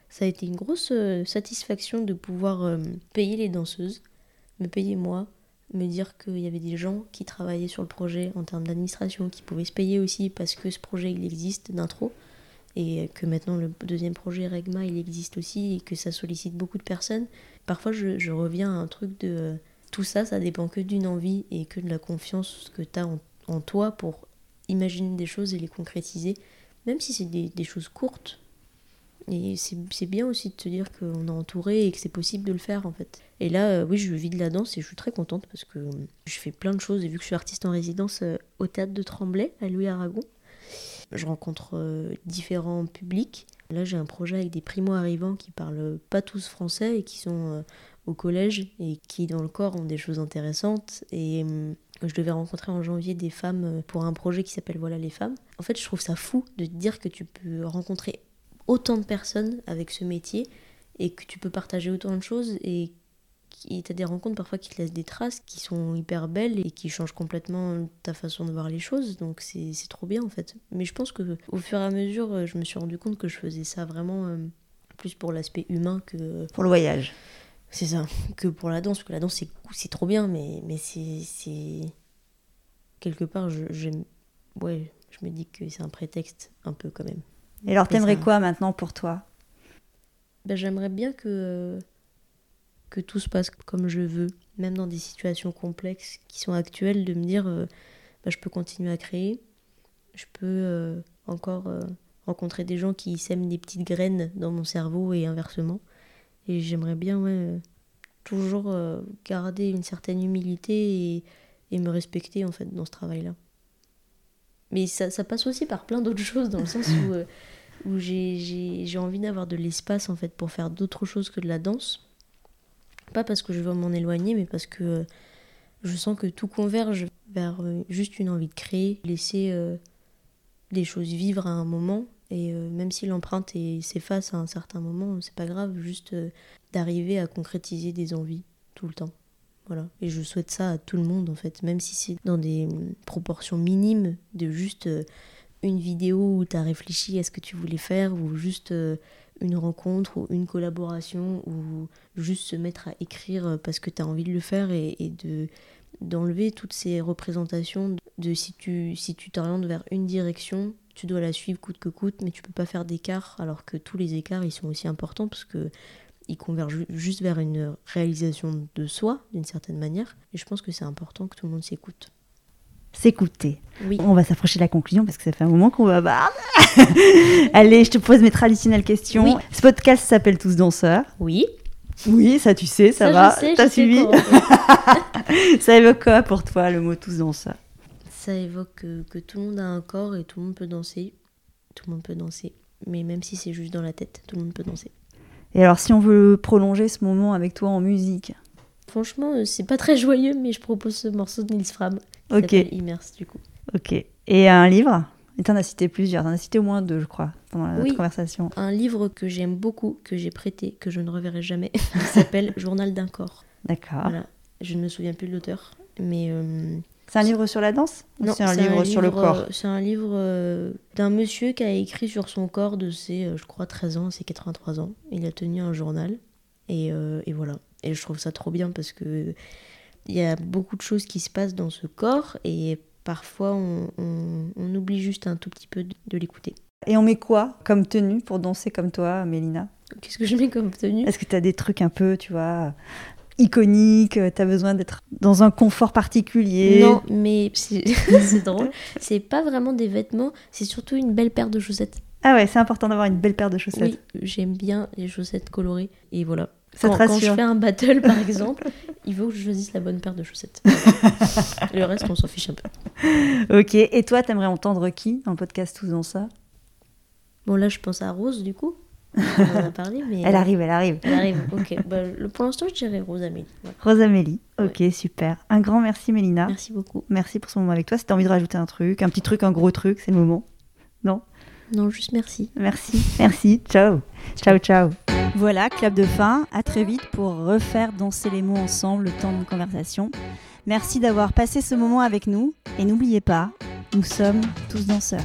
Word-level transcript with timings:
ça 0.08 0.24
a 0.24 0.28
été 0.28 0.46
une 0.46 0.56
grosse 0.56 0.88
euh, 0.90 1.24
satisfaction 1.24 2.04
de 2.04 2.12
pouvoir 2.12 2.76
payer 3.12 3.36
les 3.36 3.48
danseuses, 3.48 4.02
me 4.58 4.66
payer 4.66 4.96
moi, 4.96 5.28
me 5.74 5.86
dire 5.86 6.16
qu'il 6.18 6.38
y 6.38 6.46
avait 6.46 6.58
des 6.58 6.76
gens 6.76 7.04
qui 7.12 7.24
travaillaient 7.24 7.68
sur 7.68 7.82
le 7.82 7.88
projet 7.88 8.32
en 8.34 8.42
termes 8.42 8.66
d'administration, 8.66 9.28
qui 9.28 9.42
pouvaient 9.42 9.64
se 9.64 9.72
payer 9.72 9.98
aussi 9.98 10.30
parce 10.30 10.54
que 10.54 10.70
ce 10.70 10.78
projet 10.78 11.12
il 11.12 11.24
existe 11.24 11.72
d'intro 11.72 12.12
et 12.76 13.10
que 13.14 13.26
maintenant 13.26 13.56
le 13.56 13.70
deuxième 13.84 14.14
projet 14.14 14.48
Regma 14.48 14.84
il 14.84 14.98
existe 14.98 15.36
aussi 15.36 15.76
et 15.76 15.80
que 15.80 15.94
ça 15.94 16.12
sollicite 16.12 16.54
beaucoup 16.54 16.78
de 16.78 16.82
personnes. 16.82 17.26
Parfois 17.66 17.92
je, 17.92 18.30
reviens 18.30 18.70
à 18.70 18.76
un 18.76 18.86
truc 18.86 19.18
de 19.20 19.56
tout 19.90 20.04
ça, 20.04 20.24
ça 20.24 20.40
dépend 20.40 20.68
que 20.68 20.80
d'une 20.80 21.06
envie 21.06 21.44
et 21.50 21.66
que 21.66 21.80
de 21.80 21.88
la 21.88 21.98
confiance 21.98 22.70
que 22.74 22.82
tu 22.82 22.98
as 22.98 23.08
en, 23.48 23.60
toi 23.60 23.92
pour 23.92 24.26
imaginer 24.68 25.16
des 25.16 25.26
choses 25.26 25.52
et 25.52 25.58
les 25.58 25.68
concrétiser, 25.68 26.34
même 26.86 27.00
si 27.00 27.12
c'est 27.12 27.26
des 27.26 27.64
choses 27.64 27.88
courtes 27.88 28.41
et 29.30 29.56
c'est 29.56 30.06
bien 30.06 30.26
aussi 30.26 30.50
de 30.50 30.60
se 30.60 30.68
dire 30.68 30.86
qu'on 30.92 31.26
est 31.26 31.30
entouré 31.30 31.86
et 31.86 31.92
que 31.92 31.98
c'est 31.98 32.08
possible 32.08 32.44
de 32.44 32.52
le 32.52 32.58
faire 32.58 32.86
en 32.86 32.92
fait. 32.92 33.20
Et 33.40 33.48
là, 33.48 33.68
euh, 33.68 33.86
oui, 33.88 33.98
je 33.98 34.14
vis 34.14 34.30
de 34.30 34.38
la 34.38 34.50
danse 34.50 34.76
et 34.78 34.80
je 34.80 34.86
suis 34.86 34.96
très 34.96 35.12
contente 35.12 35.46
parce 35.46 35.64
que 35.64 35.80
je 36.26 36.38
fais 36.38 36.52
plein 36.52 36.72
de 36.72 36.80
choses. 36.80 37.04
Et 37.04 37.08
vu 37.08 37.16
que 37.16 37.22
je 37.22 37.26
suis 37.26 37.34
artiste 37.34 37.66
en 37.66 37.70
résidence 37.70 38.20
euh, 38.22 38.36
au 38.58 38.66
théâtre 38.66 38.92
de 38.92 39.02
Tremblay, 39.02 39.52
à 39.60 39.68
Louis 39.68 39.88
Aragon, 39.88 40.22
je 41.10 41.26
rencontre 41.26 41.70
euh, 41.74 42.14
différents 42.24 42.86
publics. 42.86 43.46
Là, 43.70 43.84
j'ai 43.84 43.96
un 43.96 44.04
projet 44.04 44.36
avec 44.36 44.50
des 44.50 44.60
primo-arrivants 44.60 45.34
qui 45.34 45.50
parlent 45.50 45.98
pas 46.10 46.22
tous 46.22 46.46
français 46.46 46.98
et 46.98 47.02
qui 47.02 47.18
sont 47.18 47.64
au 48.06 48.12
collège 48.12 48.70
et 48.78 48.98
qui, 49.08 49.26
dans 49.26 49.40
le 49.40 49.48
corps, 49.48 49.74
ont 49.80 49.86
des 49.86 49.96
choses 49.96 50.18
intéressantes. 50.18 51.04
Et 51.10 51.42
Je 52.02 52.14
devais 52.14 52.32
rencontrer 52.32 52.70
en 52.70 52.82
janvier 52.82 53.14
des 53.14 53.30
femmes 53.30 53.82
pour 53.86 54.04
un 54.04 54.12
projet 54.12 54.42
qui 54.42 54.52
s'appelle 54.52 54.76
Voilà 54.76 54.98
les 54.98 55.08
femmes. 55.08 55.36
En 55.58 55.62
fait, 55.62 55.78
je 55.80 55.84
trouve 55.86 56.02
ça 56.02 56.16
fou 56.16 56.44
de 56.58 56.66
te 56.66 56.70
dire 56.70 56.98
que 56.98 57.08
tu 57.08 57.24
peux 57.24 57.64
rencontrer 57.64 58.20
autant 58.72 58.96
de 58.96 59.04
personnes 59.04 59.60
avec 59.66 59.90
ce 59.90 60.02
métier 60.02 60.48
et 60.98 61.10
que 61.10 61.24
tu 61.26 61.38
peux 61.38 61.50
partager 61.50 61.90
autant 61.90 62.16
de 62.16 62.22
choses 62.22 62.56
et 62.62 62.92
tu 63.68 63.92
as 63.92 63.94
des 63.94 64.04
rencontres 64.04 64.36
parfois 64.36 64.56
qui 64.56 64.70
te 64.70 64.80
laissent 64.80 64.94
des 64.94 65.04
traces 65.04 65.40
qui 65.40 65.60
sont 65.60 65.94
hyper 65.94 66.26
belles 66.26 66.58
et 66.66 66.70
qui 66.70 66.88
changent 66.88 67.12
complètement 67.12 67.86
ta 68.02 68.14
façon 68.14 68.46
de 68.46 68.52
voir 68.52 68.70
les 68.70 68.78
choses. 68.78 69.18
Donc 69.18 69.42
c'est 69.42 69.88
trop 69.90 70.06
bien 70.06 70.22
en 70.22 70.30
fait. 70.30 70.56
Mais 70.70 70.86
je 70.86 70.94
pense 70.94 71.12
que 71.12 71.36
au 71.48 71.58
fur 71.58 71.78
et 71.78 71.84
à 71.84 71.90
mesure, 71.90 72.32
euh, 72.32 72.46
je 72.46 72.56
me 72.56 72.64
suis 72.64 72.78
rendu 72.78 72.96
compte 72.96 73.18
que 73.18 73.28
je 73.28 73.38
faisais 73.38 73.64
ça 73.64 73.84
vraiment 73.84 74.26
euh, 74.26 74.38
plus 74.96 75.14
pour 75.14 75.32
l'aspect 75.32 75.66
humain 75.68 76.02
que. 76.06 76.46
Pour 76.54 76.62
le 76.62 76.70
voyage. 76.70 77.12
C'est 77.70 77.86
ça, 77.86 78.06
que 78.36 78.48
pour 78.48 78.70
la 78.70 78.80
danse. 78.80 78.98
Parce 78.98 79.08
que 79.08 79.12
la 79.12 79.20
danse 79.20 79.44
c'est 79.72 79.90
trop 79.90 80.06
bien, 80.06 80.28
mais, 80.28 80.62
mais 80.64 80.78
c'est. 80.78 81.80
Quelque 83.00 83.24
part, 83.24 83.50
je, 83.50 83.64
je, 83.70 83.90
ouais, 84.60 84.92
je 85.10 85.26
me 85.26 85.30
dis 85.30 85.46
que 85.46 85.68
c'est 85.68 85.82
un 85.82 85.88
prétexte 85.88 86.52
un 86.64 86.72
peu 86.72 86.88
quand 86.88 87.04
même. 87.04 87.20
Et 87.66 87.72
alors, 87.72 87.88
t'aimerais 87.88 88.18
quoi 88.18 88.40
maintenant 88.40 88.72
pour 88.72 88.92
toi? 88.92 89.22
Ben, 90.44 90.56
J'aimerais 90.56 90.88
bien 90.88 91.12
que 91.12 91.78
que 92.92 93.00
tout 93.00 93.18
se 93.18 93.28
passe 93.30 93.50
comme 93.50 93.88
je 93.88 94.02
veux, 94.02 94.26
même 94.58 94.76
dans 94.76 94.86
des 94.86 94.98
situations 94.98 95.50
complexes 95.50 96.20
qui 96.28 96.40
sont 96.40 96.52
actuelles, 96.52 97.06
de 97.06 97.14
me 97.14 97.24
dire 97.24 97.46
euh, 97.46 97.64
bah, 98.22 98.30
je 98.30 98.36
peux 98.36 98.50
continuer 98.50 98.90
à 98.90 98.98
créer, 98.98 99.40
je 100.14 100.26
peux 100.34 100.46
euh, 100.46 101.00
encore 101.26 101.68
euh, 101.68 101.80
rencontrer 102.26 102.64
des 102.64 102.76
gens 102.76 102.92
qui 102.92 103.16
sèment 103.16 103.48
des 103.48 103.56
petites 103.56 103.86
graines 103.86 104.30
dans 104.34 104.50
mon 104.50 104.64
cerveau 104.64 105.14
et 105.14 105.24
inversement. 105.24 105.80
Et 106.48 106.60
j'aimerais 106.60 106.94
bien 106.94 107.18
ouais, 107.18 107.60
toujours 108.24 108.74
garder 109.24 109.70
une 109.70 109.84
certaine 109.84 110.22
humilité 110.22 110.74
et, 110.74 111.24
et, 111.70 111.78
me 111.78 111.88
respecter 111.88 112.44
en 112.44 112.50
fait 112.50 112.66
dans 112.74 112.84
ce 112.84 112.90
travail-là. 112.90 113.34
Mais 114.72 114.86
ça, 114.86 115.10
ça, 115.10 115.22
passe 115.22 115.46
aussi 115.46 115.66
par 115.66 115.84
plein 115.84 116.00
d'autres 116.00 116.22
choses, 116.22 116.48
dans 116.48 116.60
le 116.60 116.66
sens 116.66 116.88
où, 116.88 117.88
où 117.88 117.98
j'ai 117.98 118.98
envie 118.98 119.20
d'avoir 119.20 119.46
de 119.46 119.56
l'espace 119.56 120.08
en 120.08 120.16
fait 120.16 120.32
pour 120.32 120.50
faire 120.50 120.70
d'autres 120.70 121.06
choses 121.06 121.30
que 121.30 121.40
de 121.40 121.48
la 121.48 121.58
danse 121.58 122.08
pas 123.12 123.24
parce 123.24 123.42
que 123.42 123.52
je 123.52 123.60
veux 123.60 123.74
m'en 123.74 123.92
éloigner, 123.92 124.34
mais 124.34 124.46
parce 124.46 124.66
que 124.66 124.82
euh, 124.82 125.04
je 125.82 125.94
sens 125.96 126.18
que 126.18 126.26
tout 126.26 126.48
converge 126.48 127.06
vers 127.30 127.60
euh, 127.60 127.84
juste 127.88 128.18
une 128.18 128.30
envie 128.30 128.48
de 128.48 128.54
créer, 128.54 129.00
laisser 129.04 129.50
euh, 129.52 129.76
des 130.72 130.84
choses 130.84 131.08
vivre 131.08 131.46
à 131.46 131.50
un 131.50 131.64
moment. 131.64 132.06
Et 132.30 132.50
même 132.50 132.90
si 132.90 133.04
l'empreinte 133.04 133.52
s'efface 133.82 134.32
à 134.32 134.38
un 134.38 134.46
certain 134.46 134.80
moment, 134.80 135.20
c'est 135.20 135.34
pas 135.34 135.44
grave, 135.44 135.78
juste 135.80 136.16
d'arriver 136.72 137.18
à 137.18 137.26
concrétiser 137.26 137.92
des 137.92 138.14
envies 138.14 138.42
tout 138.74 138.88
le 138.88 138.94
temps. 138.94 139.10
Voilà. 139.66 139.88
Et 140.00 140.08
je 140.08 140.22
souhaite 140.22 140.50
ça 140.50 140.70
à 140.70 140.78
tout 140.78 140.96
le 140.96 141.04
monde 141.04 141.30
en 141.30 141.34
fait, 141.34 141.62
même 141.62 141.80
si 141.80 141.94
c'est 141.94 142.16
dans 142.24 142.38
des 142.38 142.68
proportions 143.06 143.56
minimes 143.56 144.16
de 144.34 144.50
juste 144.50 144.88
une 145.62 145.78
vidéo 145.78 146.38
où 146.38 146.44
tu 146.44 146.56
as 146.56 146.62
réfléchi 146.62 147.18
à 147.18 147.22
ce 147.22 147.30
que 147.30 147.40
tu 147.40 147.56
voulais 147.56 147.76
faire 147.76 148.12
ou 148.12 148.36
juste 148.36 148.74
une 149.40 149.56
rencontre 149.56 150.16
ou 150.16 150.26
une 150.30 150.46
collaboration 150.46 151.42
ou 151.46 151.88
juste 152.16 152.44
se 152.44 152.56
mettre 152.56 152.88
à 152.88 152.94
écrire 153.00 153.58
parce 153.62 153.78
que 153.78 153.90
tu 153.90 154.02
as 154.02 154.06
envie 154.06 154.24
de 154.24 154.32
le 154.32 154.40
faire 154.40 154.70
et, 154.70 154.96
de 155.22 155.48
d'enlever 156.00 156.50
toutes 156.50 156.72
ces 156.72 157.00
représentations 157.00 157.96
de 158.18 158.34
si 158.34 158.54
tu 158.54 158.96
si 158.96 159.14
tu 159.14 159.30
t'orientes 159.30 159.66
vers 159.66 159.84
une 159.90 160.06
direction 160.06 160.74
tu 160.94 161.06
dois 161.06 161.20
la 161.20 161.32
suivre 161.32 161.60
coûte 161.60 161.78
que 161.78 161.90
coûte 161.90 162.22
mais 162.22 162.30
tu 162.30 162.42
peux 162.42 162.52
pas 162.52 162.66
faire 162.66 162.84
d'écart 162.84 163.36
alors 163.38 163.64
que 163.64 163.76
tous 163.76 163.98
les 163.98 164.14
écarts 164.14 164.42
ils 164.42 164.50
sont 164.50 164.66
aussi 164.66 164.88
importants 164.88 165.28
parce 165.28 165.44
que 165.44 165.70
ils 166.28 166.36
convergent 166.36 166.84
juste 166.88 167.22
vers 167.22 167.38
une 167.38 167.76
réalisation 167.86 168.68
de 168.74 168.86
soi 168.86 169.24
d'une 169.32 169.44
certaine 169.44 169.78
manière 169.78 170.16
et 170.32 170.38
je 170.38 170.44
pense 170.44 170.62
que 170.62 170.72
c'est 170.72 170.84
important 170.84 171.26
que 171.26 171.36
tout 171.36 171.46
le 171.46 171.52
monde 171.52 171.64
s'écoute 171.64 172.10
s'écouter. 172.92 173.60
Oui. 173.86 173.98
On 174.00 174.14
va 174.14 174.24
s'approcher 174.24 174.58
de 174.58 174.64
la 174.64 174.68
conclusion 174.68 175.04
parce 175.04 175.16
que 175.16 175.24
ça 175.24 175.32
fait 175.32 175.44
un 175.44 175.48
moment 175.48 175.70
qu'on 175.70 175.84
va. 175.84 176.30
Allez, 177.52 177.84
je 177.84 177.90
te 177.90 177.98
pose 177.98 178.20
mes 178.20 178.30
traditionnelles 178.30 178.84
questions. 178.84 179.38
Ce 179.50 179.60
podcast 179.60 180.04
s'appelle 180.04 180.38
Tous 180.38 180.56
danseurs. 180.56 181.04
Oui. 181.18 181.46
Oui, 182.06 182.38
ça 182.38 182.54
tu 182.54 182.66
sais, 182.66 182.92
ça, 182.92 183.10
va. 183.10 183.36
T'as 183.56 183.68
suivi 183.68 184.00
Ça 185.60 185.76
évoque 185.76 186.04
quoi 186.04 186.22
pour 186.22 186.42
toi 186.42 186.70
le 186.70 186.80
mot 186.80 186.94
tous 186.94 187.18
danseurs? 187.18 187.56
Ça 188.10 188.34
évoque 188.34 188.74
que, 188.76 189.02
que, 189.02 189.18
tout 189.18 189.38
le 189.38 189.46
monde 189.46 189.58
a 189.58 189.66
un 189.66 189.80
corps 189.80 190.16
et 190.16 190.24
tout 190.24 190.40
le 190.40 190.46
monde 190.46 190.54
peut 190.54 190.66
danser. 190.66 191.14
Tout 191.74 191.84
le 191.86 191.94
monde 191.94 192.02
peut 192.02 192.14
danser. 192.14 192.54
Mais 192.86 193.02
même 193.02 193.22
si 193.22 193.36
c'est 193.36 193.52
juste 193.52 193.72
dans 193.72 193.82
la 193.82 193.92
tête, 193.92 194.22
tout 194.26 194.36
le 194.36 194.42
monde 194.42 194.54
peut 194.54 194.64
danser. 194.64 194.90
Et 195.54 195.62
alors, 195.64 195.78
si 195.78 195.92
on 195.92 196.00
veut 196.00 196.38
prolonger 196.42 196.88
ce 196.88 197.04
moment 197.04 197.34
avec 197.34 197.54
toi 197.54 197.68
en 197.68 197.80
musique 197.80 198.34
Franchement, 198.88 199.32
euh, 199.34 199.44
c'est 199.44 199.66
pas 199.66 199.76
très 199.76 199.96
joyeux, 199.96 200.34
mais 200.34 200.52
je 200.52 200.60
propose 200.60 200.96
ce 200.96 201.08
morceau 201.08 201.42
de 201.42 201.54
Nils 201.54 201.64
Fram 201.64 201.98
Ok. 202.30 202.52
Immerse, 202.52 203.12
du 203.12 203.26
coup. 203.26 203.38
Ok. 203.74 203.94
Et 204.26 204.48
un 204.48 204.68
livre? 204.68 205.04
Et 205.38 205.42
t'en 205.42 205.56
as 205.56 205.62
cité 205.62 205.88
plusieurs, 205.88 206.24
t'en 206.24 206.30
as 206.30 206.36
cité 206.36 206.58
au 206.58 206.62
moins 206.62 206.82
deux, 206.82 207.00
je 207.00 207.06
crois, 207.06 207.32
pendant 207.50 207.66
la 207.66 207.80
oui, 207.80 207.94
conversation. 207.94 208.50
Un 208.56 208.70
livre 208.70 209.08
que 209.08 209.28
j'aime 209.28 209.56
beaucoup, 209.56 209.98
que 210.04 210.16
j'ai 210.16 210.30
prêté, 210.30 210.76
que 210.78 210.90
je 210.90 211.00
ne 211.00 211.10
reverrai 211.10 211.40
jamais, 211.40 211.70
qui 211.70 211.98
s'appelle 212.00 212.52
Journal 212.56 212.92
d'un 212.92 213.08
corps. 213.08 213.44
D'accord. 213.64 214.02
Voilà. 214.02 214.26
Je 214.60 214.74
ne 214.74 214.82
me 214.82 214.88
souviens 214.88 215.14
plus 215.14 215.28
de 215.28 215.32
l'auteur, 215.32 215.72
mais. 215.98 216.28
Euh, 216.30 216.76
c'est 217.12 217.18
un 217.18 217.22
livre 217.22 217.44
sur 217.44 217.60
la 217.60 217.72
danse 217.72 218.04
Non, 218.20 218.32
c'est 218.32 218.42
un, 218.42 218.54
livre 218.54 218.84
sur 218.84 219.02
le 219.02 219.10
corps. 219.10 219.44
C'est 219.50 219.68
un 219.68 219.80
livre 219.80 220.12
euh, 220.12 220.72
d'un 220.96 221.10
monsieur 221.10 221.52
qui 221.52 221.62
a 221.62 221.70
écrit 221.70 222.08
sur 222.08 222.30
son 222.30 222.48
corps 222.48 222.78
de 222.78 222.90
ses, 222.90 223.26
euh, 223.26 223.36
je 223.36 223.44
crois, 223.44 223.66
13 223.66 223.96
ans 223.98 224.10
ses 224.10 224.24
83 224.24 224.80
ans. 224.80 224.92
Il 225.10 225.26
a 225.26 225.32
tenu 225.32 225.60
un 225.60 225.74
journal. 225.74 226.16
Et, 226.68 226.86
et 226.86 227.32
voilà. 227.34 227.56
Et 227.82 227.92
je 227.92 228.00
trouve 228.00 228.18
ça 228.18 228.32
trop 228.32 228.50
bien 228.50 228.70
parce 228.70 228.92
que 228.92 229.34
il 230.06 230.14
y 230.14 230.22
a 230.22 230.36
beaucoup 230.36 230.76
de 230.76 230.82
choses 230.82 231.04
qui 231.04 231.20
se 231.20 231.28
passent 231.28 231.54
dans 231.54 231.68
ce 231.68 231.86
corps 231.86 232.38
et 232.44 232.78
parfois 233.04 233.54
on, 233.54 233.90
oublie 234.56 235.00
juste 235.00 235.26
un 235.26 235.36
tout 235.36 235.50
petit 235.50 235.66
peu 235.66 235.84
de, 235.84 236.18
l'écouter. 236.18 236.54
Et 236.86 236.96
on 236.96 237.02
met 237.02 237.16
quoi 237.16 237.58
comme 237.64 237.86
tenue 237.86 238.20
pour 238.20 238.38
danser 238.38 238.70
comme 238.70 238.90
toi, 238.90 239.24
Mélina? 239.24 239.68
Qu'est-ce 240.00 240.18
que 240.18 240.24
je 240.24 240.36
mets 240.36 240.48
comme 240.48 240.70
tenue? 240.70 241.06
Est-ce 241.06 241.18
que 241.18 241.26
tu 241.26 241.36
as 241.36 241.40
des 241.40 241.52
trucs 241.52 241.82
un 241.82 241.90
peu, 241.90 242.16
tu 242.16 242.32
vois, 242.32 242.74
iconiques 243.42 244.18
Tu 244.34 244.42
as 244.42 244.46
besoin 244.46 244.74
d'être 244.74 245.00
dans 245.20 245.42
un 245.42 245.50
confort 245.50 245.92
particulier 245.92 246.80
Non, 246.82 247.02
mais 247.10 247.50
c'est 247.54 248.44
drôle. 248.44 248.70
C'est 249.00 249.20
pas 249.20 249.42
vraiment 249.42 249.72
des 249.72 249.88
vêtements, 249.88 250.32
c'est 250.50 250.64
surtout 250.64 250.96
une 250.96 251.12
belle 251.12 251.30
paire 251.30 251.50
de 251.50 251.58
chaussettes. 251.58 252.00
Ah 252.22 252.34
ouais, 252.34 252.46
c'est 252.46 252.58
important 252.58 252.88
d'avoir 252.88 253.06
une 253.06 253.18
belle 253.18 253.34
paire 253.34 253.50
de 253.50 253.58
chaussettes. 253.58 254.00
Oui, 254.14 254.20
j'aime 254.22 254.56
bien 254.56 254.88
les 254.96 255.08
chaussettes 255.08 255.50
colorées 255.50 255.90
et 256.12 256.24
voilà. 256.24 256.50
Ça 256.74 256.88
quand, 256.88 257.06
quand, 257.06 257.18
je 257.18 257.32
fais 257.32 257.42
un 257.42 257.54
battle, 257.54 258.00
par 258.00 258.18
exemple, 258.28 258.66
il 259.04 259.14
faut 259.14 259.28
que 259.28 259.34
je 259.34 259.42
choisisse 259.42 259.72
la 259.74 259.80
bonne 259.80 260.00
paire 260.00 260.14
de 260.14 260.22
chaussettes. 260.22 260.62
le 261.74 261.84
reste, 261.84 262.06
on 262.08 262.14
s'en 262.14 262.28
fiche 262.28 262.48
un 262.48 262.54
peu. 262.54 263.58
Ok, 263.58 263.74
et 263.74 264.02
toi, 264.04 264.22
t'aimerais 264.22 264.46
entendre 264.46 264.88
qui 264.88 265.22
dans 265.26 265.32
le 265.32 265.36
podcast 265.36 265.76
Tous 265.78 265.88
dans 265.88 266.02
ça? 266.02 266.28
Bon, 267.46 267.56
là, 267.56 267.68
je 267.68 267.78
pense 267.78 268.00
à 268.00 268.10
Rose, 268.10 268.42
du 268.42 268.54
coup. 268.54 268.76
On 269.16 269.58
en 269.58 269.64
a 269.66 269.70
parlé, 269.70 270.02
mais... 270.08 270.22
Elle 270.24 270.36
arrive, 270.36 270.60
elle 270.60 270.70
arrive. 270.70 270.98
Elle 271.02 271.14
arrive, 271.14 271.42
ok. 271.52 271.76
Bah, 271.86 271.98
pour 272.32 272.44
l'instant, 272.44 272.66
je 272.68 272.74
dirais 272.74 273.00
Rose 273.00 273.22
Amélie. 273.22 273.46
Rose 273.80 274.00
Amélie, 274.00 274.40
ok, 274.58 274.82
super. 274.92 275.36
Un 275.50 275.60
grand 275.60 275.80
merci, 275.80 276.12
Mélina. 276.12 276.46
Merci 276.46 276.72
beaucoup. 276.72 277.04
Merci 277.08 277.38
pour 277.38 277.50
ce 277.50 277.58
moment 277.58 277.72
avec 277.72 277.86
toi. 277.86 277.98
Si 277.98 278.04
t'as 278.04 278.14
envie 278.14 278.24
de 278.24 278.28
rajouter 278.28 278.58
un 278.58 278.66
truc, 278.66 279.02
un 279.02 279.08
petit 279.08 279.22
truc, 279.22 279.42
un 279.42 279.52
gros 279.52 279.70
truc, 279.70 280.00
c'est 280.00 280.10
le 280.10 280.16
moment. 280.16 280.46
Non? 281.04 281.22
Non, 281.74 281.90
juste 281.90 282.12
merci. 282.12 282.50
Merci, 282.56 283.02
merci. 283.18 283.62
Ciao. 283.68 284.00
Ciao, 284.36 284.58
ciao. 284.58 284.90
Voilà, 285.34 285.70
clap 285.70 285.94
de 285.94 286.04
fin. 286.04 286.46
À 286.52 286.62
très 286.62 286.84
vite 286.84 287.06
pour 287.12 287.34
refaire 287.34 287.92
danser 287.92 288.28
les 288.30 288.42
mots 288.42 288.58
ensemble 288.58 289.04
le 289.04 289.10
temps 289.10 289.32
d'une 289.32 289.46
conversation. 289.46 290.10
Merci 290.66 291.00
d'avoir 291.00 291.32
passé 291.32 291.60
ce 291.60 291.74
moment 291.74 292.00
avec 292.00 292.26
nous. 292.26 292.54
Et 292.78 292.84
n'oubliez 292.84 293.20
pas, 293.20 293.50
nous 293.94 294.04
sommes 294.04 294.42
tous 294.68 294.86
danseurs. 294.86 295.24